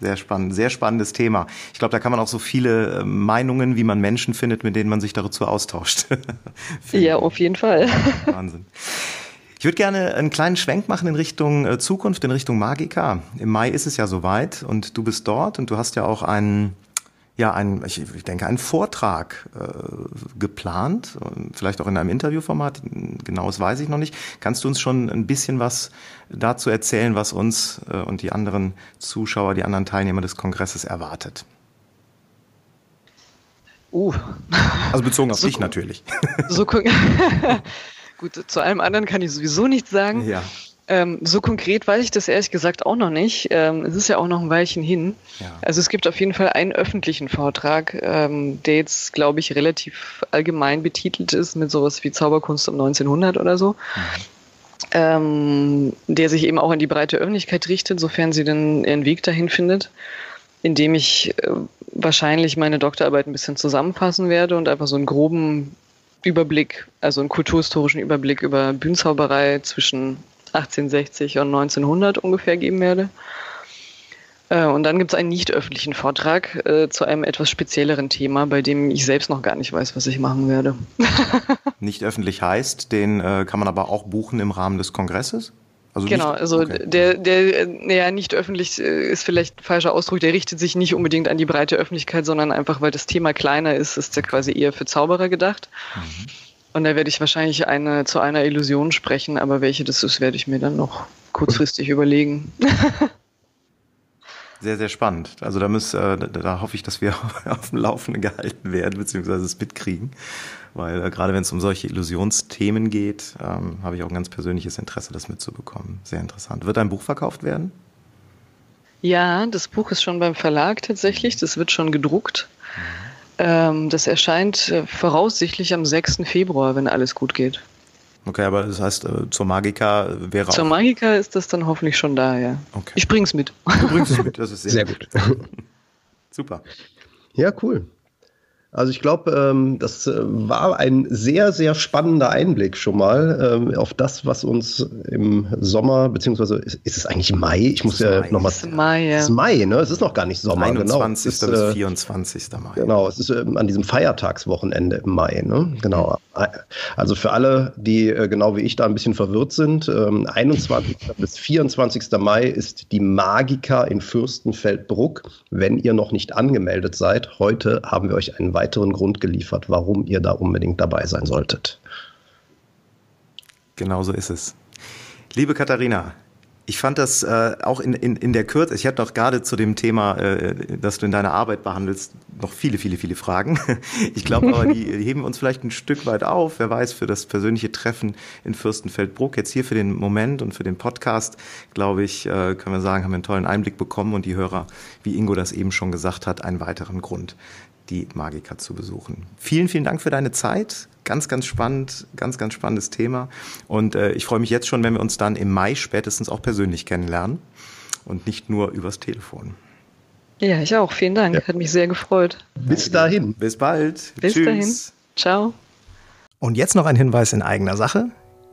Sehr 0.00 0.16
spannend, 0.16 0.54
sehr 0.54 0.70
spannendes 0.70 1.12
Thema. 1.12 1.46
Ich 1.72 1.78
glaube, 1.78 1.92
da 1.92 1.98
kann 1.98 2.10
man 2.10 2.20
auch 2.20 2.28
so 2.28 2.38
viele 2.38 3.00
äh, 3.00 3.04
Meinungen, 3.04 3.76
wie 3.76 3.84
man 3.84 4.00
Menschen 4.00 4.34
findet, 4.34 4.64
mit 4.64 4.76
denen 4.76 4.90
man 4.90 5.00
sich 5.00 5.12
dazu 5.12 5.46
austauscht. 5.46 6.06
ja, 6.92 7.16
auf 7.16 7.38
jeden 7.38 7.56
Fall. 7.56 7.88
Wahnsinn. 8.26 8.66
Ich 9.58 9.66
würde 9.66 9.76
gerne 9.76 10.14
einen 10.14 10.28
kleinen 10.28 10.56
Schwenk 10.56 10.88
machen 10.88 11.08
in 11.08 11.14
Richtung 11.14 11.64
äh, 11.64 11.78
Zukunft, 11.78 12.22
in 12.24 12.30
Richtung 12.30 12.58
Magica. 12.58 13.22
Im 13.38 13.48
Mai 13.48 13.70
ist 13.70 13.86
es 13.86 13.96
ja 13.96 14.06
soweit 14.06 14.62
und 14.62 14.98
du 14.98 15.02
bist 15.02 15.26
dort 15.26 15.58
und 15.58 15.70
du 15.70 15.78
hast 15.78 15.96
ja 15.96 16.04
auch 16.04 16.22
einen, 16.22 16.74
ja, 17.36 17.52
einen, 17.52 17.84
ich, 17.84 18.00
ich 18.00 18.24
denke, 18.24 18.46
einen 18.46 18.58
Vortrag 18.58 19.48
äh, 19.58 20.38
geplant, 20.38 21.18
vielleicht 21.52 21.80
auch 21.80 21.88
in 21.88 21.96
einem 21.96 22.10
Interviewformat, 22.10 22.82
genaues 23.24 23.58
weiß 23.58 23.80
ich 23.80 23.88
noch 23.88 23.98
nicht. 23.98 24.14
Kannst 24.38 24.62
du 24.62 24.68
uns 24.68 24.80
schon 24.80 25.10
ein 25.10 25.26
bisschen 25.26 25.58
was 25.58 25.90
dazu 26.28 26.70
erzählen, 26.70 27.16
was 27.16 27.32
uns 27.32 27.80
äh, 27.90 27.96
und 27.96 28.22
die 28.22 28.30
anderen 28.30 28.74
Zuschauer, 29.00 29.54
die 29.54 29.64
anderen 29.64 29.84
Teilnehmer 29.84 30.20
des 30.20 30.36
Kongresses 30.36 30.84
erwartet? 30.84 31.44
Uh. 33.92 34.12
Also 34.92 35.04
bezogen 35.04 35.30
auf 35.32 35.38
so, 35.38 35.48
dich 35.48 35.58
natürlich. 35.58 36.04
So, 36.48 36.66
Gut, 38.18 38.44
zu 38.46 38.60
allem 38.60 38.80
anderen 38.80 39.06
kann 39.06 39.22
ich 39.22 39.32
sowieso 39.32 39.66
nichts 39.66 39.90
sagen. 39.90 40.26
Ja. 40.26 40.42
Ähm, 40.86 41.18
so 41.22 41.40
konkret 41.40 41.86
weiß 41.86 42.04
ich 42.04 42.10
das 42.10 42.28
ehrlich 42.28 42.50
gesagt 42.50 42.84
auch 42.84 42.96
noch 42.96 43.08
nicht. 43.08 43.48
Ähm, 43.50 43.86
es 43.86 43.94
ist 43.94 44.08
ja 44.08 44.18
auch 44.18 44.26
noch 44.26 44.40
ein 44.40 44.50
Weilchen 44.50 44.82
hin. 44.82 45.14
Ja. 45.40 45.46
Also 45.62 45.80
es 45.80 45.88
gibt 45.88 46.06
auf 46.06 46.20
jeden 46.20 46.34
Fall 46.34 46.50
einen 46.50 46.72
öffentlichen 46.72 47.28
Vortrag, 47.28 47.96
ähm, 48.02 48.62
der 48.64 48.76
jetzt, 48.76 49.14
glaube 49.14 49.40
ich, 49.40 49.54
relativ 49.54 50.24
allgemein 50.30 50.82
betitelt 50.82 51.32
ist 51.32 51.56
mit 51.56 51.70
sowas 51.70 52.04
wie 52.04 52.12
Zauberkunst 52.12 52.68
um 52.68 52.74
1900 52.74 53.38
oder 53.38 53.56
so. 53.56 53.70
Mhm. 53.70 53.76
Ähm, 54.90 55.92
der 56.06 56.28
sich 56.28 56.44
eben 56.44 56.58
auch 56.58 56.70
an 56.70 56.78
die 56.78 56.86
breite 56.86 57.16
Öffentlichkeit 57.16 57.68
richtet, 57.68 57.98
sofern 57.98 58.32
sie 58.32 58.44
denn 58.44 58.84
ihren 58.84 59.06
Weg 59.06 59.22
dahin 59.22 59.48
findet, 59.48 59.90
indem 60.62 60.94
ich 60.94 61.32
äh, 61.38 61.50
wahrscheinlich 61.92 62.58
meine 62.58 62.78
Doktorarbeit 62.78 63.26
ein 63.26 63.32
bisschen 63.32 63.56
zusammenfassen 63.56 64.28
werde 64.28 64.56
und 64.58 64.68
einfach 64.68 64.86
so 64.86 64.96
einen 64.96 65.06
groben 65.06 65.74
Überblick, 66.22 66.86
also 67.00 67.20
einen 67.20 67.30
kulturhistorischen 67.30 68.00
Überblick 68.00 68.42
über 68.42 68.74
Bühnenzauberei 68.74 69.60
zwischen 69.60 70.18
1860 70.54 71.38
und 71.38 71.48
1900 71.48 72.18
ungefähr 72.18 72.56
geben 72.56 72.80
werde. 72.80 73.08
Äh, 74.48 74.66
und 74.66 74.82
dann 74.82 74.98
gibt 74.98 75.12
es 75.12 75.18
einen 75.18 75.28
nicht 75.28 75.52
öffentlichen 75.52 75.94
Vortrag 75.94 76.66
äh, 76.66 76.88
zu 76.88 77.04
einem 77.04 77.24
etwas 77.24 77.50
spezielleren 77.50 78.08
Thema, 78.08 78.46
bei 78.46 78.62
dem 78.62 78.90
ich 78.90 79.04
selbst 79.04 79.30
noch 79.30 79.42
gar 79.42 79.56
nicht 79.56 79.72
weiß, 79.72 79.96
was 79.96 80.06
ich 80.06 80.18
machen 80.18 80.48
werde. 80.48 80.74
nicht 81.80 82.04
öffentlich 82.04 82.42
heißt, 82.42 82.92
den 82.92 83.20
äh, 83.20 83.44
kann 83.46 83.58
man 83.58 83.68
aber 83.68 83.88
auch 83.88 84.04
buchen 84.04 84.40
im 84.40 84.50
Rahmen 84.50 84.78
des 84.78 84.92
Kongresses? 84.92 85.52
Also 85.94 86.08
genau, 86.08 86.32
nicht, 86.32 86.40
also 86.40 86.60
okay. 86.60 86.82
der, 86.84 87.14
der, 87.14 87.66
naja, 87.66 88.10
nicht 88.10 88.34
öffentlich 88.34 88.80
äh, 88.80 89.10
ist 89.10 89.22
vielleicht 89.22 89.60
ein 89.60 89.62
falscher 89.62 89.92
Ausdruck, 89.92 90.18
der 90.20 90.32
richtet 90.32 90.58
sich 90.58 90.74
nicht 90.74 90.92
unbedingt 90.92 91.28
an 91.28 91.38
die 91.38 91.46
breite 91.46 91.76
Öffentlichkeit, 91.76 92.26
sondern 92.26 92.50
einfach, 92.50 92.80
weil 92.80 92.90
das 92.90 93.06
Thema 93.06 93.32
kleiner 93.32 93.76
ist, 93.76 93.96
ist 93.96 94.16
der 94.16 94.24
quasi 94.24 94.52
eher 94.58 94.72
für 94.72 94.86
Zauberer 94.86 95.28
gedacht. 95.28 95.68
Mhm. 95.94 96.26
Und 96.74 96.82
da 96.82 96.96
werde 96.96 97.08
ich 97.08 97.20
wahrscheinlich 97.20 97.68
eine, 97.68 98.04
zu 98.04 98.18
einer 98.18 98.44
Illusion 98.44 98.90
sprechen, 98.90 99.38
aber 99.38 99.60
welche 99.60 99.84
das 99.84 100.02
ist, 100.02 100.20
werde 100.20 100.36
ich 100.36 100.48
mir 100.48 100.58
dann 100.58 100.74
noch 100.74 101.06
kurzfristig 101.32 101.88
überlegen. 101.88 102.52
Sehr, 104.60 104.78
sehr 104.78 104.88
spannend. 104.88 105.36
Also 105.42 105.60
da, 105.60 105.68
muss, 105.68 105.92
äh, 105.92 106.16
da, 106.16 106.26
da 106.26 106.60
hoffe 106.62 106.74
ich, 106.74 106.82
dass 106.82 107.02
wir 107.02 107.14
auf 107.44 107.68
dem 107.68 107.80
Laufenden 107.80 108.22
gehalten 108.22 108.72
werden, 108.72 108.98
beziehungsweise 108.98 109.44
es 109.44 109.60
mitkriegen. 109.60 110.12
Weil 110.72 111.04
äh, 111.04 111.10
gerade 111.10 111.34
wenn 111.34 111.42
es 111.42 111.52
um 111.52 111.60
solche 111.60 111.86
Illusionsthemen 111.88 112.88
geht, 112.88 113.34
ähm, 113.42 113.80
habe 113.82 113.96
ich 113.96 114.02
auch 114.02 114.08
ein 114.08 114.14
ganz 114.14 114.30
persönliches 114.30 114.78
Interesse, 114.78 115.12
das 115.12 115.28
mitzubekommen. 115.28 116.00
Sehr 116.02 116.20
interessant. 116.20 116.64
Wird 116.64 116.78
ein 116.78 116.88
Buch 116.88 117.02
verkauft 117.02 117.42
werden? 117.42 117.72
Ja, 119.02 119.44
das 119.44 119.68
Buch 119.68 119.90
ist 119.90 120.02
schon 120.02 120.18
beim 120.18 120.34
Verlag 120.34 120.80
tatsächlich. 120.80 121.36
Das 121.36 121.58
wird 121.58 121.70
schon 121.70 121.92
gedruckt. 121.92 122.48
Mhm. 122.74 123.13
Ähm, 123.38 123.90
das 123.90 124.06
erscheint 124.06 124.68
äh, 124.68 124.86
voraussichtlich 124.86 125.74
am 125.74 125.84
6. 125.84 126.18
Februar, 126.24 126.76
wenn 126.76 126.86
alles 126.86 127.14
gut 127.14 127.34
geht. 127.34 127.60
Okay, 128.26 128.42
aber 128.42 128.62
das 128.62 128.80
heißt, 128.80 129.04
äh, 129.04 129.30
zur 129.30 129.46
Magica 129.46 130.08
wäre 130.18 130.50
Zur 130.50 130.64
Magica 130.64 131.14
ist 131.14 131.36
das 131.36 131.48
dann 131.48 131.66
hoffentlich 131.66 131.96
schon 131.96 132.16
da, 132.16 132.38
ja. 132.38 132.56
Okay. 132.72 132.92
Ich 132.94 133.06
bring's 133.06 133.34
mit. 133.34 133.52
Du 133.80 133.88
bringst 133.88 134.12
es 134.12 134.22
mit, 134.22 134.38
das 134.38 134.50
ist 134.50 134.62
sehr, 134.62 134.70
sehr 134.72 134.84
gut. 134.86 135.08
gut. 135.10 135.48
Super. 136.30 136.62
Ja, 137.34 137.52
cool. 137.62 137.86
Also 138.74 138.90
ich 138.90 139.00
glaube, 139.00 139.30
ähm, 139.30 139.78
das 139.78 140.08
äh, 140.08 140.14
war 140.20 140.80
ein 140.80 141.06
sehr, 141.08 141.52
sehr 141.52 141.76
spannender 141.76 142.30
Einblick 142.30 142.76
schon 142.76 142.96
mal 142.96 143.52
ähm, 143.54 143.74
auf 143.76 143.94
das, 143.94 144.26
was 144.26 144.42
uns 144.42 144.80
im 145.08 145.46
Sommer, 145.60 146.08
beziehungsweise 146.08 146.56
ist, 146.56 146.80
ist 146.82 146.96
es 146.96 147.06
eigentlich 147.06 147.32
Mai? 147.32 147.60
Ich 147.60 147.84
muss 147.84 148.00
ja 148.00 148.26
nochmal. 148.30 148.50
Es 148.50 148.64
ist 148.64 148.72
Mai, 148.72 149.06
ja. 149.06 149.18
Es 149.18 149.24
ist 149.24 149.30
Mai, 149.30 149.64
ne? 149.64 149.76
Es 149.76 149.90
ist 149.92 150.00
noch 150.00 150.12
gar 150.12 150.26
nicht 150.26 150.40
Sommer, 150.40 150.66
21. 150.66 151.40
genau. 151.40 151.52
bis 151.52 151.74
24. 151.74 152.48
Mai. 152.52 152.70
Genau, 152.74 153.06
es 153.06 153.20
ist 153.20 153.30
ähm, 153.30 153.56
an 153.56 153.68
diesem 153.68 153.84
Feiertagswochenende 153.84 155.02
im 155.04 155.12
Mai, 155.12 155.44
ne? 155.46 155.72
Genau. 155.80 156.18
Also 156.96 157.14
für 157.14 157.30
alle, 157.30 157.74
die 157.76 158.08
äh, 158.08 158.26
genau 158.26 158.56
wie 158.56 158.62
ich 158.62 158.74
da 158.74 158.86
ein 158.86 158.94
bisschen 158.94 159.14
verwirrt 159.14 159.52
sind, 159.52 159.88
21. 159.88 160.96
bis 161.16 161.38
24. 161.38 162.10
Mai 162.18 162.42
ist 162.42 162.90
die 162.90 162.98
Magica 162.98 163.84
in 163.84 164.00
Fürstenfeldbruck. 164.00 165.22
Wenn 165.50 165.78
ihr 165.78 165.92
noch 165.92 166.10
nicht 166.10 166.34
angemeldet 166.34 166.96
seid, 166.96 167.38
heute 167.38 167.82
haben 167.84 168.08
wir 168.08 168.16
euch 168.16 168.40
einen 168.40 168.52
weiteren 168.52 168.63
weiteren 168.64 168.92
Grund 168.92 169.20
geliefert, 169.20 169.68
warum 169.68 170.06
ihr 170.06 170.20
da 170.20 170.32
unbedingt 170.32 170.80
dabei 170.80 171.06
sein 171.06 171.26
solltet. 171.26 171.80
Genauso 173.76 174.12
ist 174.12 174.30
es. 174.30 174.54
Liebe 175.34 175.52
Katharina, 175.52 176.14
ich 176.66 176.78
fand 176.78 176.96
das 176.96 177.22
äh, 177.22 177.56
auch 177.62 177.80
in, 177.80 177.92
in, 177.92 178.16
in 178.16 178.32
der 178.32 178.44
Kürze, 178.44 178.74
ich 178.74 178.86
hatte 178.86 179.02
noch 179.02 179.12
gerade 179.12 179.42
zu 179.42 179.54
dem 179.54 179.76
Thema, 179.76 180.16
äh, 180.16 180.78
das 180.80 180.96
du 180.96 181.04
in 181.04 181.12
deiner 181.12 181.32
Arbeit 181.32 181.62
behandelst, 181.62 182.14
noch 182.40 182.52
viele, 182.52 182.78
viele, 182.78 182.96
viele 182.96 183.16
Fragen. 183.16 183.58
Ich 184.14 184.24
glaube 184.24 184.54
aber, 184.54 184.72
die, 184.72 184.84
die 184.84 185.04
heben 185.04 185.24
uns 185.24 185.38
vielleicht 185.38 185.64
ein 185.64 185.70
Stück 185.70 186.06
weit 186.06 186.24
auf. 186.24 186.58
Wer 186.58 186.70
weiß, 186.70 186.92
für 186.92 187.06
das 187.06 187.26
persönliche 187.26 187.70
Treffen 187.70 188.14
in 188.44 188.54
Fürstenfeldbruck, 188.54 189.36
jetzt 189.36 189.50
hier 189.50 189.64
für 189.64 189.74
den 189.74 189.94
Moment 189.94 190.40
und 190.40 190.54
für 190.54 190.62
den 190.62 190.76
Podcast, 190.76 191.36
glaube 191.74 192.02
ich, 192.02 192.26
äh, 192.26 192.54
können 192.54 192.76
wir 192.76 192.80
sagen, 192.80 193.04
haben 193.04 193.10
wir 193.10 193.16
einen 193.16 193.22
tollen 193.24 193.46
Einblick 193.46 193.76
bekommen 193.76 194.14
und 194.14 194.24
die 194.24 194.34
Hörer, 194.34 194.66
wie 195.02 195.16
Ingo 195.16 195.34
das 195.34 195.52
eben 195.52 195.72
schon 195.72 195.92
gesagt 195.92 196.26
hat, 196.26 196.44
einen 196.44 196.60
weiteren 196.60 197.02
Grund, 197.02 197.36
die 197.90 198.08
Magica 198.14 198.58
zu 198.58 198.74
besuchen. 198.74 199.26
Vielen, 199.36 199.68
vielen 199.68 199.84
Dank 199.84 200.00
für 200.00 200.10
deine 200.10 200.32
Zeit. 200.32 200.88
Ganz, 201.04 201.28
ganz 201.28 201.44
spannend, 201.44 202.06
ganz, 202.16 202.38
ganz 202.38 202.54
spannendes 202.54 202.90
Thema. 202.90 203.28
Und 203.68 203.94
äh, 203.94 204.12
ich 204.12 204.24
freue 204.24 204.38
mich 204.38 204.50
jetzt 204.50 204.66
schon, 204.66 204.82
wenn 204.82 204.94
wir 204.94 205.00
uns 205.00 205.18
dann 205.18 205.36
im 205.36 205.50
Mai 205.50 205.74
spätestens 205.74 206.28
auch 206.28 206.40
persönlich 206.40 206.86
kennenlernen 206.86 207.40
und 208.04 208.26
nicht 208.26 208.48
nur 208.48 208.70
übers 208.70 209.00
Telefon. 209.00 209.54
Ja, 210.40 210.60
ich 210.60 210.74
auch. 210.76 210.92
Vielen 210.92 211.14
Dank. 211.14 211.34
Ja. 211.34 211.42
Hat 211.42 211.56
mich 211.56 211.70
sehr 211.70 211.86
gefreut. 211.86 212.44
Bis 212.54 212.90
dahin. 212.90 213.34
Bis 213.34 213.56
bald. 213.56 214.14
Bis 214.20 214.34
Tschüss. 214.34 214.44
dahin. 214.46 214.74
Ciao. 215.16 215.54
Und 216.38 216.56
jetzt 216.56 216.74
noch 216.74 216.86
ein 216.86 216.96
Hinweis 216.96 217.32
in 217.32 217.42
eigener 217.42 217.76
Sache. 217.76 218.10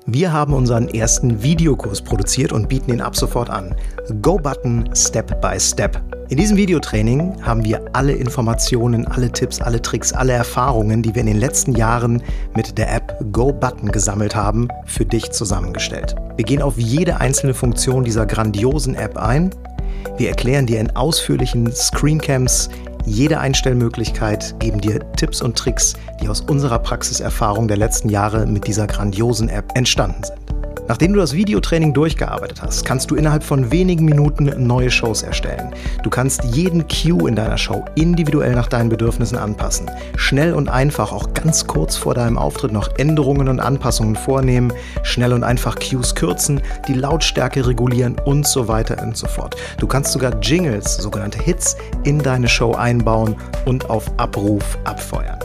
Wir 0.08 0.34
haben 0.34 0.56
unseren 0.56 0.88
ersten 0.88 1.44
Videokurs 1.44 2.02
produziert 2.02 2.52
und 2.52 2.68
bieten 2.68 2.92
ihn 2.92 3.02
ab 3.02 3.16
sofort 3.16 3.52
an. 3.52 3.76
Go 4.24 4.36
Button 4.36 4.90
Step 4.96 5.40
by 5.42 5.60
Step. 5.60 6.02
In 6.30 6.38
diesem 6.38 6.58
Videotraining 6.58 7.36
haben 7.44 7.64
wir 7.64 7.86
alle 7.94 8.14
Informationen, 8.14 9.06
alle 9.06 9.32
Tipps, 9.32 9.62
alle 9.62 9.80
Tricks, 9.80 10.12
alle 10.12 10.34
Erfahrungen, 10.34 11.04
die 11.04 11.14
wir 11.14 11.22
in 11.22 11.28
den 11.28 11.38
letzten 11.38 11.76
Jahren 11.76 12.24
mit 12.56 12.80
der 12.80 12.92
App 12.92 13.16
Go 13.32 13.54
Button 13.54 13.92
gesammelt 13.92 14.36
haben, 14.36 14.70
für 14.86 15.06
dich 15.06 15.30
zusammengestellt. 15.30 16.16
Wir 16.36 16.46
gehen 16.46 16.64
auf 16.64 16.80
jede 16.80 17.18
einzelne 17.18 17.54
Funktion 17.54 18.04
dieser 18.04 18.26
grandiosen 18.26 18.96
App 18.96 19.18
ein. 19.18 19.52
Wir 20.18 20.30
erklären 20.30 20.66
dir 20.66 20.80
in 20.80 20.96
ausführlichen 20.96 21.72
Screencams 21.72 22.70
jede 23.06 23.40
Einstellmöglichkeit, 23.40 24.56
geben 24.60 24.82
dir 24.82 25.00
Tipps 25.14 25.42
und 25.42 25.58
Tricks, 25.58 25.96
die 26.22 26.28
aus 26.28 26.42
unserer 26.42 26.80
Praxiserfahrung 26.80 27.68
der 27.68 27.78
letzten 27.78 28.10
Jahre 28.10 28.46
mit 28.46 28.68
dieser 28.68 28.88
grandiosen 28.88 29.50
App 29.50 29.72
entstanden 29.76 30.24
sind. 30.24 30.51
Nachdem 30.92 31.14
du 31.14 31.22
das 31.22 31.32
Videotraining 31.32 31.94
durchgearbeitet 31.94 32.62
hast, 32.62 32.84
kannst 32.84 33.10
du 33.10 33.16
innerhalb 33.16 33.46
von 33.46 33.72
wenigen 33.72 34.04
Minuten 34.04 34.52
neue 34.68 34.92
Shows 34.92 35.24
erstellen. 35.24 35.74
Du 36.04 36.10
kannst 36.10 36.44
jeden 36.44 36.86
Cue 36.90 37.30
in 37.30 37.36
deiner 37.38 37.58
Show 37.58 37.86
individuell 37.96 38.54
nach 38.56 38.68
deinen 38.68 38.90
Bedürfnissen 38.90 39.38
anpassen. 39.38 39.90
Schnell 40.18 40.54
und 40.54 40.68
einfach, 40.68 41.14
auch 41.14 41.34
ganz 41.34 41.66
kurz 41.66 41.96
vor 41.96 42.14
deinem 42.14 42.38
Auftritt 42.38 42.74
noch 42.74 42.90
Änderungen 42.98 43.48
und 43.48 43.62
Anpassungen 43.62 44.18
vornehmen, 44.18 44.74
schnell 45.04 45.32
und 45.32 45.46
einfach 45.46 45.78
Cues 45.80 46.14
kürzen, 46.14 46.60
die 46.90 46.94
Lautstärke 46.94 47.66
regulieren 47.66 48.18
und 48.26 48.46
so 48.46 48.68
weiter 48.68 49.02
und 49.02 49.16
so 49.16 49.28
fort. 49.28 49.56
Du 49.80 49.88
kannst 49.88 50.12
sogar 50.12 50.42
Jingles, 50.42 50.98
sogenannte 50.98 51.42
Hits, 51.42 51.78
in 52.04 52.20
deine 52.20 52.50
Show 52.50 52.74
einbauen 52.74 53.38
und 53.64 53.90
auf 53.90 54.12
Abruf 54.18 54.78
abfeuern. 54.84 55.40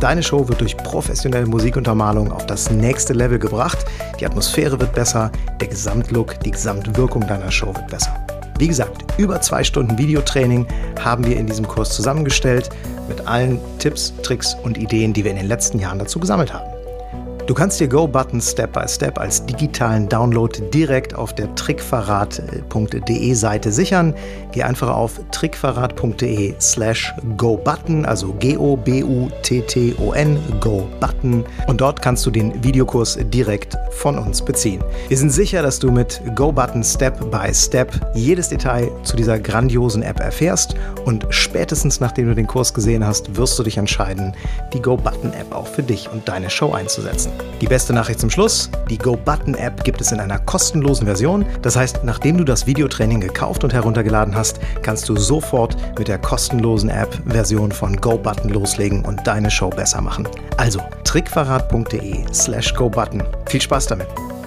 Deine 0.00 0.22
Show 0.22 0.48
wird 0.48 0.60
durch 0.60 0.76
professionelle 0.76 1.46
Musikuntermalung 1.46 2.30
auf 2.30 2.46
das 2.46 2.70
nächste 2.70 3.14
Level 3.14 3.40
gebracht. 3.40 3.78
Die 4.20 4.26
Atmosphäre 4.26 4.78
wird 4.78 4.92
besser, 4.92 5.32
der 5.60 5.66
Gesamtlook, 5.66 6.38
die 6.40 6.52
Gesamtwirkung 6.52 7.26
deiner 7.26 7.50
Show 7.50 7.74
wird 7.74 7.88
besser. 7.88 8.14
Wie 8.60 8.68
gesagt, 8.68 9.04
über 9.18 9.40
zwei 9.40 9.64
Stunden 9.64 9.98
Videotraining 9.98 10.66
haben 11.00 11.26
wir 11.26 11.36
in 11.36 11.46
diesem 11.46 11.66
Kurs 11.66 11.90
zusammengestellt 11.96 12.70
mit 13.08 13.26
allen 13.26 13.58
Tipps, 13.80 14.12
Tricks 14.22 14.56
und 14.62 14.78
Ideen, 14.78 15.12
die 15.12 15.24
wir 15.24 15.32
in 15.32 15.36
den 15.36 15.48
letzten 15.48 15.80
Jahren 15.80 15.98
dazu 15.98 16.20
gesammelt 16.20 16.52
haben. 16.54 16.77
Du 17.48 17.54
kannst 17.54 17.80
dir 17.80 17.88
GoButton 17.88 18.42
Step 18.42 18.74
by 18.74 18.86
Step 18.86 19.18
als 19.18 19.46
digitalen 19.46 20.06
Download 20.06 20.54
direkt 20.68 21.14
auf 21.14 21.34
der 21.34 21.54
trickverrat.de 21.54 23.32
Seite 23.32 23.72
sichern. 23.72 24.14
Geh 24.52 24.64
einfach 24.64 24.90
auf 24.90 25.18
trickverrat.de 25.30 26.56
slash 26.60 27.14
GoButton, 27.38 28.04
also 28.04 28.34
G-O-B-U-T-T-O-N, 28.34 30.38
GoButton. 30.60 31.44
Und 31.66 31.80
dort 31.80 32.02
kannst 32.02 32.26
du 32.26 32.30
den 32.30 32.62
Videokurs 32.62 33.18
direkt 33.18 33.78
von 33.92 34.18
uns 34.18 34.42
beziehen. 34.42 34.84
Wir 35.08 35.16
sind 35.16 35.30
sicher, 35.30 35.62
dass 35.62 35.78
du 35.78 35.90
mit 35.90 36.20
GoButton 36.34 36.84
Step 36.84 37.30
by 37.30 37.54
Step 37.54 37.98
jedes 38.14 38.50
Detail 38.50 38.90
zu 39.04 39.16
dieser 39.16 39.38
grandiosen 39.38 40.02
App 40.02 40.20
erfährst 40.20 40.74
und 41.06 41.26
spätestens 41.30 41.98
nachdem 41.98 42.28
du 42.28 42.34
den 42.34 42.46
Kurs 42.46 42.74
gesehen 42.74 43.06
hast, 43.06 43.36
wirst 43.36 43.58
du 43.58 43.62
dich 43.62 43.78
entscheiden, 43.78 44.34
die 44.74 44.82
GoButton-App 44.82 45.54
auch 45.54 45.66
für 45.66 45.82
dich 45.82 46.10
und 46.12 46.28
deine 46.28 46.50
Show 46.50 46.72
einzusetzen. 46.72 47.37
Die 47.60 47.66
beste 47.66 47.92
Nachricht 47.92 48.20
zum 48.20 48.30
Schluss, 48.30 48.70
die 48.88 48.98
GoButton-App 48.98 49.82
gibt 49.82 50.00
es 50.00 50.12
in 50.12 50.20
einer 50.20 50.38
kostenlosen 50.38 51.06
Version. 51.06 51.44
Das 51.62 51.76
heißt, 51.76 52.04
nachdem 52.04 52.38
du 52.38 52.44
das 52.44 52.66
Videotraining 52.66 53.20
gekauft 53.20 53.64
und 53.64 53.72
heruntergeladen 53.72 54.36
hast, 54.36 54.60
kannst 54.82 55.08
du 55.08 55.16
sofort 55.16 55.76
mit 55.98 56.06
der 56.08 56.18
kostenlosen 56.18 56.88
App-Version 56.88 57.72
von 57.72 57.96
GoButton 57.96 58.50
loslegen 58.50 59.04
und 59.04 59.26
deine 59.26 59.50
Show 59.50 59.70
besser 59.70 60.00
machen. 60.00 60.28
Also 60.56 60.80
trickverrat.de 61.04 62.24
slash 62.32 62.74
GoButton. 62.74 63.24
Viel 63.46 63.60
Spaß 63.60 63.86
damit! 63.86 64.37